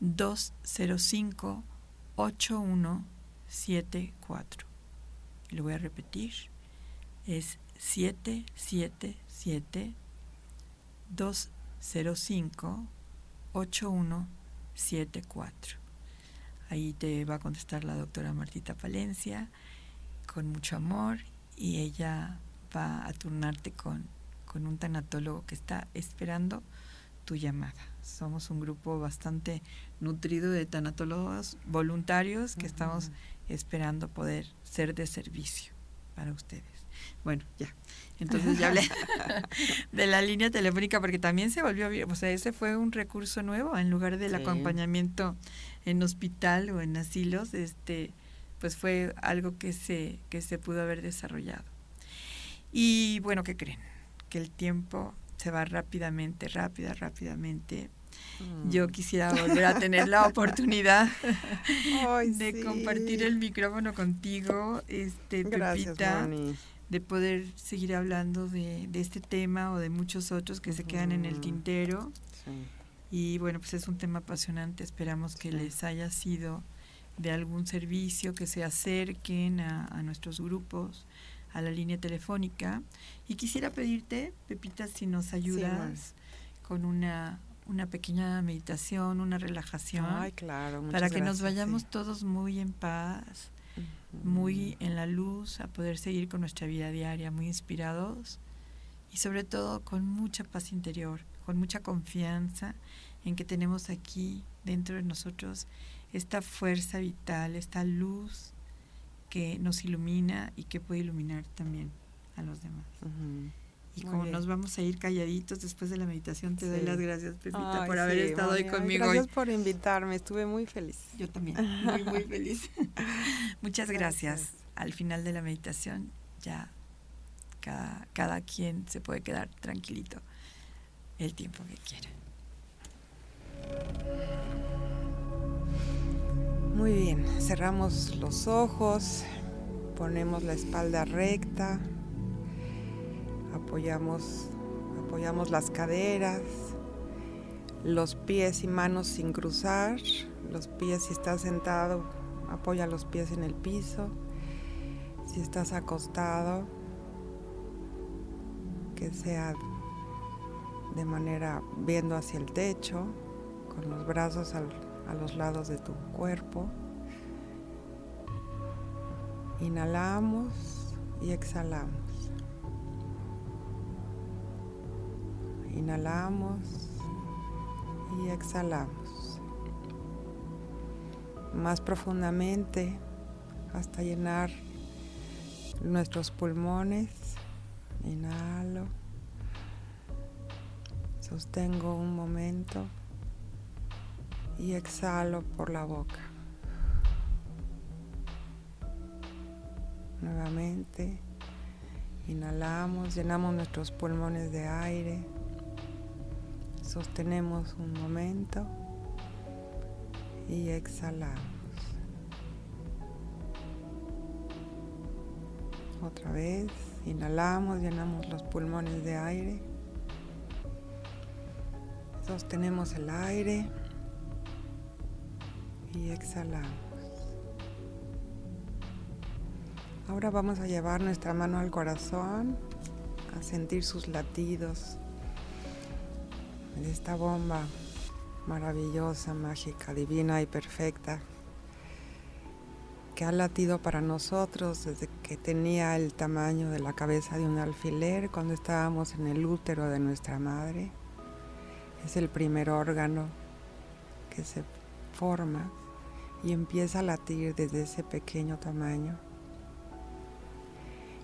dos 0.00 0.52
cero 0.62 0.98
cinco 0.98 1.62
ocho 2.16 2.60
uno 2.60 3.04
74. 3.52 4.66
Lo 5.50 5.62
voy 5.62 5.74
a 5.74 5.78
repetir. 5.78 6.32
Es 7.26 7.58
777 7.78 9.94
205 11.10 12.86
8174. 13.52 15.78
Ahí 16.70 16.94
te 16.94 17.26
va 17.26 17.34
a 17.34 17.38
contestar 17.38 17.84
la 17.84 17.94
doctora 17.94 18.32
Martita 18.32 18.74
Palencia 18.74 19.50
con 20.32 20.46
mucho 20.46 20.76
amor 20.76 21.18
y 21.56 21.80
ella 21.80 22.40
va 22.74 23.06
a 23.06 23.12
turnarte 23.12 23.72
con, 23.72 24.06
con 24.44 24.66
un 24.66 24.78
tanatólogo 24.78 25.44
que 25.46 25.54
está 25.54 25.88
esperando 25.94 26.62
tu 27.24 27.36
llamada. 27.36 27.74
Somos 28.02 28.50
un 28.50 28.60
grupo 28.60 28.98
bastante 28.98 29.62
nutrido 30.00 30.50
de 30.50 30.66
tanatólogos 30.66 31.56
voluntarios 31.66 32.56
que 32.56 32.66
estamos 32.66 33.10
esperando 33.48 34.08
poder 34.08 34.46
ser 34.64 34.94
de 34.94 35.06
servicio 35.06 35.72
para 36.14 36.32
ustedes. 36.32 36.64
Bueno, 37.24 37.44
ya. 37.58 37.74
Entonces 38.18 38.58
ya 38.58 38.68
hablé 38.68 38.82
de 39.92 40.06
la 40.06 40.22
línea 40.22 40.50
telefónica 40.50 41.00
porque 41.00 41.18
también 41.18 41.50
se 41.50 41.62
volvió, 41.62 41.88
o 42.08 42.14
sea, 42.14 42.30
ese 42.30 42.52
fue 42.52 42.76
un 42.76 42.92
recurso 42.92 43.42
nuevo 43.42 43.76
en 43.76 43.90
lugar 43.90 44.18
del 44.18 44.34
acompañamiento 44.34 45.36
en 45.84 46.02
hospital 46.02 46.70
o 46.70 46.80
en 46.80 46.96
asilos, 46.96 47.54
este 47.54 48.12
pues 48.60 48.76
fue 48.76 49.12
algo 49.20 49.58
que 49.58 49.72
se 49.72 50.20
que 50.30 50.40
se 50.40 50.58
pudo 50.58 50.82
haber 50.82 51.02
desarrollado. 51.02 51.64
Y 52.72 53.20
bueno, 53.20 53.44
¿qué 53.44 53.56
creen? 53.56 53.78
Que 54.28 54.38
el 54.38 54.50
tiempo 54.50 55.14
se 55.36 55.50
va 55.50 55.64
rápidamente, 55.64 56.48
rápida, 56.48 56.94
rápidamente 56.94 57.90
yo 58.68 58.86
mm. 58.86 58.90
quisiera 58.90 59.32
volver 59.32 59.64
a 59.64 59.78
tener 59.78 60.08
la 60.08 60.26
oportunidad 60.28 61.08
de 62.26 62.64
compartir 62.64 63.22
el 63.22 63.36
micrófono 63.36 63.94
contigo, 63.94 64.82
este 64.88 65.44
Pepita, 65.44 66.28
de 66.88 67.00
poder 67.00 67.46
seguir 67.56 67.94
hablando 67.94 68.48
de, 68.48 68.88
este 68.94 69.20
tema 69.20 69.72
o 69.72 69.78
de 69.78 69.88
muchos 69.88 70.32
otros 70.32 70.60
que 70.60 70.72
se 70.72 70.84
quedan 70.84 71.12
en 71.12 71.24
el 71.24 71.40
tintero. 71.40 72.12
Y 73.10 73.38
bueno, 73.38 73.60
pues 73.60 73.74
es 73.74 73.88
un 73.88 73.98
tema 73.98 74.20
apasionante. 74.20 74.84
Esperamos 74.84 75.36
que 75.36 75.52
les 75.52 75.84
haya 75.84 76.10
sido 76.10 76.62
de 77.18 77.30
algún 77.30 77.66
servicio, 77.66 78.34
que 78.34 78.46
se 78.46 78.64
acerquen 78.64 79.60
a, 79.60 80.02
nuestros 80.02 80.40
grupos, 80.40 81.06
a 81.52 81.60
la 81.60 81.70
línea 81.70 81.98
telefónica. 81.98 82.82
Y 83.28 83.34
quisiera 83.34 83.70
pedirte, 83.70 84.32
Pepita, 84.48 84.86
si 84.88 85.06
nos 85.06 85.32
ayudas 85.32 86.14
con 86.62 86.84
una 86.84 87.40
una 87.66 87.86
pequeña 87.86 88.42
meditación, 88.42 89.20
una 89.20 89.38
relajación. 89.38 90.06
claro. 90.34 90.82
Para 90.90 91.10
que 91.10 91.20
nos 91.20 91.40
vayamos 91.40 91.88
todos 91.88 92.24
muy 92.24 92.58
en 92.58 92.72
paz, 92.72 93.50
muy 94.24 94.76
en 94.80 94.96
la 94.96 95.06
luz, 95.06 95.60
a 95.60 95.68
poder 95.68 95.98
seguir 95.98 96.28
con 96.28 96.40
nuestra 96.40 96.66
vida 96.66 96.90
diaria, 96.90 97.30
muy 97.30 97.46
inspirados 97.46 98.38
y 99.12 99.18
sobre 99.18 99.44
todo 99.44 99.80
con 99.80 100.04
mucha 100.04 100.44
paz 100.44 100.72
interior, 100.72 101.20
con 101.46 101.56
mucha 101.56 101.80
confianza 101.80 102.74
en 103.24 103.36
que 103.36 103.44
tenemos 103.44 103.90
aquí 103.90 104.42
dentro 104.64 104.96
de 104.96 105.02
nosotros 105.02 105.66
esta 106.12 106.42
fuerza 106.42 106.98
vital, 106.98 107.56
esta 107.56 107.84
luz 107.84 108.52
que 109.32 109.58
nos 109.58 109.82
ilumina 109.82 110.52
y 110.56 110.64
que 110.64 110.78
puede 110.78 111.00
iluminar 111.00 111.46
también 111.54 111.90
a 112.36 112.42
los 112.42 112.62
demás. 112.62 112.84
Y 113.96 114.02
como 114.02 114.26
nos 114.26 114.46
vamos 114.46 114.76
a 114.76 114.82
ir 114.82 114.98
calladitos 114.98 115.62
después 115.62 115.90
de 115.90 115.96
la 115.96 116.04
meditación, 116.04 116.56
te 116.56 116.66
doy 116.66 116.82
las 116.82 116.98
gracias, 116.98 117.36
Pepita, 117.36 117.86
por 117.86 117.98
haber 117.98 118.18
estado 118.18 118.52
ahí 118.52 118.66
conmigo. 118.66 119.06
Gracias 119.06 119.28
por 119.28 119.48
invitarme, 119.48 120.16
estuve 120.16 120.44
muy 120.44 120.66
feliz. 120.66 120.98
Yo 121.16 121.30
también, 121.30 121.56
muy, 121.82 122.04
muy 122.04 122.24
feliz. 122.24 122.68
Muchas 123.62 123.90
gracias. 123.90 124.50
Al 124.74 124.92
final 124.92 125.24
de 125.24 125.32
la 125.32 125.40
meditación, 125.40 126.10
ya 126.42 126.70
cada, 127.60 128.06
cada 128.12 128.42
quien 128.42 128.86
se 128.86 129.00
puede 129.00 129.22
quedar 129.22 129.48
tranquilito 129.60 130.20
el 131.18 131.32
tiempo 131.32 131.64
que 131.64 131.76
quiera. 131.76 132.10
Muy 136.74 136.92
bien, 136.92 137.26
cerramos 137.40 138.16
los 138.16 138.46
ojos, 138.48 139.24
ponemos 139.96 140.42
la 140.42 140.54
espalda 140.54 141.04
recta 141.04 141.78
apoyamos, 143.72 144.50
apoyamos 145.06 145.50
las 145.50 145.70
caderas, 145.70 146.42
los 147.84 148.14
pies 148.14 148.64
y 148.64 148.68
manos 148.68 149.06
sin 149.06 149.32
cruzar, 149.32 149.98
los 150.50 150.68
pies 150.68 151.04
si 151.04 151.12
estás 151.12 151.40
sentado, 151.42 152.04
apoya 152.50 152.86
los 152.86 153.04
pies 153.04 153.32
en 153.32 153.42
el 153.42 153.54
piso, 153.54 154.08
si 155.26 155.40
estás 155.40 155.72
acostado, 155.72 156.66
que 158.94 159.10
sea 159.12 159.54
de 160.94 161.04
manera 161.04 161.62
viendo 161.78 162.16
hacia 162.16 162.38
el 162.38 162.46
techo, 162.52 163.06
con 163.74 163.88
los 163.88 164.06
brazos 164.06 164.54
a 165.08 165.14
los 165.14 165.36
lados 165.36 165.68
de 165.68 165.78
tu 165.78 165.92
cuerpo. 166.16 166.68
Inhalamos 169.60 170.94
y 171.20 171.30
exhalamos. 171.30 172.30
Inhalamos 175.74 176.90
y 178.20 178.28
exhalamos. 178.28 179.40
Más 181.54 181.80
profundamente 181.80 182.98
hasta 183.72 184.02
llenar 184.02 184.50
nuestros 185.82 186.30
pulmones. 186.30 187.08
Inhalo. 188.04 188.86
Sostengo 191.20 191.94
un 191.94 192.14
momento 192.14 192.84
y 194.62 194.74
exhalo 194.74 195.42
por 195.56 195.70
la 195.70 195.84
boca. 195.84 196.20
Nuevamente, 200.20 201.18
inhalamos, 202.28 203.16
llenamos 203.16 203.54
nuestros 203.54 203.90
pulmones 203.90 204.52
de 204.52 204.68
aire, 204.68 205.26
sostenemos 206.80 207.74
un 207.76 207.92
momento 208.00 208.64
y 210.48 210.68
exhalamos. 210.68 211.42
Otra 216.04 216.30
vez, 216.30 216.70
inhalamos, 217.04 217.80
llenamos 217.80 218.28
los 218.28 218.44
pulmones 218.44 219.02
de 219.02 219.16
aire, 219.16 219.60
sostenemos 222.24 222.92
el 222.92 223.10
aire 223.10 223.81
y 225.94 226.10
exhalamos. 226.10 226.68
Ahora 230.08 230.30
vamos 230.30 230.58
a 230.60 230.66
llevar 230.66 231.00
nuestra 231.00 231.32
mano 231.34 231.58
al 231.58 231.70
corazón, 231.70 232.56
a 233.38 233.42
sentir 233.42 233.84
sus 233.84 234.08
latidos 234.08 234.98
de 236.76 236.90
esta 236.90 237.14
bomba 237.14 237.62
maravillosa, 238.46 239.34
mágica, 239.34 239.94
divina 239.94 240.42
y 240.42 240.46
perfecta 240.46 241.20
que 243.14 243.24
ha 243.24 243.32
latido 243.32 243.80
para 243.80 244.00
nosotros 244.00 244.84
desde 244.84 245.08
que 245.22 245.36
tenía 245.36 245.96
el 245.96 246.14
tamaño 246.14 246.70
de 246.70 246.80
la 246.80 246.94
cabeza 246.94 247.36
de 247.36 247.44
un 247.44 247.58
alfiler 247.58 248.30
cuando 248.30 248.54
estábamos 248.54 249.14
en 249.14 249.26
el 249.26 249.44
útero 249.44 249.88
de 249.90 249.98
nuestra 249.98 250.38
madre. 250.38 250.90
Es 252.04 252.16
el 252.16 252.28
primer 252.28 252.70
órgano 252.70 253.26
que 254.34 254.44
se 254.44 254.64
forma 255.12 255.70
y 256.42 256.52
empieza 256.52 257.00
a 257.00 257.02
latir 257.02 257.54
desde 257.54 257.82
ese 257.82 258.02
pequeño 258.02 258.58
tamaño. 258.58 259.18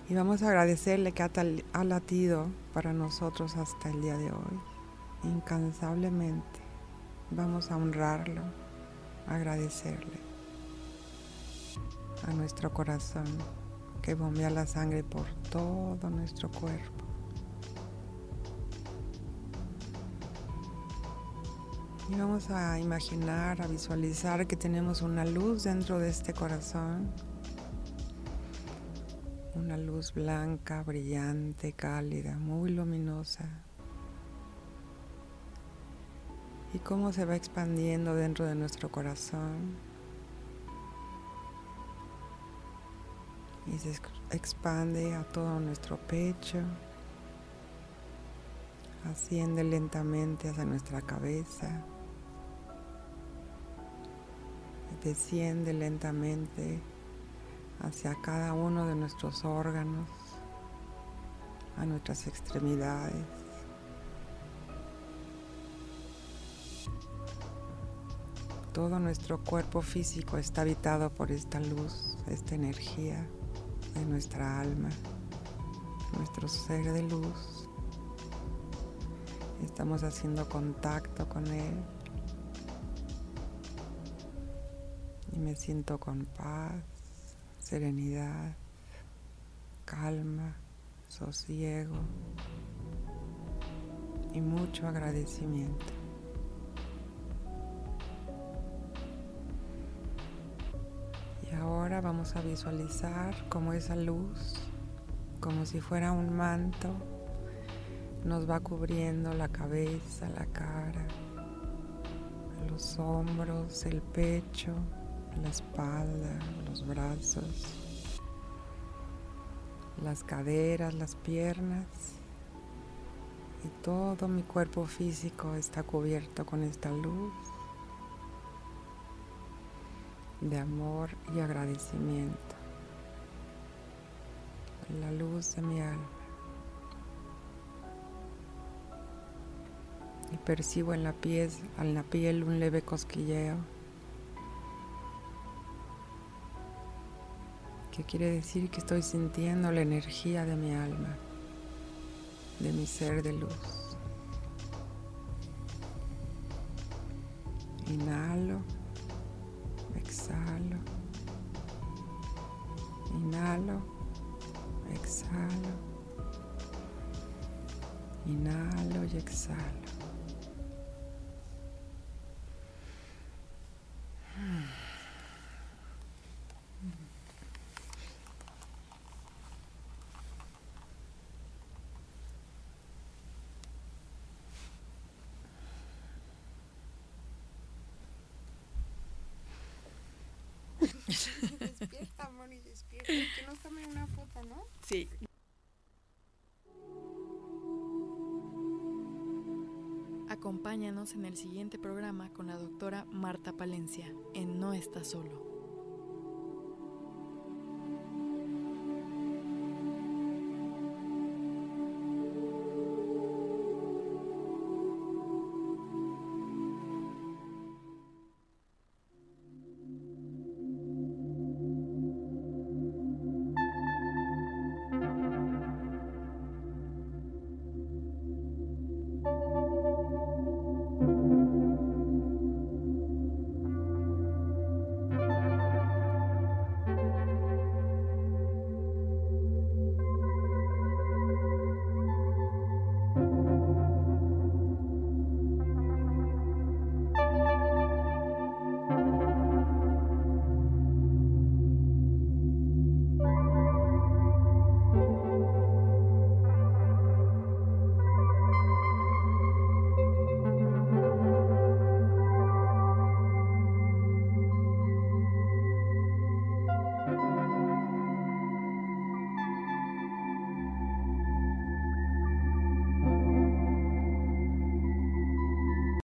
Y 0.08 0.14
vamos 0.14 0.42
a 0.42 0.48
agradecerle 0.48 1.12
que 1.12 1.22
ha, 1.22 1.84
latido 1.84 2.46
para 2.72 2.92
nosotros 2.92 3.56
hasta 3.56 3.90
el 3.90 4.00
día 4.00 4.16
de 4.16 4.32
hoy, 4.32 4.60
incansablemente. 5.24 6.60
Vamos 7.30 7.70
a 7.70 7.76
honrarlo, 7.76 8.42
agradecerle 9.26 10.18
a 12.26 12.32
nuestro 12.32 12.72
corazón 12.72 13.26
que 14.00 14.14
bombea 14.14 14.48
la 14.48 14.66
sangre 14.66 15.04
por 15.04 15.26
todo 15.50 16.08
nuestro 16.08 16.50
cuerpo. 16.50 16.97
Y 22.10 22.14
vamos 22.14 22.48
a 22.48 22.80
imaginar, 22.80 23.60
a 23.60 23.66
visualizar 23.66 24.46
que 24.46 24.56
tenemos 24.56 25.02
una 25.02 25.26
luz 25.26 25.64
dentro 25.64 25.98
de 25.98 26.08
este 26.08 26.32
corazón. 26.32 27.12
Una 29.54 29.76
luz 29.76 30.14
blanca, 30.14 30.82
brillante, 30.84 31.74
cálida, 31.74 32.38
muy 32.38 32.70
luminosa. 32.70 33.44
Y 36.72 36.78
cómo 36.78 37.12
se 37.12 37.26
va 37.26 37.36
expandiendo 37.36 38.14
dentro 38.14 38.46
de 38.46 38.54
nuestro 38.54 38.90
corazón. 38.90 39.76
Y 43.66 43.78
se 43.78 43.92
expande 44.30 45.14
a 45.14 45.24
todo 45.24 45.60
nuestro 45.60 45.98
pecho. 45.98 46.62
Asciende 49.04 49.62
lentamente 49.62 50.48
hacia 50.48 50.64
nuestra 50.64 51.02
cabeza 51.02 51.84
desciende 55.02 55.72
lentamente 55.72 56.80
hacia 57.80 58.14
cada 58.20 58.52
uno 58.52 58.86
de 58.86 58.94
nuestros 58.94 59.44
órganos, 59.44 60.08
a 61.76 61.86
nuestras 61.86 62.26
extremidades. 62.26 63.24
Todo 68.72 68.98
nuestro 68.98 69.42
cuerpo 69.42 69.82
físico 69.82 70.38
está 70.38 70.62
habitado 70.62 71.10
por 71.10 71.32
esta 71.32 71.58
luz, 71.60 72.16
esta 72.28 72.54
energía 72.54 73.26
de 73.94 74.04
nuestra 74.04 74.60
alma, 74.60 74.88
nuestro 76.16 76.48
ser 76.48 76.92
de 76.92 77.02
luz. 77.02 77.68
Estamos 79.64 80.04
haciendo 80.04 80.48
contacto 80.48 81.28
con 81.28 81.46
él 81.48 81.97
me 85.38 85.54
siento 85.54 85.98
con 85.98 86.24
paz, 86.24 86.74
serenidad, 87.58 88.56
calma, 89.84 90.56
sosiego 91.08 91.96
y 94.34 94.40
mucho 94.40 94.86
agradecimiento. 94.86 95.86
Y 101.50 101.54
ahora 101.54 102.00
vamos 102.00 102.36
a 102.36 102.42
visualizar 102.42 103.48
como 103.48 103.72
esa 103.72 103.96
luz, 103.96 104.54
como 105.40 105.64
si 105.64 105.80
fuera 105.80 106.12
un 106.12 106.36
manto, 106.36 106.94
nos 108.24 108.48
va 108.48 108.60
cubriendo 108.60 109.32
la 109.32 109.48
cabeza, 109.48 110.28
la 110.28 110.44
cara, 110.46 111.06
los 112.68 112.98
hombros, 112.98 113.86
el 113.86 114.02
pecho, 114.02 114.74
la 115.42 115.48
espalda, 115.48 116.38
los 116.66 116.86
brazos, 116.86 117.80
las 120.02 120.24
caderas, 120.24 120.94
las 120.94 121.16
piernas 121.16 121.86
y 123.64 123.68
todo 123.82 124.28
mi 124.28 124.42
cuerpo 124.42 124.86
físico 124.86 125.54
está 125.54 125.82
cubierto 125.82 126.46
con 126.46 126.62
esta 126.62 126.90
luz 126.90 127.32
de 130.40 130.58
amor 130.58 131.10
y 131.34 131.40
agradecimiento. 131.40 132.54
La 135.00 135.12
luz 135.12 135.54
de 135.56 135.62
mi 135.62 135.80
alma. 135.80 136.08
Y 140.32 140.36
percibo 140.38 140.94
en 140.94 141.04
la 141.04 141.12
piel, 141.12 141.50
en 141.78 141.94
la 141.94 142.02
piel 142.02 142.44
un 142.44 142.60
leve 142.60 142.82
cosquilleo 142.82 143.56
que 147.98 148.04
quiere 148.04 148.30
decir 148.30 148.70
que 148.70 148.78
estoy 148.78 149.02
sintiendo 149.02 149.72
la 149.72 149.80
energía 149.80 150.44
de 150.44 150.54
mi 150.54 150.72
alma, 150.72 151.16
de 152.60 152.72
mi 152.72 152.86
ser 152.86 153.24
de 153.24 153.32
luz. 153.32 153.96
Inhalo, 157.88 158.60
exhalo, 159.96 160.76
inhalo, 163.16 163.82
exhalo, 164.94 165.74
inhalo 168.26 169.04
y 169.12 169.16
exhalo. 169.16 169.87
despierta, 191.58 192.30
Moni, 192.30 192.60
despierta. 192.60 193.06
Que 193.06 193.46
nos 193.46 193.58
tomen 193.60 193.86
una 193.86 194.06
foto, 194.08 194.42
¿no? 194.44 194.66
Sí. 194.86 195.08
Acompáñanos 200.28 201.14
en 201.14 201.24
el 201.24 201.36
siguiente 201.36 201.78
programa 201.78 202.30
con 202.32 202.48
la 202.48 202.56
doctora 202.56 203.06
Marta 203.06 203.54
Palencia 203.54 204.12
en 204.34 204.60
No 204.60 204.74
Está 204.74 205.02
Solo. 205.02 205.57